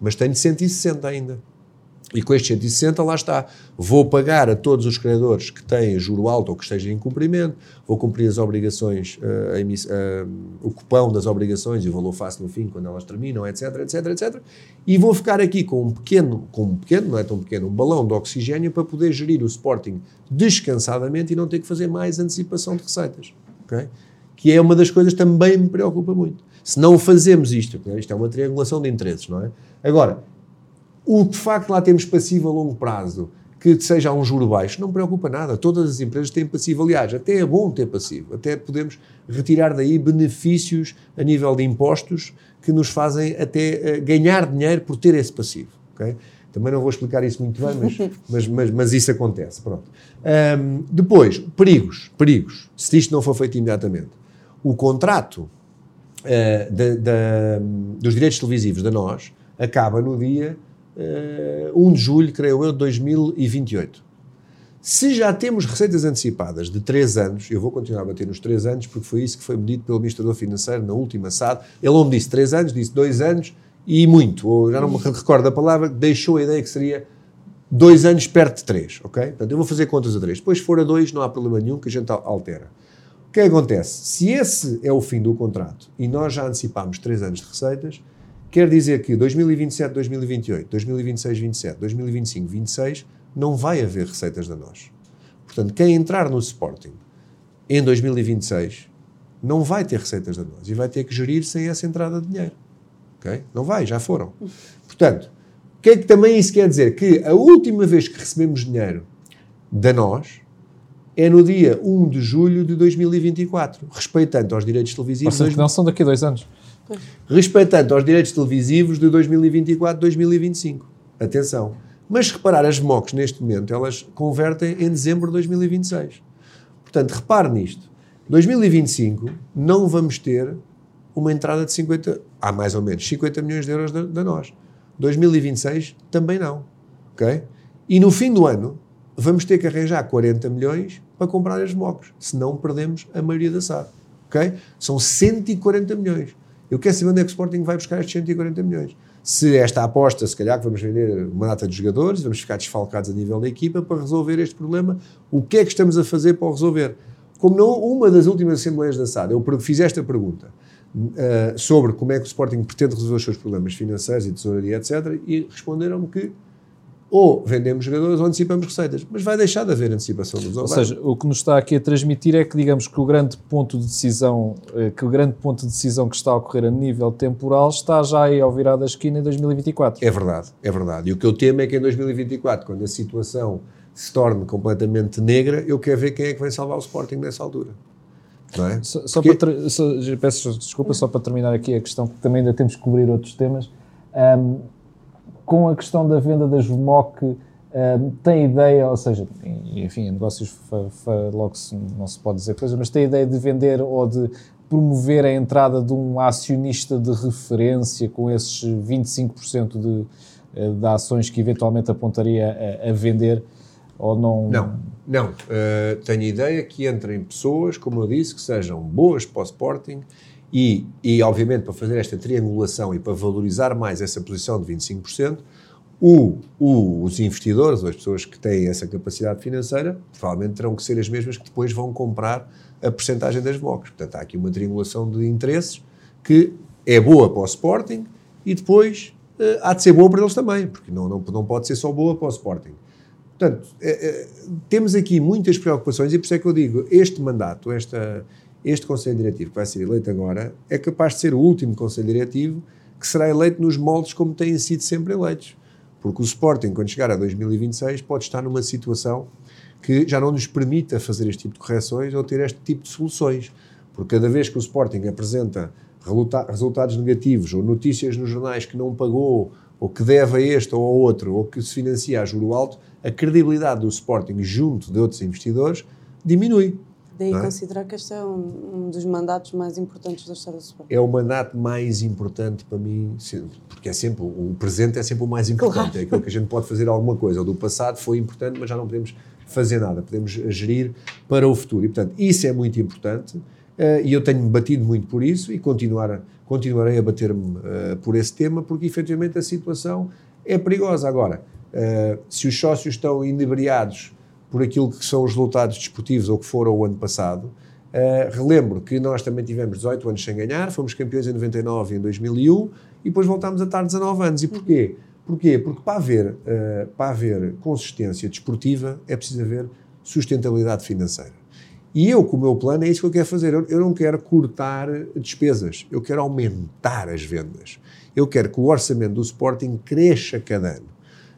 Mas 0.00 0.14
tenho 0.14 0.34
160 0.34 1.06
ainda. 1.06 1.38
E 2.12 2.22
com 2.22 2.34
estes 2.34 2.48
160, 2.48 3.02
lá 3.04 3.14
está. 3.14 3.46
Vou 3.78 4.04
pagar 4.04 4.50
a 4.50 4.56
todos 4.56 4.84
os 4.84 4.98
credores 4.98 5.50
que 5.50 5.62
têm 5.62 5.98
juro 5.98 6.28
alto 6.28 6.50
ou 6.50 6.56
que 6.56 6.64
estejam 6.64 6.92
em 6.92 6.98
cumprimento, 6.98 7.56
vou 7.86 7.96
cumprir 7.96 8.28
as 8.28 8.36
obrigações, 8.36 9.16
uh, 9.18 10.24
uh, 10.24 10.28
o 10.60 10.70
cupão 10.72 11.12
das 11.12 11.26
obrigações 11.26 11.84
e 11.84 11.88
o 11.88 11.92
valor 11.92 12.12
face 12.12 12.42
no 12.42 12.48
fim, 12.48 12.66
quando 12.66 12.88
elas 12.88 13.04
terminam, 13.04 13.46
etc, 13.46 13.76
etc, 13.80 14.06
etc. 14.06 14.42
E 14.84 14.98
vou 14.98 15.14
ficar 15.14 15.40
aqui 15.40 15.62
com 15.62 15.86
um 15.86 15.90
pequeno, 15.92 16.48
com 16.50 16.64
um 16.64 16.76
pequeno, 16.76 17.10
não 17.10 17.18
é 17.18 17.22
tão 17.22 17.38
pequeno, 17.38 17.68
um 17.68 17.72
balão 17.72 18.04
de 18.04 18.12
oxigênio 18.12 18.72
para 18.72 18.84
poder 18.84 19.12
gerir 19.12 19.42
o 19.42 19.46
Sporting 19.46 20.00
descansadamente 20.28 21.32
e 21.32 21.36
não 21.36 21.46
ter 21.46 21.60
que 21.60 21.66
fazer 21.66 21.86
mais 21.86 22.18
antecipação 22.18 22.76
de 22.76 22.82
receitas. 22.82 23.32
Okay? 23.66 23.88
Que 24.34 24.50
é 24.50 24.60
uma 24.60 24.74
das 24.74 24.90
coisas 24.90 25.12
que 25.12 25.18
também 25.18 25.56
me 25.56 25.68
preocupa 25.68 26.12
muito. 26.12 26.42
Se 26.64 26.80
não 26.80 26.98
fazemos 26.98 27.52
isto, 27.52 27.80
isto 27.96 28.12
é 28.12 28.16
uma 28.16 28.28
triangulação 28.28 28.82
de 28.82 28.88
interesses, 28.88 29.28
não 29.28 29.44
é? 29.44 29.50
Agora, 29.82 30.22
o 31.04 31.24
de 31.24 31.36
facto 31.36 31.70
lá 31.70 31.80
temos 31.80 32.04
passivo 32.04 32.48
a 32.48 32.52
longo 32.52 32.74
prazo, 32.74 33.30
que 33.60 33.78
seja 33.80 34.08
a 34.08 34.14
um 34.14 34.24
juro 34.24 34.48
baixo, 34.48 34.80
não 34.80 34.88
me 34.88 34.94
preocupa 34.94 35.28
nada. 35.28 35.56
Todas 35.56 35.90
as 35.90 36.00
empresas 36.00 36.30
têm 36.30 36.46
passivo. 36.46 36.82
Aliás, 36.82 37.12
até 37.12 37.36
é 37.36 37.44
bom 37.44 37.70
ter 37.70 37.86
passivo. 37.86 38.34
Até 38.34 38.56
podemos 38.56 38.98
retirar 39.28 39.74
daí 39.74 39.98
benefícios 39.98 40.94
a 41.16 41.22
nível 41.22 41.54
de 41.54 41.62
impostos 41.62 42.32
que 42.62 42.72
nos 42.72 42.88
fazem 42.88 43.36
até 43.36 43.98
uh, 43.98 44.04
ganhar 44.04 44.46
dinheiro 44.46 44.80
por 44.80 44.96
ter 44.96 45.14
esse 45.14 45.32
passivo. 45.32 45.68
Okay? 45.94 46.16
Também 46.52 46.72
não 46.72 46.80
vou 46.80 46.88
explicar 46.88 47.22
isso 47.22 47.42
muito 47.42 47.60
bem, 47.64 47.74
mas, 47.76 47.98
mas, 48.28 48.48
mas, 48.48 48.70
mas 48.70 48.92
isso 48.94 49.10
acontece. 49.10 49.60
Pronto. 49.60 49.84
Um, 50.58 50.82
depois, 50.90 51.38
perigos. 51.38 52.10
Perigos. 52.16 52.70
Se 52.76 52.96
isto 52.96 53.12
não 53.12 53.20
for 53.20 53.34
feito 53.34 53.58
imediatamente. 53.58 54.08
O 54.62 54.74
contrato 54.74 55.48
uh, 56.24 57.60
dos 57.98 58.14
direitos 58.14 58.38
televisivos 58.38 58.82
da 58.82 58.90
nós 58.90 59.32
acaba 59.58 60.00
no 60.00 60.16
dia 60.16 60.56
uh, 60.96 61.88
1 61.88 61.92
de 61.92 62.00
julho, 62.00 62.32
creio 62.32 62.64
eu, 62.64 62.72
de 62.72 62.78
2028. 62.78 64.10
Se 64.82 65.14
já 65.14 65.30
temos 65.32 65.66
receitas 65.66 66.04
antecipadas 66.04 66.70
de 66.70 66.80
3 66.80 67.18
anos, 67.18 67.50
eu 67.50 67.60
vou 67.60 67.70
continuar 67.70 68.00
a 68.00 68.04
bater 68.06 68.26
nos 68.26 68.40
3 68.40 68.64
anos, 68.64 68.86
porque 68.86 69.06
foi 69.06 69.22
isso 69.22 69.36
que 69.36 69.44
foi 69.44 69.56
medido 69.56 69.84
pelo 69.84 69.98
Administrador 69.98 70.34
Financeiro 70.34 70.82
na 70.82 70.94
última 70.94 71.30
SAD. 71.30 71.60
Ele 71.82 71.92
não 71.92 72.04
me 72.04 72.10
disse 72.12 72.30
3 72.30 72.54
anos, 72.54 72.72
disse 72.72 72.92
2 72.94 73.20
anos 73.20 73.54
e 73.86 74.06
muito, 74.06 74.48
ou 74.48 74.72
já 74.72 74.80
não 74.80 74.90
me 74.90 74.96
recordo 74.96 75.46
a 75.48 75.52
palavra, 75.52 75.88
deixou 75.88 76.38
a 76.38 76.42
ideia 76.42 76.62
que 76.62 76.68
seria 76.68 77.06
2 77.70 78.06
anos 78.06 78.26
perto 78.26 78.56
de 78.58 78.64
3, 78.64 79.00
ok? 79.04 79.26
Portanto, 79.28 79.50
eu 79.50 79.56
vou 79.58 79.66
fazer 79.66 79.86
contas 79.86 80.16
a 80.16 80.20
3. 80.20 80.38
Depois, 80.38 80.58
se 80.58 80.64
for 80.64 80.80
a 80.80 80.84
2, 80.84 81.12
não 81.12 81.20
há 81.20 81.28
problema 81.28 81.60
nenhum 81.60 81.78
que 81.78 81.88
a 81.88 81.92
gente 81.92 82.10
altera. 82.10 82.70
O 83.28 83.32
que 83.32 83.40
acontece? 83.40 84.06
Se 84.06 84.30
esse 84.30 84.80
é 84.82 84.92
o 84.92 85.00
fim 85.00 85.20
do 85.20 85.34
contrato 85.34 85.88
e 85.98 86.08
nós 86.08 86.32
já 86.32 86.46
antecipámos 86.46 86.98
3 86.98 87.22
anos 87.22 87.40
de 87.40 87.46
receitas, 87.46 88.02
Quer 88.50 88.68
dizer 88.68 89.02
que 89.02 89.14
2027, 89.14 89.94
2028, 89.94 90.68
2026, 90.68 91.38
27, 91.38 91.78
2025, 91.78 92.48
26 92.48 93.06
não 93.34 93.56
vai 93.56 93.80
haver 93.80 94.06
receitas 94.06 94.48
da 94.48 94.56
nós. 94.56 94.90
Portanto, 95.46 95.72
quem 95.72 95.94
entrar 95.94 96.28
no 96.28 96.38
Sporting 96.38 96.92
em 97.68 97.82
2026 97.82 98.88
não 99.40 99.62
vai 99.62 99.84
ter 99.84 100.00
receitas 100.00 100.36
da 100.36 100.42
nós 100.42 100.68
e 100.68 100.74
vai 100.74 100.88
ter 100.88 101.04
que 101.04 101.14
gerir 101.14 101.44
sem 101.44 101.68
essa 101.68 101.86
entrada 101.86 102.20
de 102.20 102.26
dinheiro. 102.26 102.52
Okay? 103.20 103.44
Não 103.54 103.62
vai, 103.62 103.86
já 103.86 104.00
foram. 104.00 104.32
Portanto, 104.86 105.30
o 105.78 105.82
que 105.82 105.90
é 105.90 105.96
que 105.96 106.04
também 106.04 106.36
isso 106.36 106.52
quer 106.52 106.68
dizer? 106.68 106.96
Que 106.96 107.22
a 107.24 107.32
última 107.32 107.86
vez 107.86 108.08
que 108.08 108.18
recebemos 108.18 108.64
dinheiro 108.64 109.06
da 109.70 109.92
nós 109.92 110.40
é 111.16 111.30
no 111.30 111.42
dia 111.42 111.78
1 111.82 112.08
de 112.08 112.20
julho 112.20 112.64
de 112.64 112.74
2024, 112.74 113.86
respeitando 113.92 114.54
aos 114.54 114.64
direitos 114.64 114.92
televisivos. 114.94 115.38
Ou 115.38 115.46
seja, 115.46 115.56
não 115.56 115.68
são 115.68 115.84
daqui 115.84 116.02
a 116.02 116.06
dois 116.06 116.24
anos 116.24 116.46
respeitando 117.28 117.94
aos 117.94 118.04
direitos 118.04 118.32
televisivos 118.32 118.98
de 118.98 119.06
2024-2025. 119.08 120.80
Atenção. 121.18 121.76
Mas 122.08 122.30
reparar, 122.32 122.64
as 122.64 122.80
MOCs 122.80 123.12
neste 123.12 123.40
momento, 123.40 123.72
elas 123.72 124.02
convertem 124.14 124.72
em 124.72 124.88
dezembro 124.88 125.28
de 125.28 125.34
2026. 125.34 126.22
Portanto, 126.82 127.12
repare 127.12 127.48
nisto. 127.48 127.88
2025 128.28 129.30
não 129.54 129.88
vamos 129.88 130.18
ter 130.18 130.56
uma 131.14 131.32
entrada 131.32 131.64
de 131.64 131.72
50, 131.72 132.20
há 132.40 132.52
mais 132.52 132.74
ou 132.74 132.82
menos 132.82 133.06
50 133.06 133.42
milhões 133.42 133.66
de 133.66 133.72
euros 133.72 133.92
da, 133.92 134.02
da 134.02 134.24
nós. 134.24 134.52
2026 134.98 135.96
também 136.10 136.38
não. 136.38 136.64
Ok? 137.12 137.42
E 137.88 137.98
no 137.98 138.10
fim 138.10 138.32
do 138.32 138.46
ano 138.46 138.78
vamos 139.16 139.44
ter 139.44 139.58
que 139.58 139.66
arranjar 139.66 140.02
40 140.04 140.48
milhões 140.48 141.02
para 141.18 141.26
comprar 141.26 141.60
as 141.60 141.74
MOCs, 141.74 142.12
senão 142.18 142.56
perdemos 142.56 143.06
a 143.12 143.20
maioria 143.20 143.50
da 143.50 143.60
SAD. 143.60 143.88
Ok? 144.26 144.54
São 144.78 144.98
140 144.98 145.94
milhões. 145.96 146.36
Eu 146.70 146.78
quero 146.78 146.94
saber 146.94 147.10
onde 147.10 147.20
é 147.20 147.24
que 147.24 147.28
o 147.28 147.32
Sporting 147.32 147.62
vai 147.62 147.76
buscar 147.76 147.98
estes 147.98 148.12
140 148.12 148.62
milhões. 148.62 148.96
Se 149.22 149.56
esta 149.56 149.82
aposta, 149.82 150.26
se 150.26 150.36
calhar 150.36 150.58
que 150.58 150.64
vamos 150.64 150.80
vender 150.80 151.26
uma 151.26 151.48
data 151.48 151.66
de 151.66 151.76
jogadores, 151.76 152.22
vamos 152.22 152.40
ficar 152.40 152.56
desfalcados 152.56 153.10
a 153.10 153.12
nível 153.12 153.40
da 153.40 153.48
equipa 153.48 153.82
para 153.82 154.00
resolver 154.00 154.38
este 154.38 154.54
problema, 154.54 154.98
o 155.30 155.42
que 155.42 155.58
é 155.58 155.64
que 155.64 155.70
estamos 155.70 155.98
a 155.98 156.04
fazer 156.04 156.34
para 156.34 156.46
o 156.46 156.52
resolver? 156.52 156.96
Como 157.38 157.56
não, 157.56 157.72
uma 157.72 158.10
das 158.10 158.26
últimas 158.26 158.60
Assembleias 158.60 158.96
da 158.96 159.06
SAD, 159.06 159.32
eu 159.32 159.60
fiz 159.60 159.80
esta 159.80 160.02
pergunta 160.02 160.52
uh, 160.94 161.58
sobre 161.58 161.92
como 161.92 162.12
é 162.12 162.18
que 162.18 162.24
o 162.24 162.26
Sporting 162.26 162.62
pretende 162.62 162.94
resolver 162.94 163.16
os 163.16 163.24
seus 163.24 163.36
problemas 163.36 163.74
financeiros 163.74 164.26
e 164.26 164.32
tesouraria, 164.32 164.76
etc., 164.76 165.20
e 165.26 165.48
responderam-me 165.50 166.06
que 166.06 166.32
ou 167.10 167.42
vendemos 167.44 167.84
jogadores 167.84 168.20
ou 168.20 168.26
antecipamos 168.26 168.66
receitas. 168.66 169.04
Mas 169.10 169.22
vai 169.22 169.36
deixar 169.36 169.64
de 169.64 169.72
haver 169.72 169.90
antecipação 169.90 170.40
dos 170.40 170.56
Ou 170.56 170.68
seja, 170.68 170.98
o 171.02 171.16
que 171.16 171.26
nos 171.26 171.38
está 171.38 171.58
aqui 171.58 171.74
a 171.74 171.80
transmitir 171.80 172.36
é 172.36 172.44
que, 172.44 172.56
digamos, 172.56 172.86
que 172.86 173.00
o 173.00 173.04
grande 173.04 173.36
ponto 173.36 173.76
de 173.76 173.84
decisão, 173.84 174.54
eh, 174.74 174.92
que 174.96 175.04
o 175.04 175.08
grande 175.08 175.34
ponto 175.34 175.60
de 175.60 175.66
decisão 175.66 176.08
que 176.08 176.14
está 176.14 176.30
a 176.30 176.36
ocorrer 176.36 176.66
a 176.66 176.70
nível 176.70 177.10
temporal 177.10 177.68
está 177.68 178.00
já 178.04 178.22
aí 178.24 178.40
ao 178.40 178.52
virar 178.52 178.76
da 178.76 178.86
esquina 178.86 179.18
em 179.18 179.22
2024. 179.22 180.06
É 180.06 180.10
verdade, 180.10 180.50
é 180.62 180.70
verdade. 180.70 181.10
E 181.10 181.12
o 181.12 181.16
que 181.16 181.26
eu 181.26 181.32
temo 181.32 181.60
é 181.60 181.66
que 181.66 181.76
em 181.76 181.80
2024, 181.80 182.64
quando 182.64 182.84
a 182.84 182.88
situação 182.88 183.60
se 183.92 184.12
torne 184.12 184.44
completamente 184.44 185.20
negra, 185.20 185.64
eu 185.66 185.78
quero 185.80 185.98
ver 185.98 186.12
quem 186.12 186.26
é 186.26 186.34
que 186.34 186.40
vai 186.40 186.50
salvar 186.52 186.76
o 186.76 186.80
Sporting 186.80 187.16
nessa 187.16 187.42
altura. 187.42 187.70
Não 188.56 188.66
é? 188.68 188.80
Só, 188.82 189.06
só 189.06 189.20
Porque- 189.22 189.36
para, 189.36 189.68
só- 189.68 189.84
peço 190.20 190.58
desculpa, 190.58 190.94
só 190.94 191.08
para 191.08 191.20
terminar 191.20 191.52
aqui 191.52 191.74
a 191.74 191.80
questão, 191.80 192.06
que 192.06 192.14
também 192.20 192.40
ainda 192.40 192.54
temos 192.54 192.76
que 192.76 192.82
cobrir 192.82 193.08
outros 193.10 193.34
temas. 193.34 193.70
Ahm, 194.14 194.56
com 195.50 195.68
a 195.68 195.74
questão 195.74 196.06
da 196.06 196.20
venda 196.20 196.46
da 196.46 196.60
Jumoc, 196.60 197.20
ahm, 197.24 198.10
tem 198.22 198.44
ideia, 198.44 198.86
ou 198.86 198.96
seja, 198.96 199.26
enfim, 199.74 200.02
em 200.02 200.12
negócios 200.12 200.56
logo 201.34 201.56
se, 201.56 201.74
não 201.98 202.06
se 202.06 202.20
pode 202.20 202.38
dizer 202.38 202.54
coisa, 202.54 202.76
mas 202.76 202.88
tem 202.88 203.06
ideia 203.06 203.26
de 203.26 203.36
vender 203.36 203.82
ou 203.82 204.06
de 204.06 204.30
promover 204.68 205.24
a 205.24 205.32
entrada 205.32 205.82
de 205.82 205.92
um 205.92 206.20
acionista 206.20 207.00
de 207.00 207.10
referência 207.10 208.08
com 208.08 208.30
esses 208.30 208.62
25% 208.62 209.76
de, 209.76 210.06
eh, 210.54 210.70
de 210.70 210.86
ações 210.86 211.28
que 211.28 211.40
eventualmente 211.40 211.90
apontaria 211.90 212.78
a, 212.84 212.90
a 212.90 212.92
vender 212.92 213.42
ou 213.98 214.16
não? 214.16 214.48
Não, 214.48 214.74
não. 215.04 215.26
Uh, 215.30 216.00
tenho 216.04 216.22
ideia 216.22 216.62
que 216.62 216.86
entrem 216.86 217.24
pessoas, 217.24 217.76
como 217.76 218.00
eu 218.00 218.06
disse, 218.06 218.36
que 218.36 218.40
sejam 218.40 218.80
boas 218.80 219.26
para 219.26 219.40
o 219.40 219.42
Sporting 219.42 220.02
e, 220.52 220.86
e, 221.02 221.22
obviamente, 221.22 221.62
para 221.62 221.72
fazer 221.72 221.98
esta 221.98 222.16
triangulação 222.16 222.94
e 222.94 222.98
para 222.98 223.12
valorizar 223.12 223.74
mais 223.74 224.00
essa 224.00 224.20
posição 224.20 224.60
de 224.60 224.72
25%, 224.72 225.38
o, 226.00 226.38
o, 226.58 227.04
os 227.04 227.20
investidores, 227.20 227.82
ou 227.82 227.88
as 227.88 227.96
pessoas 227.96 228.24
que 228.24 228.38
têm 228.38 228.68
essa 228.68 228.86
capacidade 228.86 229.42
financeira, 229.42 230.00
provavelmente 230.18 230.54
terão 230.54 230.74
que 230.74 230.82
ser 230.82 230.98
as 230.98 231.08
mesmas 231.08 231.36
que 231.36 231.44
depois 231.44 231.72
vão 231.72 231.92
comprar 231.92 232.50
a 232.82 232.90
percentagem 232.90 233.42
das 233.42 233.60
MOCs. 233.60 233.90
Portanto, 233.90 234.14
há 234.16 234.20
aqui 234.20 234.36
uma 234.36 234.50
triangulação 234.50 235.08
de 235.08 235.26
interesses 235.26 235.82
que 236.24 236.54
é 236.86 236.98
boa 236.98 237.30
para 237.30 237.42
o 237.42 237.44
Sporting 237.44 238.06
e 238.44 238.54
depois 238.54 239.14
uh, 239.38 239.60
há 239.62 239.74
de 239.74 239.82
ser 239.82 239.92
boa 239.92 240.08
para 240.08 240.22
eles 240.22 240.34
também, 240.34 240.66
porque 240.66 240.90
não, 240.90 241.08
não, 241.08 241.22
não 241.30 241.44
pode 241.44 241.66
ser 241.66 241.76
só 241.76 241.92
boa 241.92 242.16
para 242.16 242.26
o 242.26 242.30
Sporting. 242.30 242.72
Portanto, 243.38 243.68
é, 243.80 243.90
é, 243.90 244.28
temos 244.68 244.94
aqui 244.94 245.20
muitas 245.20 245.58
preocupações 245.58 246.12
e 246.12 246.18
por 246.18 246.24
isso 246.24 246.34
é 246.34 246.38
que 246.38 246.46
eu 246.46 246.52
digo, 246.52 246.86
este 246.90 247.20
mandato, 247.20 247.72
esta, 247.72 248.24
este 248.64 248.86
Conselho 248.86 249.16
Diretivo 249.16 249.50
que 249.50 249.56
vai 249.56 249.66
ser 249.66 249.82
eleito 249.82 250.10
agora, 250.10 250.54
é 250.68 250.78
capaz 250.78 251.14
de 251.14 251.20
ser 251.20 251.34
o 251.34 251.38
último 251.38 251.74
Conselho 251.74 252.06
Diretivo 252.06 252.62
que 252.98 253.06
será 253.06 253.28
eleito 253.28 253.62
nos 253.62 253.76
moldes 253.76 254.12
como 254.12 254.34
têm 254.34 254.58
sido 254.58 254.82
sempre 254.82 255.14
eleitos. 255.14 255.56
Porque 256.00 256.22
o 256.22 256.24
Sporting, 256.24 256.72
quando 256.72 256.88
chegar 256.88 257.10
a 257.10 257.16
2026, 257.16 258.02
pode 258.02 258.24
estar 258.24 258.42
numa 258.42 258.62
situação 258.62 259.28
que 259.82 260.06
já 260.06 260.20
não 260.20 260.30
nos 260.32 260.46
permita 260.46 261.00
fazer 261.00 261.28
este 261.28 261.42
tipo 261.42 261.54
de 261.54 261.60
correções 261.60 262.12
ou 262.14 262.22
ter 262.22 262.40
este 262.40 262.58
tipo 262.60 262.82
de 262.82 262.88
soluções. 262.88 263.52
Porque 263.94 264.16
cada 264.16 264.28
vez 264.28 264.48
que 264.48 264.56
o 264.56 264.60
Sporting 264.60 265.06
apresenta 265.08 265.72
resulta 266.02 266.46
resultados 266.46 266.96
negativos 266.96 267.52
ou 267.52 267.62
notícias 267.62 268.16
nos 268.16 268.28
jornais 268.28 268.64
que 268.64 268.76
não 268.76 268.94
pagou 268.94 269.52
ou 269.78 269.88
que 269.88 270.02
deve 270.02 270.36
a 270.36 270.40
este 270.40 270.74
ou 270.74 270.82
ao 270.82 270.92
outro, 270.92 271.34
ou 271.34 271.44
que 271.44 271.60
se 271.62 271.72
financia 271.72 272.20
a 272.20 272.24
juro 272.26 272.52
alto, 272.52 272.78
a 273.02 273.10
credibilidade 273.10 273.80
do 273.80 273.88
Sporting 273.88 274.42
junto 274.42 274.92
de 274.92 274.98
outros 274.98 275.22
investidores 275.22 275.86
diminui. 276.22 276.78
Daí 277.20 277.34
é? 277.34 277.38
considerar 277.38 277.84
que 277.84 277.94
este 277.94 278.14
é 278.14 278.24
um, 278.24 278.86
um 278.86 278.90
dos 278.90 279.04
mandatos 279.04 279.52
mais 279.52 279.76
importantes 279.76 280.26
da 280.26 280.32
história 280.32 280.58
do 280.58 280.62
Sporting. 280.62 280.94
É 280.94 280.98
o 280.98 281.06
mandato 281.06 281.54
mais 281.54 282.00
importante 282.00 282.64
para 282.64 282.78
mim, 282.78 283.14
porque 283.68 283.90
é 283.90 283.92
sempre, 283.92 284.22
o 284.22 284.56
presente 284.58 284.98
é 284.98 285.02
sempre 285.02 285.24
o 285.24 285.26
mais 285.26 285.50
importante, 285.50 285.90
Claro. 285.90 285.98
é 285.98 286.02
aquilo 286.02 286.22
que 286.22 286.28
a 286.28 286.32
gente 286.32 286.46
pode 286.46 286.66
fazer 286.66 286.88
alguma 286.88 287.14
coisa. 287.16 287.42
O 287.42 287.44
do 287.44 287.54
passado 287.54 287.98
foi 287.98 288.16
importante, 288.16 288.58
mas 288.58 288.70
já 288.70 288.76
não 288.76 288.86
podemos 288.86 289.14
fazer 289.44 289.80
nada, 289.80 290.00
podemos 290.00 290.30
gerir 290.30 290.92
para 291.28 291.46
o 291.46 291.54
futuro. 291.54 291.84
E, 291.84 291.88
portanto, 291.88 292.14
isso 292.18 292.46
é 292.46 292.52
muito 292.54 292.80
importante 292.80 293.38
eh, 293.76 294.00
e 294.02 294.14
eu 294.14 294.24
tenho-me 294.24 294.48
batido 294.48 294.82
muito 294.82 295.06
por 295.06 295.22
isso 295.22 295.52
e 295.52 295.58
continuar, 295.58 296.22
continuarei 296.46 296.96
a 296.96 297.02
bater-me 297.02 297.58
eh, 297.62 297.98
por 298.00 298.16
esse 298.16 298.32
tema, 298.32 298.62
porque 298.62 298.86
efetivamente 298.86 299.36
a 299.36 299.42
situação 299.42 300.08
é 300.42 300.56
perigosa. 300.56 301.06
Agora, 301.06 301.42
eh, 301.70 302.16
se 302.30 302.48
os 302.48 302.58
sócios 302.58 302.94
estão 302.94 303.22
inebriados 303.22 304.14
por 304.50 304.62
aquilo 304.62 304.90
que 304.90 305.04
são 305.04 305.22
os 305.22 305.30
resultados 305.30 305.78
desportivos 305.78 306.28
ou 306.28 306.38
que 306.38 306.46
foram 306.46 306.76
o 306.76 306.84
ano 306.84 306.96
passado, 306.96 307.50
Uh, 307.90 308.30
relembro 308.30 308.80
que 308.80 309.00
nós 309.00 309.20
também 309.20 309.44
tivemos 309.44 309.78
18 309.78 310.08
anos 310.08 310.22
sem 310.22 310.36
ganhar, 310.36 310.70
fomos 310.70 310.94
campeões 310.94 311.26
em 311.26 311.32
99 311.32 311.94
e 311.94 311.98
em 311.98 312.00
2001 312.00 312.70
e 313.04 313.08
depois 313.08 313.26
voltámos 313.26 313.60
a 313.60 313.64
estar 313.64 313.82
19 313.82 314.22
anos. 314.22 314.42
E 314.44 314.48
porquê? 314.48 314.94
Porquê? 315.26 315.58
Porque 315.58 315.82
para 315.82 315.96
haver, 315.96 316.26
uh, 316.26 316.86
para 316.96 317.10
haver 317.10 317.54
consistência 317.60 318.28
desportiva 318.28 319.00
é 319.08 319.16
preciso 319.16 319.42
haver 319.42 319.68
sustentabilidade 320.04 320.86
financeira. 320.86 321.32
E 321.92 322.08
eu, 322.08 322.22
com 322.22 322.36
o 322.36 322.40
meu 322.40 322.54
plano, 322.54 322.84
é 322.84 322.88
isso 322.88 323.00
que 323.00 323.06
eu 323.06 323.10
quero 323.10 323.26
fazer. 323.26 323.52
Eu, 323.52 323.66
eu 323.68 323.80
não 323.80 323.92
quero 323.92 324.20
cortar 324.22 324.88
despesas, 325.16 325.84
eu 325.90 326.00
quero 326.00 326.20
aumentar 326.20 327.08
as 327.08 327.24
vendas. 327.24 327.80
Eu 328.14 328.28
quero 328.28 328.50
que 328.50 328.60
o 328.60 328.66
orçamento 328.66 329.14
do 329.14 329.22
Sporting 329.22 329.80
cresça 329.84 330.38
cada 330.38 330.76
ano. 330.76 330.86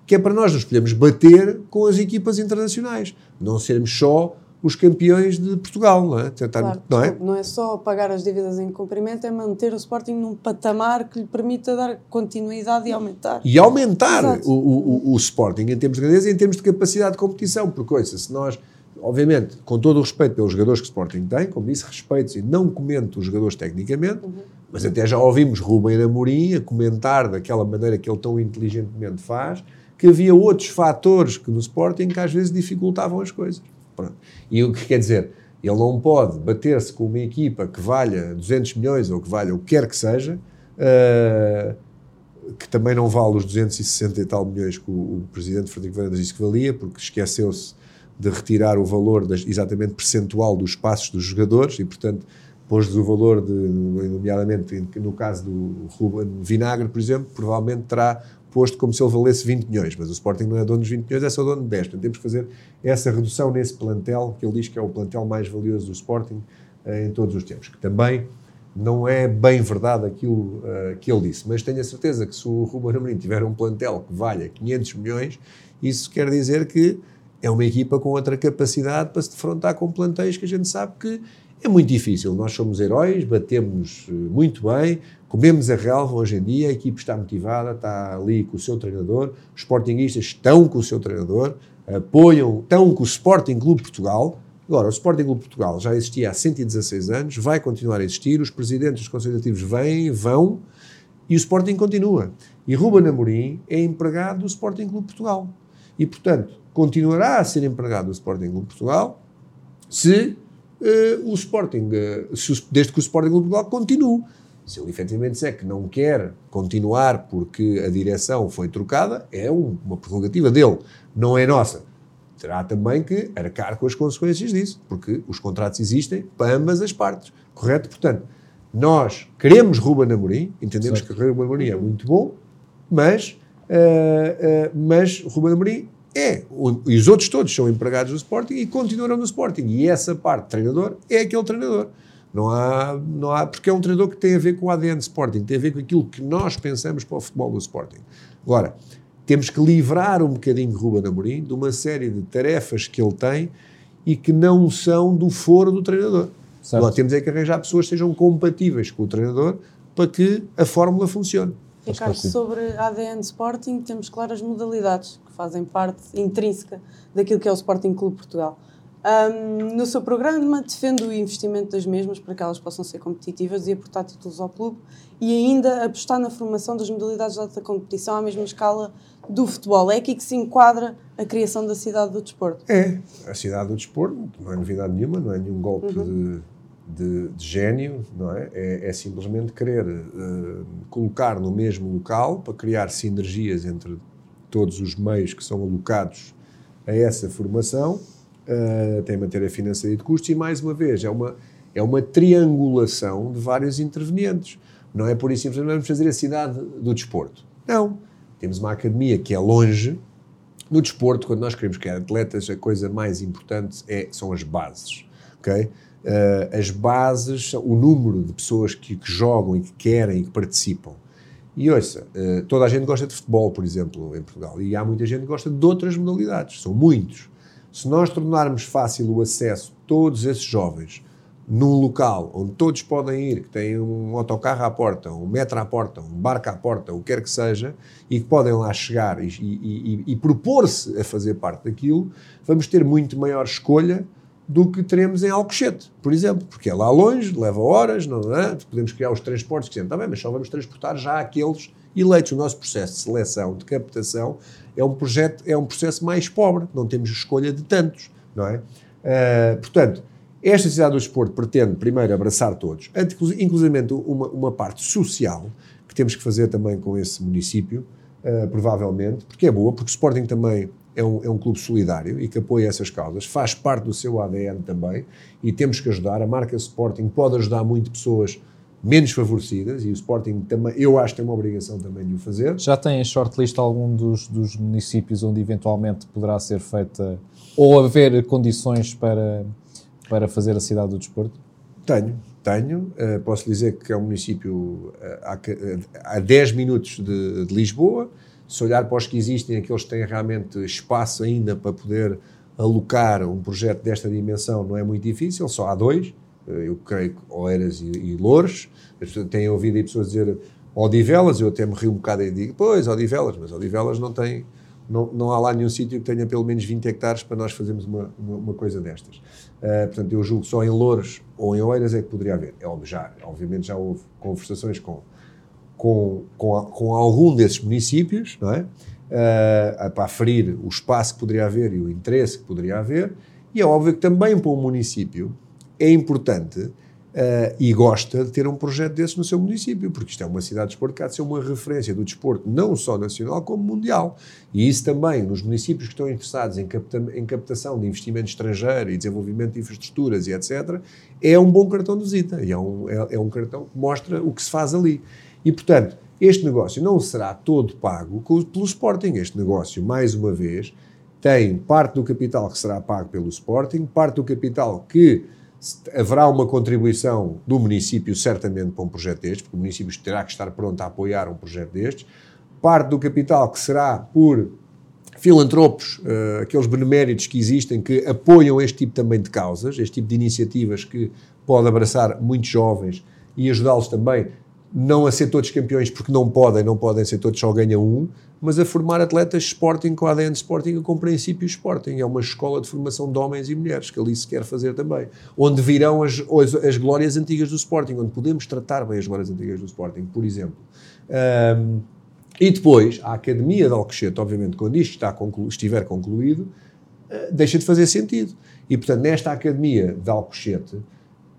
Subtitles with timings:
[0.06, 4.76] Que é para nós nos podermos bater com as equipas internacionais, não sermos só os
[4.76, 6.30] campeões de Portugal, não é?
[6.30, 7.16] Tentar, Claro, não é?
[7.20, 11.18] não é só pagar as dívidas em cumprimento, é manter o Sporting num patamar que
[11.18, 13.40] lhe permita dar continuidade e aumentar.
[13.44, 17.12] E aumentar o, o, o, Sporting em termos de grandeza e em termos de capacidade
[17.12, 18.56] de competição, porque, ouça, se nós,
[19.00, 22.42] obviamente, com todo o respeito pelos jogadores que o Sporting tem, como disse, respeito e
[22.42, 24.20] não comento os jogadores tecnicamente,
[24.70, 29.62] mas até já ouvimos Rubem Amorim a comentar daquela maneira que ele tão inteligentemente faz,
[30.02, 33.62] que havia outros fatores que no Sporting que às vezes dificultavam as coisas.
[33.94, 34.14] Pronto.
[34.50, 35.30] E o que quer dizer?
[35.62, 39.60] Ele não pode bater-se com uma equipa que valha 200 milhões ou que valha o
[39.60, 40.40] que quer que seja,
[40.76, 41.76] eh,
[42.58, 46.18] que também não vale os 260 e tal milhões que o, o presidente Frederico Varandas
[46.18, 47.76] disse que valia, porque esqueceu-se
[48.18, 52.26] de retirar o valor das, exatamente percentual dos passos dos jogadores e, portanto,
[52.68, 58.20] pôs-lhes o valor, de, nomeadamente no caso do Ruben Vinagre, por exemplo, provavelmente terá
[58.52, 61.04] posto como se ele valesse 20 milhões, mas o Sporting não é dono dos 20
[61.06, 61.82] milhões, é só dono de 10.
[61.82, 62.46] Portanto, temos que fazer
[62.84, 66.42] essa redução nesse plantel, que ele diz que é o plantel mais valioso do Sporting
[66.84, 68.26] eh, em todos os tempos, que também
[68.74, 72.48] não é bem verdade aquilo uh, que ele disse, mas tenho a certeza que se
[72.48, 75.38] o Ruben Amorim tiver um plantel que valha 500 milhões,
[75.82, 76.98] isso quer dizer que
[77.42, 80.94] é uma equipa com outra capacidade para se defrontar com plantéis que a gente sabe
[80.98, 81.20] que
[81.62, 82.34] é muito difícil.
[82.34, 85.00] Nós somos heróis, batemos uh, muito bem,
[85.32, 88.76] comemos a relva hoje em dia, a equipe está motivada, está ali com o seu
[88.76, 91.54] treinador, os sportinguistas estão com o seu treinador,
[91.86, 96.32] apoiam, estão com o Sporting Clube Portugal, Agora, o Sporting Clube Portugal já existia há
[96.32, 100.60] 116 anos, vai continuar a existir, os presidentes dos conselhos vêm, vão,
[101.28, 102.30] e o Sporting continua.
[102.66, 105.48] E Ruben Amorim é empregado do Sporting Clube Portugal.
[105.98, 109.20] E, portanto, continuará a ser empregado do Sporting Clube Portugal
[109.90, 110.38] se
[110.80, 111.90] uh, o Sporting,
[112.30, 114.22] uh, se desde que o Sporting Clube Portugal continue.
[114.64, 119.76] Se ele efetivamente disser que não quer continuar porque a direção foi trocada, é um,
[119.84, 120.78] uma prerrogativa dele,
[121.14, 121.84] não é nossa
[122.42, 126.92] terá também que arcar com as consequências disso, porque os contratos existem para ambas as
[126.92, 127.88] partes, correto?
[127.88, 128.24] Portanto,
[128.74, 131.14] nós queremos Ruben Amorim, entendemos certo.
[131.14, 132.34] que Ruben Amorim é muito bom,
[132.90, 133.38] mas
[133.70, 136.42] uh, mas Ruben Amorim é,
[136.86, 139.66] e os outros todos são empregados do Sporting e continuarão no Sporting.
[139.68, 141.88] E essa parte, treinador, é aquele treinador.
[142.32, 144.96] Não há, não há, porque é um treinador que tem a ver com o ADN
[144.96, 148.00] do Sporting, tem a ver com aquilo que nós pensamos para o futebol do Sporting.
[148.44, 148.74] Agora,
[149.26, 153.50] temos que livrar um bocadinho Ruben Amorim de uma série de tarefas que ele tem
[154.04, 156.28] e que não são do foro do treinador.
[156.62, 156.82] Certo.
[156.82, 159.58] Nós temos é que arranjar pessoas que sejam compatíveis com o treinador
[159.94, 161.54] para que a fórmula funcione.
[161.86, 166.80] Ricardo, sobre ADN Sporting, temos claras modalidades que fazem parte intrínseca
[167.14, 168.58] daquilo que é o Sporting Clube Portugal.
[169.04, 173.66] Um, no seu programa, defende o investimento das mesmas para que elas possam ser competitivas
[173.66, 174.78] e aportar títulos ao clube
[175.20, 178.92] e ainda apostar na formação das modalidades de alta competição à mesma escala
[179.28, 179.90] do futebol.
[179.90, 182.64] É aqui que se enquadra a criação da cidade do desporto.
[182.68, 186.40] É, a cidade do desporto, não é novidade nenhuma, não é nenhum golpe uhum.
[186.86, 188.50] de, de, de, gênio, não é?
[188.52, 193.98] É, é simplesmente querer uh, colocar no mesmo local para criar sinergias entre
[194.48, 196.34] todos os meios que são alocados
[196.86, 197.98] a essa formação
[198.48, 201.36] uh, tem matéria financeira e de custos, e mais uma vez, é uma,
[201.74, 204.58] é uma triangulação de vários intervenientes.
[204.94, 207.44] Não é por isso que vamos fazer a cidade do desporto.
[207.66, 207.98] Não.
[208.38, 209.98] Temos uma academia que é longe.
[210.70, 215.04] No desporto, quando nós queremos criar atletas, a coisa mais importante é, são as bases.
[215.38, 215.70] Okay?
[216.04, 220.30] Uh, as bases, o número de pessoas que, que, jogam e que querem e que
[220.30, 220.94] participam.
[221.56, 224.84] E ouça, uh, toda a gente gosta de futebol, por exemplo, em Portugal, e há
[224.84, 227.30] muita gente que gosta de outras modalidades, são muitos.
[227.72, 231.02] Se nós tornarmos fácil o acesso a todos esses jovens
[231.48, 235.64] num local onde todos podem ir, que tem um autocarro à porta, um metro à
[235.64, 237.74] porta, um barco à porta, o que quer que seja,
[238.10, 242.10] e que podem lá chegar e, e, e, e propor-se a fazer parte daquilo,
[242.44, 244.06] vamos ter muito maior escolha
[244.46, 248.56] do que teremos em Alcochete, por exemplo, porque é lá longe, leva horas, não é?
[248.68, 252.32] podemos criar os transportes que está bem, mas só vamos transportar já aqueles eleitos.
[252.32, 254.38] O nosso processo de seleção, de captação,
[254.76, 258.56] é um, projeto, é um processo mais pobre, não temos escolha de tantos, não é?
[258.56, 260.02] Uh, portanto,
[260.42, 262.90] esta cidade do desporto pretende, primeiro, abraçar todos,
[263.38, 265.50] inclusive uma, uma parte social,
[265.86, 267.86] que temos que fazer também com esse município,
[268.24, 272.20] uh, provavelmente, porque é boa, porque o Sporting também é um, é um clube solidário
[272.20, 275.04] e que apoia essas causas, faz parte do seu ADN também,
[275.42, 276.20] e temos que ajudar.
[276.22, 278.40] A marca Sporting pode ajudar muito pessoas
[278.82, 282.18] menos favorecidas e o Sporting também, eu acho que tem uma obrigação também de o
[282.18, 282.58] fazer.
[282.58, 287.18] Já tem em shortlist algum dos, dos municípios onde eventualmente poderá ser feita
[287.56, 289.44] ou haver condições para,
[290.08, 291.38] para fazer a cidade do desporto?
[291.86, 292.92] Tenho, tenho.
[292.98, 295.38] Uh, posso dizer que é um município uh,
[296.04, 298.10] a, a 10 minutos de, de, Lisboa.
[298.48, 302.18] Se olhar para os que existem, aqueles que têm realmente espaço ainda para poder
[302.58, 306.12] alocar um projeto desta dimensão não é muito difícil, só há dois.
[306.46, 308.68] Eh, eu creio que Oeiras e, e Louros,
[309.30, 310.36] têm ouvido aí pessoas dizer
[310.74, 314.46] Odivelas, eu até me rio um bocado e digo, pois, Odivelas, mas Odivelas não tem,
[314.88, 317.84] não, não há lá nenhum sítio que tenha pelo menos 20 hectares para nós fazermos
[317.84, 319.16] uma, uma, uma coisa destas.
[319.16, 322.54] Uh, portanto, eu julgo que só em Louros ou em Oeiras é que poderia haver.
[322.58, 325.02] É já, obviamente já houve conversações com,
[325.76, 328.60] com, com, com algum desses municípios, não é?
[328.62, 333.12] Uh, para aferir o espaço que poderia haver e o interesse que poderia haver,
[333.54, 335.36] e é óbvio que também para um município
[335.82, 336.72] é importante uh,
[337.58, 340.68] e gosta de ter um projeto desse no seu município, porque isto é uma cidade
[340.68, 344.16] de desporto que há de ser uma referência do desporto, não só nacional, como mundial.
[344.54, 348.90] E isso também, nos municípios que estão interessados em, capta em captação de investimento estrangeiro
[348.92, 350.80] e desenvolvimento de infraestruturas e etc.,
[351.20, 354.22] é um bom cartão de visita e é um, é, é um cartão que mostra
[354.22, 355.02] o que se faz ali.
[355.44, 358.22] E, portanto, este negócio não será todo pago
[358.52, 359.14] pelo Sporting.
[359.14, 360.72] Este negócio, mais uma vez,
[361.20, 365.24] tem parte do capital que será pago pelo Sporting, parte do capital que
[365.94, 370.32] haverá uma contribuição do município, certamente, para um projeto destes, porque o município terá que
[370.32, 372.06] estar pronto a apoiar um projeto destes.
[372.60, 374.50] Parte do capital que será por
[375.18, 380.08] filantropos, uh, aqueles beneméritos que existem, que apoiam este tipo também de causas, este tipo
[380.08, 381.12] de iniciativas que
[381.46, 383.04] pode abraçar muitos jovens
[383.36, 384.28] e ajudá-los também
[384.74, 388.08] não a ser todos campeões porque não podem, não podem ser todos só ganha um,
[388.42, 392.00] mas a formar atletas Sporting com ADN Sporting com princípios Sporting.
[392.00, 395.06] É uma escola de formação de homens e mulheres que ali se quer fazer também.
[395.38, 399.30] Onde virão as, as, as glórias antigas do Sporting, onde podemos tratar bem as glórias
[399.30, 400.56] antigas do Sporting, por exemplo.
[401.56, 401.82] Um,
[402.40, 406.48] e depois, a Academia de Alcochete, obviamente, quando isto está conclu estiver concluído,
[407.10, 408.34] uh, deixa de fazer sentido.
[408.68, 410.78] E, portanto, nesta Academia de Alcochete,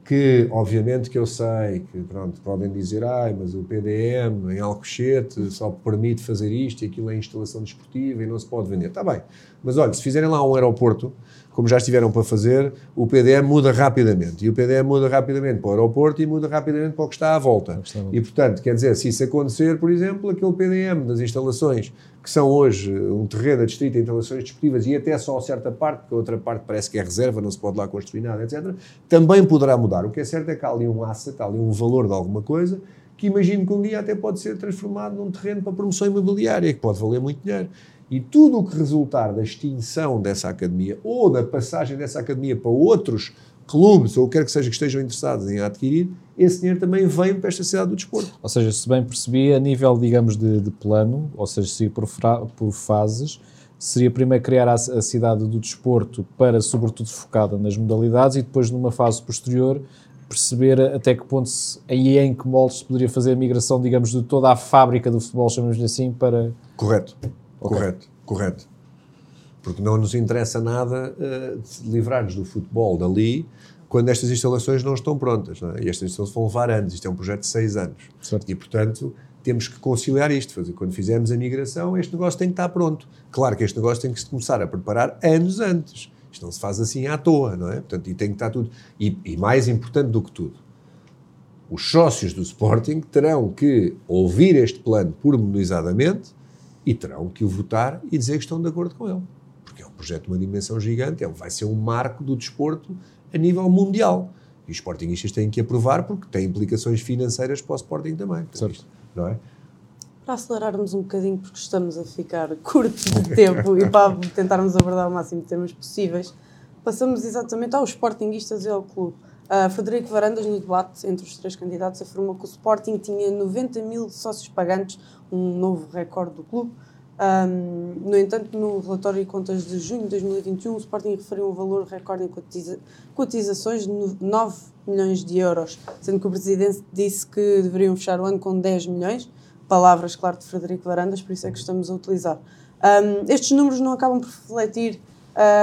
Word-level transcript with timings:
que 0.06 0.48
obviamente 0.52 1.10
que 1.10 1.18
eu 1.18 1.26
sei 1.26 1.80
que 1.92 2.02
pronto, 2.04 2.42
podem 2.42 2.70
dizer, 2.70 3.04
ai, 3.04 3.36
mas 3.38 3.56
o 3.56 3.64
PDM 3.64 4.52
em 4.52 4.60
Alcochete 4.60 5.50
só 5.52 5.70
permite 5.70 6.22
fazer 6.24 6.52
isto 6.52 6.84
e 6.84 6.88
aquilo 6.88 7.10
é 7.10 7.16
instalação 7.16 7.64
desportiva 7.64 8.22
e 8.22 8.26
não 8.26 8.38
se 8.38 8.46
pode 8.46 8.70
vender. 8.70 8.88
Está 8.88 9.04
bem, 9.04 9.22
mas 9.64 9.78
olha, 9.78 9.94
se 9.94 10.02
fizerem 10.02 10.30
lá 10.30 10.46
um 10.46 10.56
aeroporto, 10.56 11.14
como 11.54 11.68
já 11.68 11.78
estiveram 11.78 12.12
para 12.12 12.24
fazer, 12.24 12.74
o 12.96 13.06
PDM 13.06 13.44
muda 13.44 13.72
rapidamente. 13.72 14.44
E 14.44 14.50
o 14.50 14.54
PDM 14.54 14.84
muda 14.84 15.08
rapidamente 15.08 15.62
para 15.62 15.70
o 15.70 15.72
aeroporto 15.72 16.22
e 16.22 16.26
muda 16.26 16.48
rapidamente 16.48 16.96
para 16.96 17.06
o 17.06 17.08
que 17.08 17.16
está 17.16 17.36
à 17.36 17.40
volta. 17.40 17.80
E, 18.12 18.20
portanto, 18.20 18.62
quer 18.62 18.74
dizer, 18.74 18.96
se 18.96 19.08
isso 19.10 19.24
acontecer, 19.24 19.80
por 19.80 19.92
exemplo, 19.92 20.30
aquele 20.32 20.52
PDM 20.52 21.06
das 21.08 21.20
instalações 21.20 21.94
que 22.24 22.30
são 22.30 22.48
hoje 22.50 22.92
um 22.94 23.28
terreno 23.28 23.66
distrito 23.66 23.94
de 23.94 24.00
instalações 24.00 24.44
desportivas 24.44 24.88
e 24.88 24.96
até 24.96 25.18
só 25.18 25.40
certa 25.42 25.72
parte, 25.72 26.02
porque 26.02 26.16
a 26.16 26.18
outra 26.18 26.38
parte 26.38 26.64
parece 26.66 26.90
que 26.90 26.98
é 26.98 27.04
reserva, 27.04 27.42
não 27.42 27.52
se 27.52 27.60
pode 27.60 27.78
lá 27.78 27.88
construir 27.88 28.22
nada, 28.22 28.44
etc., 28.44 28.74
também 29.08 29.44
poderá 29.44 29.78
mudar. 29.78 30.06
O 30.06 30.10
que 30.10 30.22
é 30.22 30.24
certo 30.24 30.50
é 30.50 30.56
que 30.56 30.66
há 30.66 30.70
ali 30.70 30.88
um 30.88 31.04
asset, 31.04 31.36
há 31.42 31.46
ali 31.46 31.60
um 31.60 31.72
valor 31.72 32.08
de 32.08 32.14
alguma 32.14 32.42
coisa 32.42 32.82
que 33.18 33.28
imagino 33.28 33.66
que 33.66 33.72
um 33.72 33.82
dia 33.82 34.00
até 34.00 34.16
pode 34.16 34.40
ser 34.40 34.58
transformado 34.58 35.16
num 35.16 35.32
terreno 35.32 35.62
para 35.62 35.72
promoção 35.72 36.08
imobiliária, 36.08 36.74
que 36.74 36.80
pode 36.80 37.00
valer 37.00 37.22
muito 37.22 37.40
dinheiro. 37.44 37.70
E 38.12 38.20
tudo 38.20 38.60
o 38.60 38.64
que 38.64 38.78
resultar 38.78 39.32
da 39.32 39.42
extinção 39.42 40.22
dessa 40.22 40.50
academia 40.50 41.00
ou 41.04 41.30
da 41.30 41.44
passagem 41.44 41.98
dessa 41.98 42.20
academia 42.20 42.56
para 42.56 42.70
outros 42.70 43.34
clubes 43.68 44.18
ou 44.18 44.28
quer 44.28 44.46
que 44.46 44.52
seja 44.52 44.70
que 44.70 44.76
estejam 44.76 45.02
interessados 45.02 45.50
em 45.50 45.60
adquirir, 45.60 46.10
esse 46.38 46.60
dinheiro 46.60 46.80
também 46.80 47.08
vem 47.08 47.40
para 47.40 47.48
esta 47.48 47.64
cidade 47.64 47.90
do 47.90 47.96
desporto. 47.96 48.34
Ou 48.42 48.50
seja, 48.50 48.72
se 48.72 48.88
bem 48.88 49.04
percebi, 49.04 49.54
a 49.54 49.60
nível, 49.60 49.98
digamos, 49.98 50.36
de, 50.36 50.60
de 50.60 50.72
plano, 50.72 51.32
ou 51.36 51.48
seja, 51.48 51.68
se 51.68 51.90
por, 51.90 52.08
por 52.56 52.72
fases, 52.72 53.40
seria 53.78 54.10
primeiro 54.10 54.44
criar 54.44 54.68
a, 54.68 54.74
a, 54.74 55.02
cidade 55.02 55.46
do 55.48 55.60
desporto 55.60 56.26
para, 56.38 56.62
sobretudo, 56.62 57.10
focada 57.10 57.58
nas 57.58 57.78
modalidades 57.78 58.38
e 58.38 58.42
depois, 58.42 58.72
numa 58.72 58.92
fase 58.92 59.22
posterior, 59.22 59.82
perceber 60.28 60.82
até 60.82 61.14
que 61.14 61.24
ponto 61.26 61.50
se, 61.50 61.80
e 61.90 62.18
em 62.18 62.34
que 62.34 62.48
moldes 62.48 62.80
se 62.80 62.86
poderia 62.86 63.10
fazer 63.10 63.34
a 63.34 63.36
migração, 63.36 63.82
digamos, 63.82 64.12
de 64.12 64.24
toda 64.24 64.52
a 64.52 64.56
fábrica 64.56 65.12
do 65.12 65.20
futebol, 65.20 65.50
chamamos 65.50 65.82
assim, 65.82 66.12
para... 66.12 66.52
Correto. 66.76 67.16
Okay. 67.64 67.78
Correto, 67.78 68.10
correto. 68.26 68.70
Porque 69.62 69.82
não 69.82 69.98
nos 69.98 70.14
interessa 70.14 70.60
nada 70.60 71.16
uh, 71.18 71.62
livrar-nos 71.90 72.36
do 72.36 72.44
futebol 72.44 72.98
dali 72.98 73.48
quando 73.88 74.10
estas 74.10 74.30
instalações 74.30 74.84
não 74.84 74.94
estão 74.94 75.18
prontas. 75.18 75.62
Não 75.62 75.72
é? 75.72 75.84
E 75.84 75.90
estas 75.90 76.10
instalações 76.10 76.34
vão 76.34 76.46
levar 76.46 76.70
anos. 76.70 76.94
Isto 76.94 77.08
é 77.08 77.12
um 77.12 77.16
projeto 77.16 77.42
de 77.42 77.48
seis 77.48 77.78
anos. 77.78 78.04
Certo. 78.22 78.50
E, 78.50 78.56
portanto, 78.56 79.16
temos 79.42 79.68
que 79.68 79.80
conciliar 79.80 80.32
isto. 80.32 80.54
Fazer, 80.54 80.74
quando 80.74 80.92
fizermos 80.92 81.32
a 81.32 81.38
migração, 81.38 81.98
este 81.98 82.12
negócio 82.12 82.38
tem 82.38 82.50
que 82.50 82.54
estar 82.54 82.70
pronto. 82.70 83.08
Claro 83.32 83.56
que 83.56 83.64
este 83.64 83.78
negócio 83.78 84.02
tem 84.02 84.12
que 84.12 84.20
se 84.20 84.26
começar 84.26 84.62
a 84.62 84.68
preparar 84.68 85.18
anos 85.24 85.62
antes. 85.62 86.12
Isto 86.32 86.46
não 86.46 86.52
se 86.52 86.60
faz 86.60 86.82
assim 86.82 87.08
à 87.08 87.18
toa, 87.18 87.56
não 87.56 87.70
é? 87.70 87.76
Portanto, 87.76 88.10
e 88.10 88.14
tem 88.14 88.30
que 88.30 88.36
estar 88.36 88.50
tudo. 88.50 88.70
E, 89.00 89.18
e 89.24 89.38
mais 89.38 89.68
importante 89.68 90.10
do 90.10 90.22
que 90.22 90.32
tudo, 90.32 90.56
os 91.70 91.90
sócios 91.90 92.34
do 92.34 92.42
Sporting 92.42 93.00
terão 93.00 93.50
que 93.50 93.96
ouvir 94.08 94.56
este 94.56 94.80
plano 94.80 95.14
pormenorizadamente 95.22 96.34
e 96.86 96.94
terão 96.94 97.30
que 97.30 97.44
o 97.44 97.48
votar 97.48 98.02
e 98.12 98.18
dizer 98.18 98.38
que 98.38 98.44
estão 98.44 98.62
de 98.62 98.68
acordo 98.68 98.96
com 98.96 99.10
ele. 99.10 99.22
Porque 99.64 99.82
é 99.82 99.86
um 99.88 99.92
projeto 99.92 100.24
de 100.24 100.30
uma 100.30 100.38
dimensão 100.38 100.80
gigante, 100.80 101.26
vai 101.26 101.50
ser 101.50 101.66
um 101.66 101.76
marco 101.76 102.24
do 102.24 102.36
desporto 102.36 102.96
a 103.34 103.38
nível 103.38 103.70
mundial. 103.70 104.30
E 104.68 104.72
os 104.72 104.78
Sportingistas 104.78 105.32
têm 105.32 105.50
que 105.50 105.60
aprovar 105.60 106.04
porque 106.04 106.28
tem 106.32 106.46
implicações 106.46 107.02
financeiras 107.02 107.62
para 107.62 107.74
o 107.74 107.76
Sporting 107.76 108.16
também. 108.16 108.48
Certo. 108.54 108.86
Não 109.16 109.28
é? 109.28 109.38
Para 110.26 110.36
acelerarmos 110.36 110.94
um 110.94 111.02
bocadinho, 111.02 111.38
porque 111.38 111.58
estamos 111.58 111.98
a 111.98 112.06
ficar 112.06 112.56
curtos 112.58 113.04
de 113.04 113.36
tempo 113.36 113.78
e 113.78 113.90
para 113.90 114.16
tentarmos 114.34 114.76
abordar 114.76 115.10
o 115.10 115.12
máximo 115.12 115.42
de 115.42 115.48
temas 115.48 115.74
possíveis, 115.74 116.34
passamos 116.84 117.26
exatamente 117.26 117.76
aos 117.76 117.90
Sportingistas 117.90 118.66
e 118.66 118.70
ao 118.70 118.84
clube. 118.84 119.16
Uh, 119.54 119.70
Frederico 119.70 120.08
Varandas, 120.08 120.48
no 120.48 120.60
debate 120.60 121.06
entre 121.06 121.28
os 121.28 121.38
três 121.38 121.56
candidatos, 121.56 122.02
afirmou 122.02 122.34
que 122.34 122.44
o 122.44 122.48
Sporting 122.48 122.98
tinha 122.98 123.30
90 123.30 123.84
mil 123.84 124.10
sócios 124.10 124.48
pagantes, 124.48 125.00
um 125.32 125.60
novo 125.60 125.88
recorde 125.94 126.34
do 126.34 126.44
clube. 126.44 126.72
Um, 127.20 128.10
no 128.10 128.18
entanto, 128.18 128.58
no 128.58 128.80
relatório 128.80 129.20
de 129.20 129.30
contas 129.30 129.66
de 129.66 129.78
junho 129.78 130.06
de 130.06 130.10
2021, 130.10 130.74
o 130.74 130.78
Sporting 130.78 131.12
referiu 131.12 131.52
um 131.52 131.54
valor 131.54 131.86
recorde 131.86 132.24
em 132.24 132.28
cotiza 132.28 132.80
cotizações 133.14 133.84
de 133.84 134.18
9 134.20 134.58
milhões 134.88 135.24
de 135.24 135.38
euros, 135.38 135.78
sendo 136.02 136.20
que 136.20 136.26
o 136.26 136.32
presidente 136.32 136.84
disse 136.92 137.28
que 137.28 137.62
deveriam 137.62 137.96
fechar 137.96 138.20
o 138.20 138.26
ano 138.26 138.40
com 138.40 138.60
10 138.60 138.88
milhões. 138.88 139.30
Palavras, 139.68 140.16
claro, 140.16 140.36
de 140.36 140.46
Frederico 140.46 140.86
Varandas, 140.86 141.22
por 141.22 141.32
isso 141.32 141.46
é 141.46 141.52
que 141.52 141.60
estamos 141.60 141.92
a 141.92 141.94
utilizar. 141.94 142.40
Um, 142.84 143.32
estes 143.32 143.52
números 143.52 143.80
não 143.80 143.92
acabam 143.92 144.20
por 144.20 144.30
refletir 144.30 145.00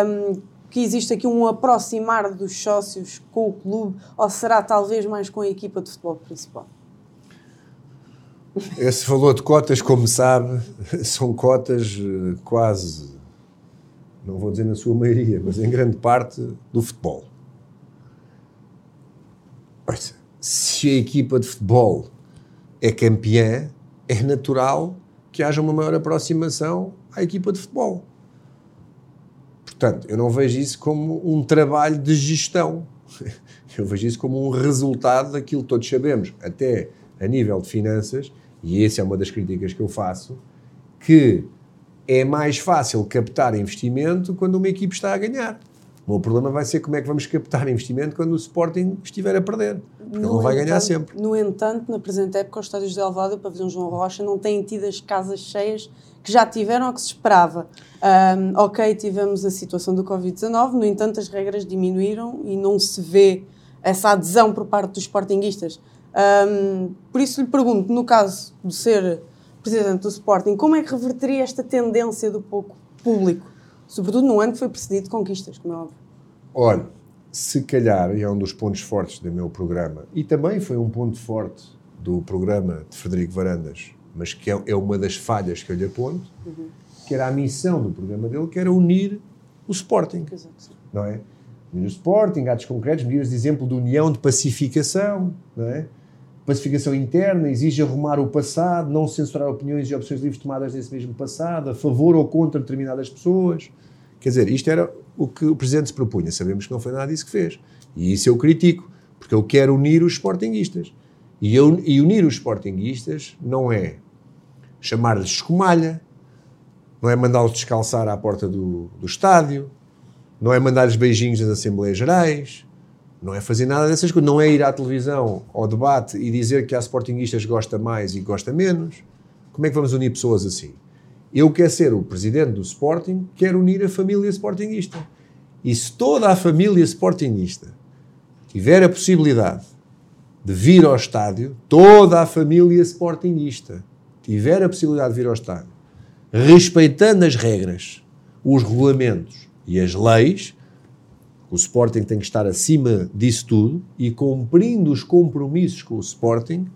um, 0.07 0.41
que 0.71 0.83
existe 0.83 1.13
aqui 1.13 1.27
um 1.27 1.47
aproximar 1.47 2.33
dos 2.33 2.57
sócios 2.57 3.21
com 3.33 3.49
o 3.49 3.53
clube, 3.53 3.99
ou 4.17 4.31
será 4.31 4.63
talvez 4.63 5.05
mais 5.05 5.29
com 5.29 5.41
a 5.41 5.49
equipa 5.49 5.83
de 5.83 5.91
futebol 5.91 6.17
principal? 6.17 6.67
Esse 8.79 9.07
valor 9.07 9.35
de 9.35 9.43
cotas, 9.43 9.83
como 9.83 10.07
sabe, 10.07 10.61
são 11.05 11.33
cotas 11.33 11.99
eh, 12.01 12.39
quase, 12.45 13.17
não 14.25 14.39
vou 14.39 14.51
dizer 14.51 14.65
na 14.65 14.75
sua 14.75 14.95
maioria, 14.95 15.41
mas 15.45 15.59
em 15.59 15.69
grande 15.69 15.97
parte 15.97 16.57
do 16.73 16.83
futebol. 16.83 17.25
Se 20.41 20.89
a 20.89 20.95
equipa 20.95 21.39
de 21.39 21.47
futebol 21.47 22.07
é 22.81 22.91
campeã, 22.91 23.71
é 24.09 24.23
natural 24.23 24.97
que 25.31 25.43
haja 25.43 25.61
uma 25.61 25.73
maior 25.73 25.95
aproximação 25.95 26.93
à 27.15 27.23
equipa 27.23 27.53
de 27.53 27.61
futebol. 27.61 28.05
Portanto, 29.81 30.07
eu 30.11 30.17
não 30.19 30.29
vejo 30.29 30.61
isso 30.61 30.79
como 30.79 31.23
um 31.25 31.43
trabalho 31.43 31.97
de 31.97 32.15
gestão. 32.15 32.87
Eu 33.79 33.87
vejo 33.87 34.07
isso 34.07 34.19
como 34.19 34.47
um 34.47 34.51
resultado 34.51 35.33
daquilo 35.33 35.63
que 35.63 35.69
todos 35.69 35.89
sabemos, 35.89 36.35
até 36.43 36.91
a 37.19 37.27
nível 37.27 37.59
de 37.61 37.69
finanças, 37.69 38.31
e 38.63 38.85
essa 38.85 39.01
é 39.01 39.05
uma 39.05 39.17
das 39.17 39.31
críticas 39.31 39.73
que 39.73 39.81
eu 39.81 39.89
faço, 39.89 40.39
que 40.99 41.45
é 42.07 42.25
mais 42.25 42.59
fácil 42.59 43.03
captar 43.05 43.55
investimento 43.55 44.35
quando 44.35 44.57
uma 44.57 44.69
equipe 44.69 44.93
está 44.93 45.15
a 45.15 45.17
ganhar. 45.17 45.59
O 46.07 46.11
meu 46.11 46.21
problema 46.21 46.51
vai 46.51 46.65
ser 46.65 46.81
como 46.81 46.97
é 46.97 47.01
que 47.01 47.07
vamos 47.07 47.25
captar 47.27 47.69
investimento 47.69 48.17
quando 48.17 48.33
o 48.33 48.37
Sporting 48.37 48.99
estiver 49.03 49.37
a 49.37 49.41
perder. 49.41 49.81
Porque 50.11 50.19
no 50.19 50.29
ele 50.29 50.35
não 50.35 50.43
vai 50.43 50.55
entanto, 50.55 50.67
ganhar 50.67 50.81
sempre. 50.81 51.21
No 51.21 51.37
entanto, 51.37 51.91
na 51.91 51.99
presente 52.01 52.37
época, 52.37 52.59
os 52.59 52.67
estádios 52.67 52.93
de 52.93 53.01
Alvada 53.01 53.35
e 53.35 53.37
o 53.37 53.41
Pavilhão 53.41 53.71
João 53.71 53.89
Rocha 53.89 54.25
não 54.25 54.37
têm 54.37 54.61
tido 54.63 54.85
as 54.85 55.01
casas 55.01 55.39
cheias 55.39 55.89
que 56.23 56.33
já 56.33 56.45
tiveram 56.45 56.89
ou 56.89 56.93
que 56.93 57.01
se 57.01 57.07
esperava. 57.09 57.69
Um, 58.37 58.59
ok, 58.59 58.95
tivemos 58.97 59.45
a 59.45 59.51
situação 59.51 59.95
do 59.95 60.03
Covid-19, 60.03 60.73
no 60.73 60.85
entanto, 60.85 61.21
as 61.21 61.29
regras 61.29 61.65
diminuíram 61.65 62.41
e 62.45 62.57
não 62.57 62.79
se 62.79 63.01
vê 63.01 63.45
essa 63.83 64.11
adesão 64.11 64.53
por 64.53 64.67
parte 64.67 64.95
dos 64.95 65.05
sportinguistas. 65.05 65.81
Um, 66.49 66.93
por 67.13 67.21
isso 67.21 67.41
lhe 67.41 67.47
pergunto, 67.47 67.93
no 67.93 68.05
caso 68.05 68.53
de 68.65 68.75
ser 68.75 69.23
presidente 69.63 70.03
do 70.03 70.09
Sporting, 70.09 70.57
como 70.57 70.75
é 70.75 70.83
que 70.83 70.91
reverteria 70.91 71.43
esta 71.43 71.63
tendência 71.63 72.31
do 72.31 72.41
pouco 72.41 72.75
público? 73.05 73.47
Sobretudo 73.87 74.27
no 74.27 74.41
ano 74.41 74.53
que 74.53 74.59
foi 74.59 74.69
precedido 74.69 75.05
de 75.05 75.11
conquistas, 75.11 75.59
como 75.59 75.75
é 75.75 75.77
óbvio. 75.77 75.97
Olha, 76.53 76.87
se 77.33 77.63
calhar, 77.63 78.17
e 78.17 78.23
é 78.23 78.31
um 78.31 78.37
dos 78.37 78.53
pontos 78.53 78.81
fortes 78.81 79.19
do 79.19 79.31
meu 79.31 79.49
programa, 79.49 80.05
e 80.15 80.25
também 80.25 80.61
foi 80.61 80.77
um 80.77 80.89
ponto 80.89 81.19
forte 81.19 81.79
do 81.99 82.23
programa 82.23 82.85
de 82.89 82.97
Frederico 82.97 83.33
Varandas, 83.33 83.93
mas 84.15 84.35
que 84.35 84.51
é, 84.51 84.63
é 84.67 84.75
uma 84.75 84.99
das 84.99 85.17
falhas 85.17 85.63
que 85.63 85.71
eu 85.71 85.77
lhe 85.77 85.85
aponto, 85.85 86.31
uhum. 86.45 86.69
que 87.07 87.15
era 87.15 87.29
a 87.29 87.31
missão 87.31 87.83
do 87.83 87.91
programa 87.91 88.29
dele, 88.29 88.47
que 88.49 88.59
era 88.59 88.73
unir 88.73 89.21
o 89.69 89.73
Sporting. 89.73 90.27
Exato. 90.33 90.77
Não 90.93 91.05
é? 91.05 91.21
Unir 91.73 91.85
o 91.85 91.89
Sporting, 91.89 92.49
atos 92.49 92.65
concretos, 92.65 93.05
medidas 93.05 93.29
de 93.29 93.35
exemplo 93.35 93.67
de 93.67 93.75
união, 93.75 94.11
de 94.11 94.19
pacificação, 94.19 95.33
não 95.57 95.67
é? 95.67 95.87
pacificação 96.51 96.93
interna, 96.93 97.49
exige 97.49 97.81
arrumar 97.81 98.19
o 98.19 98.27
passado, 98.27 98.91
não 98.91 99.07
censurar 99.07 99.49
opiniões 99.49 99.89
e 99.89 99.95
opções 99.95 100.21
livres 100.21 100.41
tomadas 100.41 100.75
nesse 100.75 100.93
mesmo 100.93 101.15
passado, 101.15 101.71
a 101.71 101.75
favor 101.75 102.17
ou 102.17 102.27
contra 102.27 102.61
determinadas 102.61 103.09
pessoas. 103.09 103.71
Quer 104.21 104.29
dizer, 104.29 104.51
isto 104.51 104.71
era 104.71 104.93
o 105.17 105.27
que 105.27 105.47
o 105.47 105.57
Presidente 105.57 105.89
se 105.89 105.95
propunha. 105.95 106.31
Sabemos 106.31 106.67
que 106.67 106.73
não 106.73 106.79
foi 106.79 106.93
nada 106.93 107.11
disso 107.11 107.25
que 107.25 107.31
fez. 107.31 107.59
E 107.97 108.13
isso 108.13 108.29
eu 108.29 108.37
critico, 108.37 108.91
porque 109.19 109.35
eu 109.35 109.43
quero 109.43 109.75
unir 109.75 110.03
os 110.03 110.13
sportinguistas. 110.13 110.93
E, 111.41 111.55
eu, 111.57 111.81
e 111.85 112.01
unir 112.01 112.25
os 112.25 112.35
sportinguistas 112.35 113.37
não 113.41 113.73
é 113.73 113.97
chamar-lhes 114.81 115.31
escumalha, 115.31 116.01
não 117.01 117.09
é 117.09 117.17
mandá-los 117.17 117.53
descalçar 117.53 118.07
à 118.09 118.17
porta 118.17 118.47
do, 118.47 118.91
do 119.01 119.07
estádio, 119.07 119.71
não 120.41 120.53
é 120.53 120.61
mandar-lhes 120.61 120.97
beijinhos 120.97 121.41
nas 121.41 121.49
Assembleias 121.49 121.97
Gerais, 121.97 122.67
não 123.23 123.35
é 123.35 123.41
fazer 123.41 123.67
nada 123.67 123.89
dessas 123.89 124.11
coisas. 124.11 124.27
Não 124.27 124.41
é 124.41 124.51
ir 124.51 124.63
à 124.63 124.73
televisão, 124.73 125.43
ao 125.53 125.67
debate 125.67 126.17
e 126.17 126.31
dizer 126.31 126.67
que 126.67 126.75
há 126.75 126.79
sportinguistas 126.79 127.45
gosta 127.45 127.79
mais 127.79 128.15
e 128.15 128.21
gosta 128.21 128.53
menos. 128.53 129.03
Como 129.53 129.67
é 129.67 129.69
que 129.69 129.75
vamos 129.75 129.93
unir 129.93 130.11
pessoas 130.11 130.47
assim? 130.47 130.75
Eu 131.33 131.51
quero 131.53 131.71
ser 131.71 131.95
o 131.95 132.03
presidente 132.03 132.53
do 132.53 132.61
Sporting, 132.61 133.29
quero 133.37 133.61
unir 133.61 133.85
a 133.85 133.89
família 133.89 134.29
sportinguista. 134.29 134.99
E 135.63 135.73
se 135.75 135.93
toda 135.93 136.29
a 136.29 136.35
família 136.35 136.83
sportinguista 136.83 137.73
tiver 138.49 138.83
a 138.83 138.89
possibilidade 138.89 139.65
de 140.45 140.53
vir 140.53 140.85
ao 140.85 140.97
estádio, 140.97 141.57
toda 141.69 142.21
a 142.21 142.27
família 142.27 142.83
sportinguista 142.83 143.85
tiver 144.23 144.63
a 144.63 144.69
possibilidade 144.69 145.15
de 145.15 145.21
vir 145.21 145.29
ao 145.29 145.35
estádio, 145.35 145.71
respeitando 146.33 147.25
as 147.25 147.37
regras, 147.37 148.03
os 148.45 148.63
regulamentos 148.65 149.49
e 149.67 149.79
as 149.79 149.95
leis, 149.95 150.57
o 151.51 151.57
Sporting 151.57 152.03
tem 152.03 152.19
que 152.19 152.25
estar 152.25 152.47
acima 152.47 153.11
disso 153.15 153.47
tudo 153.47 153.83
e 153.99 154.11
cumprindo 154.11 154.91
os 154.91 155.03
compromissos 155.03 155.83
com 155.83 155.97
o 155.97 156.01
Sporting, 156.01 156.67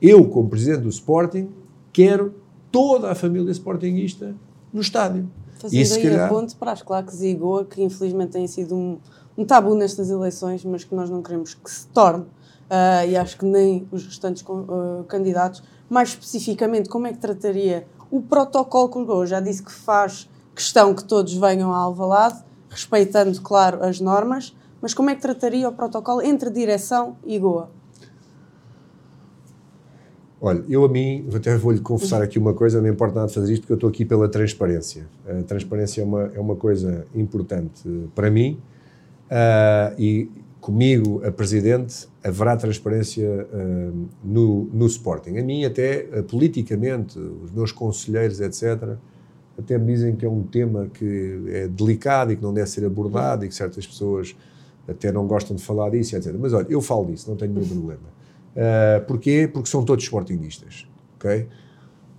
eu, 0.00 0.24
como 0.26 0.48
presidente 0.48 0.82
do 0.82 0.88
Sporting, 0.88 1.48
quero 1.92 2.34
toda 2.70 3.10
a 3.10 3.14
família 3.14 3.50
sportinguista 3.52 4.34
no 4.72 4.80
estádio. 4.80 5.28
Fazendo 5.58 5.80
E 5.80 5.86
se 5.86 5.94
aí 5.98 6.02
calhar- 6.04 6.26
a 6.26 6.28
ponte 6.28 6.54
para 6.56 6.72
as 6.72 6.82
claques 6.82 7.20
e 7.22 7.34
Goa, 7.34 7.64
que 7.64 7.82
infelizmente 7.82 8.30
têm 8.32 8.46
sido 8.46 8.74
um, 8.74 8.98
um 9.36 9.44
tabu 9.44 9.74
nestas 9.74 10.08
eleições, 10.10 10.64
mas 10.64 10.84
que 10.84 10.94
nós 10.94 11.10
não 11.10 11.22
queremos 11.22 11.54
que 11.54 11.70
se 11.70 11.86
torne. 11.88 12.26
Ah, 12.70 13.04
e 13.06 13.16
acho 13.16 13.38
que 13.38 13.44
nem 13.46 13.88
os 13.90 14.04
restantes 14.04 14.44
ah, 14.48 15.04
candidatos. 15.08 15.62
Mais 15.90 16.10
especificamente, 16.10 16.88
como 16.88 17.06
é 17.06 17.12
que 17.12 17.18
trataria 17.18 17.86
o 18.10 18.20
protocolo 18.20 18.88
com 18.88 19.00
os 19.00 19.06
Goa? 19.06 19.26
Já 19.26 19.40
disse 19.40 19.62
que 19.62 19.72
faz 19.72 20.28
questão 20.54 20.94
que 20.94 21.02
todos 21.04 21.32
venham 21.34 21.72
a 21.72 21.78
Alvalade, 21.78 22.42
respeitando, 22.68 23.40
claro, 23.40 23.82
as 23.84 23.98
normas, 24.00 24.54
mas 24.82 24.92
como 24.94 25.08
é 25.10 25.14
que 25.14 25.22
trataria 25.22 25.68
o 25.68 25.72
protocolo 25.72 26.20
entre 26.22 26.50
direção 26.50 27.16
e 27.24 27.38
Goa? 27.38 27.70
Olha, 30.40 30.62
eu 30.68 30.84
a 30.84 30.88
mim, 30.88 31.26
até 31.34 31.56
vou-lhe 31.56 31.80
confessar 31.80 32.22
aqui 32.22 32.38
uma 32.38 32.54
coisa, 32.54 32.80
não 32.80 32.88
importa 32.88 33.16
nada 33.16 33.28
fazer 33.28 33.52
isto, 33.52 33.62
porque 33.62 33.72
eu 33.72 33.76
estou 33.76 33.90
aqui 33.90 34.04
pela 34.04 34.28
transparência. 34.28 35.06
A 35.26 35.42
transparência 35.42 36.00
é 36.00 36.04
uma, 36.04 36.30
é 36.34 36.38
uma 36.38 36.54
coisa 36.54 37.06
importante 37.12 37.82
para 38.14 38.30
mim 38.30 38.58
ah, 39.30 39.92
e 39.98 40.30
comigo, 40.60 41.22
a 41.24 41.32
Presidente, 41.32 42.08
haverá 42.22 42.56
transparência 42.56 43.48
ah, 43.52 43.92
no, 44.22 44.64
no 44.72 44.86
Sporting. 44.86 45.38
A 45.38 45.42
mim, 45.42 45.64
até 45.64 46.06
eh, 46.12 46.22
politicamente, 46.22 47.18
os 47.18 47.50
meus 47.50 47.72
conselheiros, 47.72 48.40
etc., 48.40 48.96
até 49.58 49.76
me 49.76 49.92
dizem 49.92 50.14
que 50.14 50.24
é 50.24 50.28
um 50.28 50.44
tema 50.44 50.86
que 50.86 51.42
é 51.48 51.66
delicado 51.66 52.32
e 52.32 52.36
que 52.36 52.42
não 52.42 52.54
deve 52.54 52.70
ser 52.70 52.84
abordado 52.84 53.44
e 53.44 53.48
que 53.48 53.54
certas 53.54 53.84
pessoas 53.84 54.36
até 54.86 55.10
não 55.10 55.26
gostam 55.26 55.56
de 55.56 55.64
falar 55.64 55.90
disso, 55.90 56.14
etc. 56.14 56.32
Mas 56.38 56.52
olha, 56.52 56.66
eu 56.70 56.80
falo 56.80 57.06
disso, 57.06 57.28
não 57.28 57.36
tenho 57.36 57.52
nenhum 57.52 57.66
problema. 57.66 58.17
Uh, 58.56 59.06
porquê? 59.06 59.48
Porque 59.52 59.68
são 59.68 59.84
todos 59.84 60.04
sportinguistas, 60.04 60.86
ok? 61.16 61.46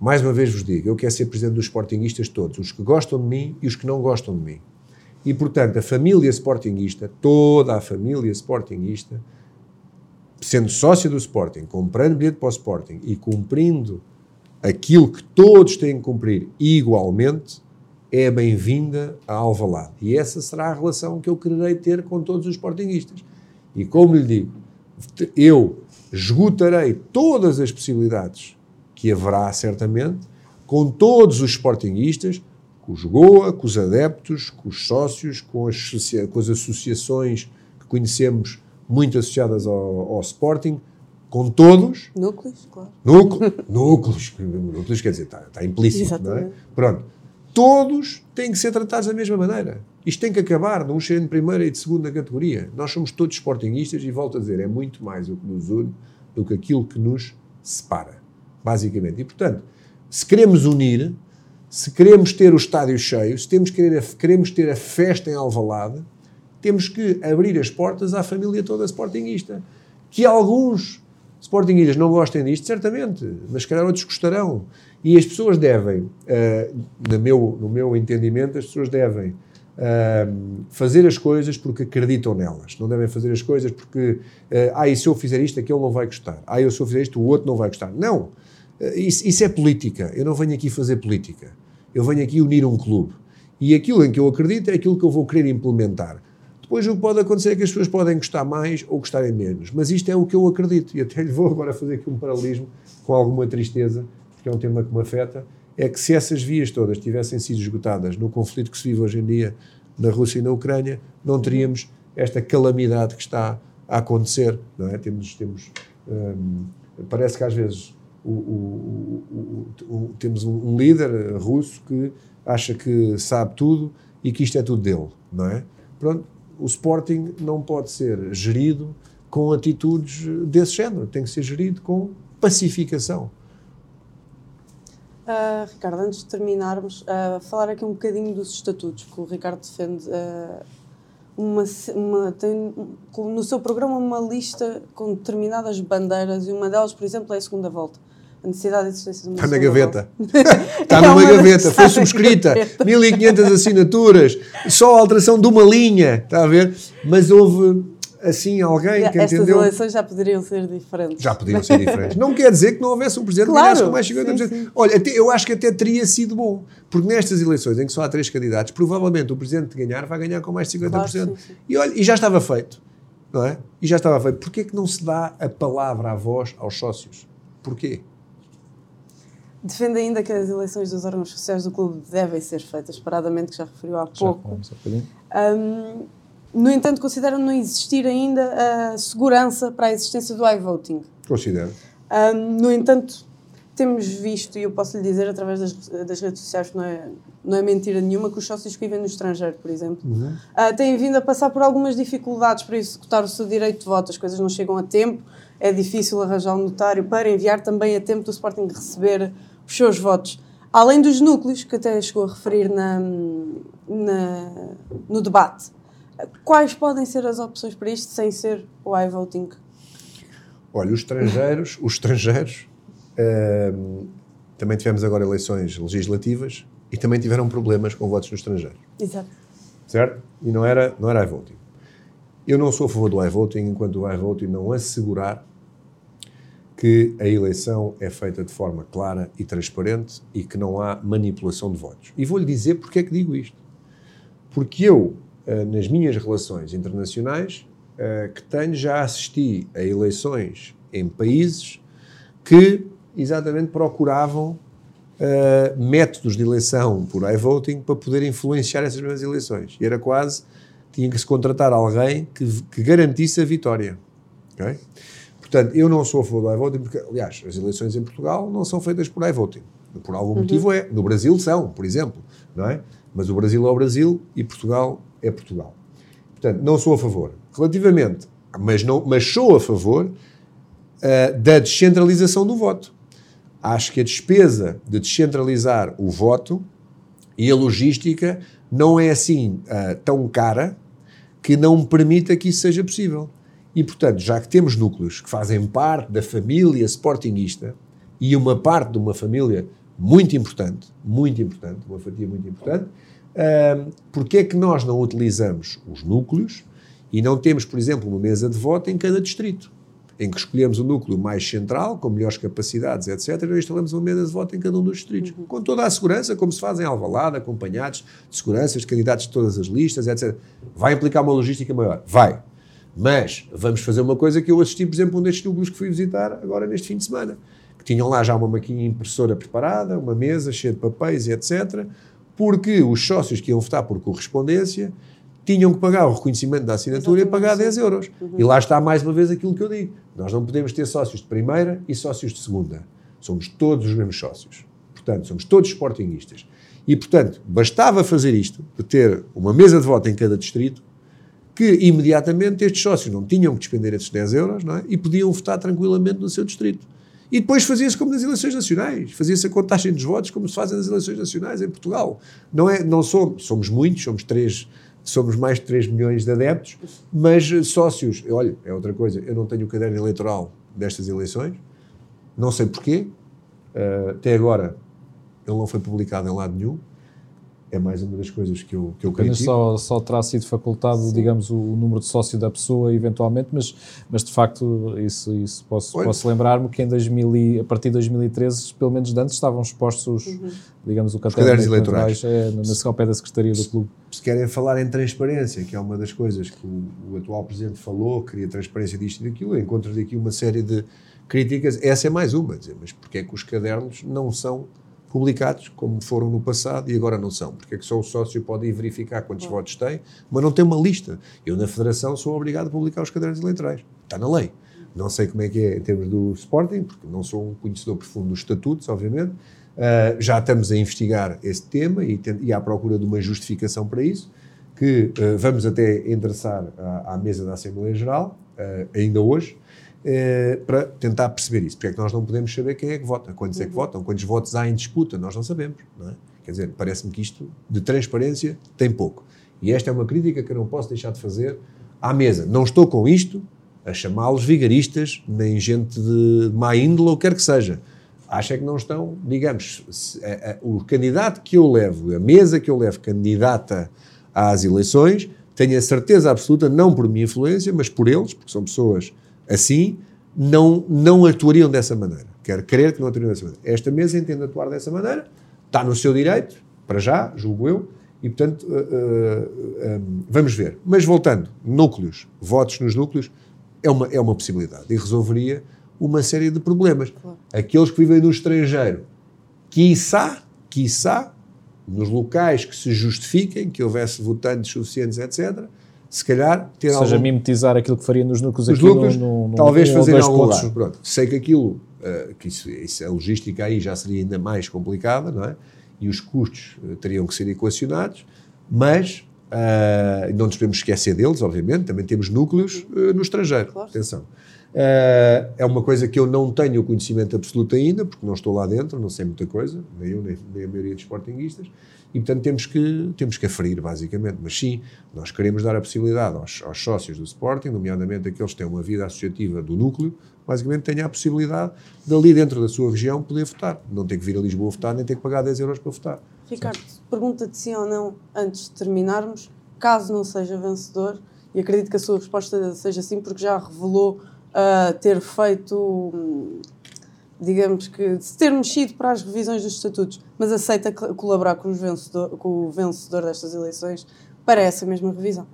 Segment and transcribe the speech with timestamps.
[0.00, 3.18] Mais uma vez vos digo, eu quero ser presidente dos sportinguistas todos, os que gostam
[3.20, 4.60] de mim e os que não gostam de mim.
[5.24, 9.20] E, portanto, a família sportinguista, toda a família sportinguista,
[10.40, 14.00] sendo sócia do Sporting, comprando bilhete para o Sporting e cumprindo
[14.62, 17.62] aquilo que todos têm que cumprir igualmente,
[18.10, 19.92] é bem-vinda a Alvalade.
[20.00, 23.24] E essa será a relação que eu quererei ter com todos os sportinguistas.
[23.76, 24.52] E como lhe digo,
[25.36, 25.79] eu
[26.12, 28.56] esgotarei todas as possibilidades
[28.94, 30.28] que haverá, certamente,
[30.66, 32.42] com todos os sportinguistas,
[32.82, 35.92] com os Goa, com os adeptos, com os sócios, com as,
[36.30, 40.80] com as associações que conhecemos muito associadas ao, ao Sporting,
[41.30, 42.88] com todos, Núcleos, claro.
[43.04, 46.40] Núcleo, núcleos, núcleos quer dizer, está, está implícito, não é?
[46.40, 46.54] Exatamente.
[46.74, 47.04] Pronto.
[47.54, 49.80] Todos têm que ser tratados da mesma maneira.
[50.04, 52.70] Isto tem que acabar, não serem de primeira e de segunda categoria.
[52.74, 55.92] Nós somos todos sportinguistas e volto a dizer, é muito mais o que nos une
[56.34, 58.22] do que aquilo que nos separa,
[58.64, 59.20] basicamente.
[59.20, 59.62] E, portanto,
[60.08, 61.14] se queremos unir,
[61.68, 66.02] se queremos ter o estádio cheio, se temos querer queremos ter a festa em Alvalade,
[66.62, 69.62] temos que abrir as portas à família toda sportinguista.
[70.10, 71.02] Que alguns
[71.40, 74.64] sportinguistas não gostem disto, certamente, mas se calhar outros gostarão.
[75.02, 76.70] E as pessoas devem, ah,
[77.08, 79.34] no, meu, no meu entendimento, as pessoas devem
[79.80, 80.28] ah,
[80.68, 82.76] fazer as coisas porque acreditam nelas.
[82.78, 84.18] Não devem fazer as coisas porque,
[84.52, 86.42] ah, ah, e se eu fizer isto, aquele não vai gostar.
[86.46, 87.90] Ah, e se eu fizer isto, o outro não vai gostar.
[87.90, 88.28] Não.
[88.80, 90.12] Ah, Isso, isso é política.
[90.14, 91.52] Eu não venho aqui fazer política.
[91.94, 93.14] Eu venho aqui unir um clube.
[93.60, 96.22] E aquilo em que eu acredito é aquilo que eu vou querer implementar.
[96.62, 99.72] Depois o que pode acontecer é que as pessoas podem gostar mais ou gostarem menos.
[99.72, 100.96] Mas isto é o que eu acredito.
[100.96, 102.68] E até lhe vou agora fazer aqui um paralelismo
[103.04, 104.04] com alguma tristeza,
[104.36, 105.44] porque é um tema que me afeta.
[105.82, 109.18] É que se essas vias todas tivessem sido esgotadas no conflito que se vive hoje
[109.18, 109.54] em dia
[109.98, 113.58] na Rússia e na Ucrânia, não teríamos esta calamidade que está
[113.88, 114.58] a acontecer.
[114.76, 114.98] Não é?
[114.98, 115.70] Temos, temos,
[116.06, 116.64] hum,
[117.08, 122.12] parece que às vezes o- o- o- temos um, líder russo que
[122.44, 123.90] acha que sabe tudo
[124.22, 125.64] e que isto é tudo dele, não é?
[125.98, 126.24] Pronto,
[126.58, 128.94] o Sporting não pode ser gerido
[129.30, 133.30] com atitudes desse género, tem que ser gerido com pacificação.
[135.32, 139.60] Ah, Ricardo, antes de terminarmos, ah, falar aqui um bocadinho dos estatutos, que o Ricardo
[139.60, 140.04] defende.
[140.12, 140.62] ah,
[141.36, 141.64] uma,
[141.94, 142.74] uma- tem
[143.16, 147.40] no seu programa uma lista com determinadas bandeiras e uma delas, por exemplo, é a
[147.40, 147.98] segunda volta.
[148.42, 150.08] A necessidade de existência de uma Está na gaveta.
[150.80, 152.84] Está É numa gaveta, foi subscrita, gaveta.
[152.84, 156.76] 1500 assinaturas, só a alteração de uma linha, está a ver?
[157.04, 157.84] Mas houve,
[158.22, 159.58] assim, alguém que Estas entendeu...
[159.58, 161.22] eleições já poderiam ser diferentes.
[161.22, 162.16] Já podiam ser diferentes.
[162.16, 164.38] Não quer dizer que não houvesse um presidente que Claro, ganhasse com mais 50%.
[164.38, 164.70] sim, sim.
[164.74, 166.64] Olha, até- eu acho que até teria sido bom.
[166.90, 170.18] Porque nestas eleições em que só há três candidatos, provavelmente o presidente que ganhar vai
[170.18, 170.90] ganhar com mais de 50%.
[170.90, 171.54] Claro, sim, sim.
[171.68, 172.80] E olha, e já estava feito.
[173.32, 173.58] Não é?
[173.80, 174.38] E já estava feito.
[174.38, 177.28] Porquê que não se dá a palavra, a voz aos sócios?
[177.62, 178.00] Porquê?
[179.62, 183.58] Defende ainda que as eleições dos órgãos sociais do clube devem ser feitas paradamente, que
[183.58, 184.42] já referiu há Já pouco.
[184.42, 185.06] falamos há bocadinho.
[185.36, 186.06] Hum,
[186.52, 191.02] no entanto, considera não existir ainda a segurança para a existência do iVoting.
[191.28, 191.70] Considero.
[192.34, 193.24] Hum, no entanto,
[193.76, 195.72] temos visto, e eu posso lhe dizer através das,
[196.06, 197.08] das redes sociais que não é,
[197.44, 200.00] não é mentira nenhuma, que os sócios que vivem no estrangeiro, por exemplo,
[200.54, 204.10] ah, têm vindo a passar por algumas dificuldades para executar o seu direito de voto.
[204.10, 205.22] As coisas não chegam a tempo,
[205.58, 209.32] é difícil arranjar um notário para enviar também a tempo do Sporting receber
[209.66, 210.38] os seus votos.
[210.72, 213.00] Além dos núcleos, que até chegou a referir na,
[213.88, 214.52] na-
[215.08, 215.70] no debate,
[216.44, 219.50] quais podem ser as opções para isto sem ser o iVoting?
[220.72, 222.68] Olha, os estrangeiros, os estrangeiros
[223.74, 224.06] hum,
[224.56, 228.76] também tivemos agora eleições legislativas e também tiveram problemas com votos no estrangeiro.
[228.98, 229.28] Exato.
[229.86, 230.22] certo?
[230.42, 231.56] E não era, não era iVoting.
[232.46, 235.44] Eu não sou a favor do iVoting enquanto o iVoting não assegurar
[236.76, 241.70] que a eleição é feita de forma clara e transparente e que não há manipulação
[241.70, 242.12] de votos.
[242.16, 243.56] E vou-lhe dizer porque é que digo isto.
[244.50, 245.14] Porque eu,
[245.66, 247.66] nas minhas relações internacionais,
[248.02, 251.78] eh, que tenho, já assisti a eleições em países
[252.42, 254.58] que exatamente procuravam
[255.20, 259.76] uh, métodos de eleição por iVoting para poder influenciar essas mesmas eleições.
[259.78, 260.44] E era quase,
[260.90, 263.98] tinha que se contratar alguém que, que garantisse a vitória.
[264.54, 264.78] Okay?
[265.38, 268.64] Portanto, eu não sou a favor do iVoting, porque, aliás, as eleições em Portugal não
[268.64, 269.62] são feitas por iVoting.
[270.02, 270.40] Por algum uhum.
[270.40, 270.88] motivo é.
[270.90, 272.22] No Brasil são, por exemplo,
[272.56, 272.80] não é?
[273.14, 275.74] Mas o Brasil é o Brasil e Portugal é Portugal.
[276.32, 277.32] Portanto, não sou a favor.
[277.54, 282.94] Relativamente, mas, não, mas sou a favor uh, da descentralização do voto.
[283.62, 286.64] Acho que a despesa de descentralizar o voto
[287.36, 288.40] e a logística
[288.70, 290.76] não é assim uh, tão cara
[291.42, 293.28] que não permita que isso seja possível.
[293.74, 297.74] E, portanto, já que temos núcleos que fazem parte da família sportinguista
[298.20, 299.66] e uma parte de uma família
[299.98, 302.86] muito importante, muito importante, uma fatia muito importante,
[303.34, 306.64] uh, porque é que nós não utilizamos os núcleos
[307.12, 309.70] e não temos, por exemplo, uma mesa de voto em cada distrito?
[310.20, 314.26] em que escolhemos o núcleo mais central, com melhores capacidades, etc., e instalamos uma mesa
[314.26, 315.46] de voto em cada um dos distritos, uhum.
[315.46, 319.32] com toda a segurança, como se faz em Alvalade, acompanhados de seguranças, de candidatos de
[319.32, 320.36] todas as listas, etc.
[320.76, 322.02] Vai implicar uma logística maior?
[322.06, 322.38] Vai.
[322.94, 325.88] Mas vamos fazer uma coisa que eu assisti, por exemplo, um destes núcleos que fui
[325.88, 327.38] visitar agora neste fim de semana,
[327.78, 331.86] que tinham lá já uma maquinha impressora preparada, uma mesa cheia de papéis e etc.,
[332.36, 334.92] porque os sócios que iam votar por correspondência
[335.44, 337.28] tinham que pagar o reconhecimento da assinatura Exatamente.
[337.28, 338.10] e pagar 10 euros.
[338.20, 338.34] Uhum.
[338.38, 339.94] E lá está mais uma vez aquilo que eu digo.
[340.16, 342.86] Nós não podemos ter sócios de primeira e sócios de segunda.
[343.20, 344.64] Somos todos os mesmos sócios.
[344.94, 346.46] Portanto, somos todos sportinguistas.
[346.86, 350.82] E, portanto, bastava fazer isto, de ter uma mesa de voto em cada distrito,
[351.54, 354.84] que imediatamente estes sócios não tinham que despender esses 10 euros não é?
[354.88, 356.86] e podiam votar tranquilamente no seu distrito.
[357.30, 360.76] E depois fazia-se como nas eleições nacionais, fazia-se a contagem dos votos como se fazem
[360.76, 362.18] nas eleições nacionais em Portugal.
[362.52, 364.68] Não é, não somos, somos muitos, somos três
[365.02, 366.78] somos mais de 3 milhões de adeptos,
[367.12, 371.54] mas sócios, olha, é outra coisa, eu não tenho o caderno eleitoral destas eleições,
[372.36, 373.06] não sei porquê,
[373.74, 374.76] uh, até agora
[375.46, 376.78] ele não foi publicado em lado nenhum,
[377.70, 379.44] é mais uma das coisas que eu, que eu critico.
[379.44, 381.12] Só, só terá sido facultado, Sim.
[381.12, 383.74] digamos, o, número de sócio da pessoa, eventualmente, mas,
[384.10, 388.74] mas de facto, isso, isso posso, posso lembrar-me que em 2000, a partir de 2013,
[388.74, 390.50] pelo menos de antes, estavam expostos, uhum.
[390.84, 393.88] digamos, o caderno eleitorais é, na, ao pé da Secretaria do Clube.
[394.10, 397.78] Se querem falar em transparência, que é uma das coisas que o, o atual Presidente
[397.78, 400.84] falou, queria transparência disto e daquilo, encontro aqui uma série de
[401.28, 404.66] críticas, essa é mais uma, dizer, mas porque é que os cadernos não são
[405.10, 407.52] publicados, como foram no passado e agora não são.
[407.52, 409.56] Porque é que só o sócio pode ir verificar quantos Bom.
[409.56, 410.00] votos tem,
[410.30, 411.18] mas não tem uma lista.
[411.44, 413.84] Eu, na Federação, sou obrigado a publicar os cadernos eleitorais.
[414.04, 414.52] Está na lei.
[414.94, 417.96] Não sei como é que é em termos do Sporting, porque não sou um conhecedor
[417.96, 419.32] profundo dos estatutos, obviamente.
[419.76, 424.02] Uh, já estamos a investigar esse tema e, e à procura de uma justificação para
[424.02, 424.30] isso,
[424.76, 429.56] que uh, vamos até endereçar à, à mesa da Assembleia Geral, uh, ainda hoje,
[430.04, 431.76] eh, para tentar perceber isso.
[431.76, 433.76] Porque é que nós não podemos saber quem é que vota, quantos é que uhum.
[433.76, 435.76] votam, quantos votos há em disputa, nós não sabemos.
[435.98, 436.14] Não é?
[436.44, 439.24] Quer dizer, parece-me que isto de transparência tem pouco.
[439.60, 441.58] E esta é uma crítica que eu não posso deixar de fazer
[442.00, 442.46] à mesa.
[442.46, 443.42] Não estou com isto
[443.84, 447.80] a chamá-los vigaristas, nem gente de má índole ou quer que seja.
[448.26, 452.18] Acho é que não estão, digamos, se, a, a, o candidato que eu levo, a
[452.18, 453.90] mesa que eu levo candidata
[454.32, 458.64] às eleições, tenho a certeza absoluta, não por minha influência, mas por eles, porque são
[458.64, 459.12] pessoas
[459.50, 459.98] assim,
[460.36, 462.26] não, não atuariam dessa maneira.
[462.42, 463.62] Quero crer que não atuariam dessa maneira.
[463.64, 465.26] Esta mesa entende atuar dessa maneira,
[465.66, 467.88] está no seu direito, para já, julgo eu,
[468.22, 470.78] e portanto, uh, uh, um, vamos ver.
[470.84, 473.30] Mas voltando, núcleos, votos nos núcleos,
[473.82, 475.62] é uma, é uma possibilidade e resolveria
[475.98, 477.10] uma série de problemas.
[477.10, 477.38] Claro.
[477.52, 479.04] Aqueles que vivem no estrangeiro,
[479.68, 481.34] quiçá, quiçá,
[481.86, 485.64] nos locais que se justifiquem, que houvesse votantes suficientes, etc.,
[486.10, 487.22] se calhar ter Ou seja, algum...
[487.22, 490.42] mimetizar aquilo que faria nos núcleos Os aqui núcleos, no, no, talvez um fazer algum
[490.42, 490.70] lugar.
[490.72, 494.68] Pronto, sei que aquilo, uh, que isso, isso, a logística aí já seria ainda mais
[494.68, 495.54] complicada, não é?
[496.00, 498.26] E os custos uh, teriam que ser equacionados,
[498.68, 502.84] mas uh, não nos podemos esquecer deles, obviamente, também temos núcleos
[503.14, 503.88] no estrangeiro, claro.
[503.88, 504.24] atenção.
[504.74, 508.98] é uma coisa que eu não tenho conhecimento absoluto ainda, porque não estou lá dentro,
[508.98, 511.68] não sei muita coisa, nem eu, nem, nem a maioria dos sportinguistas,
[512.12, 514.38] e, portanto, temos que, temos que aferir, basicamente.
[514.42, 514.82] Mas sim,
[515.14, 518.82] nós queremos dar a possibilidade aos, aos sócios do Sporting, nomeadamente aqueles que têm uma
[518.82, 520.16] vida associativa do núcleo,
[520.46, 521.72] basicamente tenham a possibilidade
[522.04, 523.80] de ali dentro da sua região poder votar.
[523.90, 526.22] Não ter que vir a Lisboa votar, nem ter que pagar 10 euros para votar.
[526.48, 531.20] Ricardo, pergunta-te sim ou não, antes de terminarmos, caso não seja vencedor,
[531.54, 534.20] e acredito que a sua resposta seja sim, porque já revelou
[534.50, 535.76] uh, ter feito
[536.12, 536.60] hum,
[537.40, 542.36] digamos que, de ter mexido para as revisões dos estatutos, mas aceita colaborar com, vencedor,
[542.36, 544.06] com o vencedor destas eleições
[544.44, 545.46] para essa mesma revisão.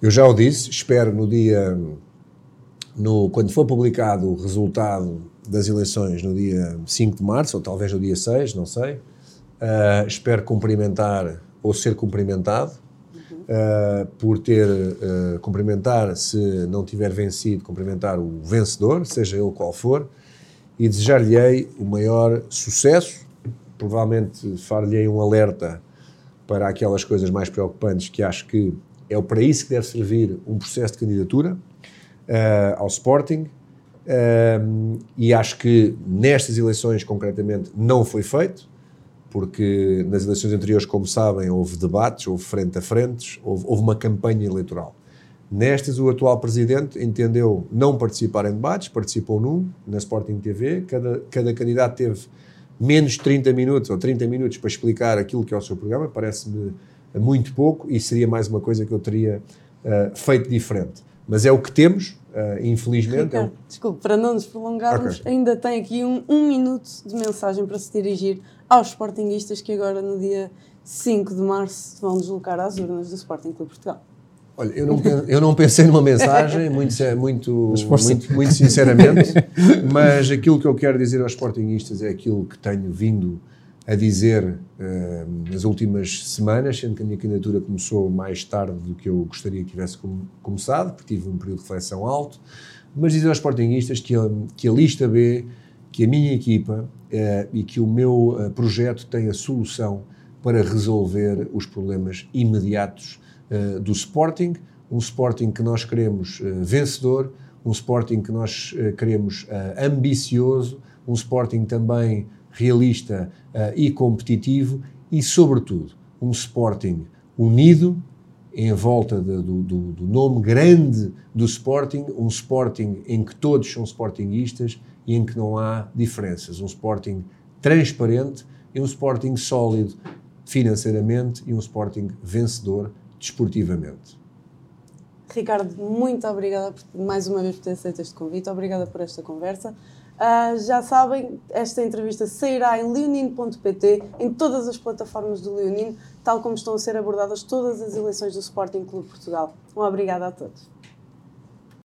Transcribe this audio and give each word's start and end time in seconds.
Eu 0.00 0.10
já 0.10 0.26
o 0.26 0.34
disse, 0.34 0.68
espero 0.68 1.14
no 1.14 1.28
dia, 1.28 1.78
no, 2.96 3.30
quando 3.30 3.52
for 3.52 3.64
publicado 3.64 4.28
o 4.28 4.34
resultado 4.34 5.22
das 5.48 5.68
eleições 5.68 6.22
no 6.22 6.34
dia 6.34 6.78
5 6.84 7.16
de 7.16 7.22
março, 7.22 7.56
ou 7.56 7.62
talvez 7.62 7.92
no 7.92 8.00
dia 8.00 8.16
6, 8.16 8.54
não 8.54 8.66
sei, 8.66 8.94
uh, 8.94 10.06
espero 10.06 10.42
cumprimentar 10.42 11.40
ou 11.62 11.72
ser 11.72 11.94
cumprimentado 11.94 12.81
uh, 13.42 14.06
por 14.18 14.38
ter 14.38 14.66
uh, 14.66 15.38
cumprimentar, 15.40 16.16
se 16.16 16.36
não 16.66 16.84
tiver 16.84 17.10
vencido, 17.10 17.64
cumprimentar 17.64 18.18
o 18.18 18.40
vencedor, 18.42 19.04
seja 19.06 19.36
ele 19.36 19.50
qual 19.52 19.72
for, 19.72 20.08
e 20.78 20.88
desejar-lhe 20.88 21.68
o 21.78 21.84
maior 21.84 22.42
sucesso. 22.48 23.26
Provavelmente 23.76 24.56
far-lhe 24.58 25.06
um 25.08 25.20
alerta 25.20 25.82
para 26.46 26.68
aquelas 26.68 27.04
coisas 27.04 27.30
mais 27.30 27.48
preocupantes 27.48 28.08
que 28.08 28.22
acho 28.22 28.46
que 28.46 28.72
é 29.08 29.20
para 29.20 29.42
isso 29.42 29.64
que 29.64 29.70
deve 29.70 29.86
servir 29.86 30.38
um 30.46 30.58
processo 30.58 30.94
de 30.94 31.00
candidatura 31.00 31.54
uh, 31.54 32.78
ao 32.78 32.86
Sporting. 32.86 33.46
e 35.16 35.32
acho 35.32 35.58
que 35.58 35.94
nestas 36.06 36.58
eleições, 36.58 37.04
concretamente, 37.04 37.70
não 37.76 38.04
foi 38.04 38.22
feito 38.22 38.71
porque 39.32 40.04
nas 40.10 40.24
eleições 40.24 40.52
anteriores, 40.52 40.84
como 40.84 41.06
sabem, 41.06 41.48
houve 41.48 41.76
debates, 41.76 42.26
houve 42.26 42.44
frente 42.44 42.76
a 42.76 42.82
frentes, 42.82 43.40
houve, 43.42 43.64
houve 43.66 43.82
uma 43.82 43.96
campanha 43.96 44.44
eleitoral. 44.44 44.94
Nestas, 45.50 45.98
o 45.98 46.08
atual 46.10 46.38
presidente 46.38 47.02
entendeu 47.02 47.66
não 47.72 47.96
participar 47.96 48.44
em 48.44 48.52
debates, 48.52 48.88
participou 48.88 49.40
num, 49.40 49.68
na 49.86 49.96
Sporting 49.96 50.38
TV. 50.38 50.82
Cada, 50.82 51.22
cada 51.30 51.54
candidato 51.54 51.96
teve 51.96 52.20
menos 52.78 53.12
de 53.12 53.20
30 53.20 53.52
minutos 53.54 53.88
ou 53.88 53.96
30 53.96 54.26
minutos 54.26 54.58
para 54.58 54.68
explicar 54.68 55.16
aquilo 55.16 55.44
que 55.44 55.54
é 55.54 55.56
o 55.56 55.60
seu 55.60 55.76
programa, 55.76 56.08
parece-me 56.08 56.72
muito 57.14 57.54
pouco 57.54 57.86
e 57.90 58.00
seria 58.00 58.28
mais 58.28 58.48
uma 58.48 58.60
coisa 58.60 58.84
que 58.84 58.92
eu 58.92 58.98
teria 58.98 59.42
uh, 59.84 60.16
feito 60.16 60.48
diferente. 60.48 61.02
Mas 61.26 61.46
é 61.46 61.52
o 61.52 61.58
que 61.58 61.70
temos, 61.70 62.18
Uh, 62.32 62.64
infelizmente. 62.64 63.24
Ricardo, 63.24 63.52
é 63.52 63.68
Desculpe, 63.68 64.00
para 64.00 64.16
não 64.16 64.32
nos 64.32 64.46
prolongarmos, 64.46 65.20
okay. 65.20 65.32
ainda 65.32 65.54
tem 65.54 65.78
aqui 65.78 66.02
um, 66.02 66.24
um 66.26 66.48
minuto 66.48 66.88
de 67.04 67.14
mensagem 67.14 67.66
para 67.66 67.78
se 67.78 67.92
dirigir 67.92 68.40
aos 68.66 68.88
Sportingistas 68.88 69.60
que 69.60 69.72
agora, 69.72 70.00
no 70.00 70.18
dia 70.18 70.50
5 70.82 71.34
de 71.34 71.40
março, 71.42 72.00
vão 72.00 72.16
deslocar 72.16 72.58
às 72.58 72.78
urnas 72.78 73.10
do 73.10 73.16
Sporting 73.16 73.52
Clube 73.52 73.72
Portugal. 73.72 74.02
Olha, 74.56 74.72
eu 74.72 74.86
não, 74.86 75.02
eu 75.28 75.40
não 75.40 75.54
pensei 75.54 75.86
numa 75.86 76.00
mensagem, 76.00 76.68
muito, 76.70 76.94
muito, 77.18 77.74
muito, 77.86 78.32
muito 78.32 78.54
sinceramente, 78.54 79.32
mas 79.92 80.30
aquilo 80.30 80.58
que 80.58 80.66
eu 80.66 80.74
quero 80.74 80.96
dizer 80.96 81.20
aos 81.20 81.32
Sportingistas 81.32 82.02
é 82.02 82.08
aquilo 82.08 82.46
que 82.46 82.58
tenho 82.58 82.90
vindo 82.90 83.40
a 83.86 83.96
dizer 83.96 84.44
uh, 84.78 85.50
nas 85.50 85.64
últimas 85.64 86.28
semanas, 86.28 86.78
sendo 86.78 86.94
que 86.94 87.02
a 87.02 87.06
minha 87.06 87.18
candidatura 87.18 87.60
começou 87.60 88.08
mais 88.08 88.44
tarde 88.44 88.78
do 88.78 88.94
que 88.94 89.08
eu 89.08 89.24
gostaria 89.24 89.64
que 89.64 89.70
tivesse 89.70 89.98
começado, 90.40 90.94
porque 90.94 91.14
tive 91.14 91.28
um 91.28 91.36
período 91.36 91.58
de 91.58 91.62
reflexão 91.62 92.06
alto, 92.06 92.40
mas 92.94 93.12
dizer 93.12 93.28
aos 93.28 93.38
Sportingistas 93.38 94.00
que 94.00 94.14
a, 94.14 94.30
que 94.56 94.68
a 94.68 94.72
lista 94.72 95.08
B, 95.08 95.46
que 95.90 96.04
a 96.04 96.08
minha 96.08 96.32
equipa 96.32 96.88
uh, 96.88 97.48
e 97.52 97.64
que 97.64 97.80
o 97.80 97.86
meu 97.86 98.36
uh, 98.38 98.50
projeto 98.50 99.06
tem 99.06 99.28
a 99.28 99.34
solução 99.34 100.04
para 100.42 100.62
resolver 100.62 101.48
os 101.52 101.66
problemas 101.66 102.28
imediatos 102.34 103.20
do 103.82 103.92
Sporting, 103.92 104.54
um 104.90 104.96
Sporting 104.96 105.52
que 105.52 105.62
nós 105.62 105.84
queremos 105.84 106.40
vencedor, 106.62 107.32
um 107.64 107.70
Sporting 107.70 108.22
que 108.22 108.32
nós 108.32 108.74
queremos 108.96 109.46
ambicioso, 109.78 110.80
um 111.06 111.12
Sporting 111.12 111.64
também 111.64 112.26
realista 112.50 113.30
e 113.76 113.90
competitivo 113.90 114.80
e, 115.10 115.22
sobretudo, 115.22 115.92
um 116.20 116.30
Sporting 116.30 117.06
unido 117.36 118.02
em 118.54 118.72
volta 118.72 119.20
de, 119.20 119.42
do, 119.42 119.62
do, 119.62 119.78
do, 119.92 120.06
nome 120.06 120.40
grande 120.40 121.12
do 121.34 121.44
Sporting, 121.44 122.06
um 122.16 122.26
Sporting 122.26 123.02
em 123.06 123.24
que 123.24 123.34
todos 123.34 123.70
são 123.70 123.82
Sportingistas 123.84 124.80
e 125.06 125.14
em 125.14 125.24
que 125.24 125.36
não 125.36 125.56
há 125.56 125.88
diferenças, 125.94 126.60
um 126.60 126.66
Sporting 126.66 127.24
transparente 127.60 128.44
e 128.74 128.80
um 128.80 128.84
Sporting 128.84 129.36
sólido 129.36 129.94
financeiramente 130.44 131.42
e 131.46 131.54
um 131.54 131.58
Sporting 131.58 132.10
vencedor 132.22 132.92
desportivamente. 133.18 134.20
Ricardo, 135.34 135.74
muito 135.82 136.26
obrigada 136.26 136.72
por, 136.72 137.00
mais 137.00 137.26
uma 137.26 137.40
vez 137.40 137.56
por 137.56 137.62
ter 137.62 137.70
aceito 137.70 138.02
este 138.02 138.14
convite, 138.14 138.50
obrigada 138.50 138.86
por 138.86 139.00
esta 139.00 139.22
conversa. 139.22 139.74
Uh, 140.18 140.56
já 140.58 140.82
sabem, 140.82 141.40
esta 141.50 141.82
entrevista 141.82 142.26
sairá 142.26 142.78
em 142.78 142.92
leonino.pt, 142.92 144.02
em 144.20 144.32
todas 144.32 144.68
as 144.68 144.76
plataformas 144.76 145.40
do 145.40 145.54
Leonino, 145.54 145.96
tal 146.22 146.40
como 146.40 146.54
estão 146.54 146.74
a 146.74 146.78
ser 146.78 146.96
abordadas 146.96 147.42
todas 147.42 147.80
as 147.82 147.96
eleições 147.96 148.34
do 148.34 148.40
Sporting 148.40 148.84
Clube 148.84 149.08
Portugal. 149.08 149.54
Um 149.76 149.80
obrigada 149.80 150.28
a 150.28 150.30
todos. 150.30 150.71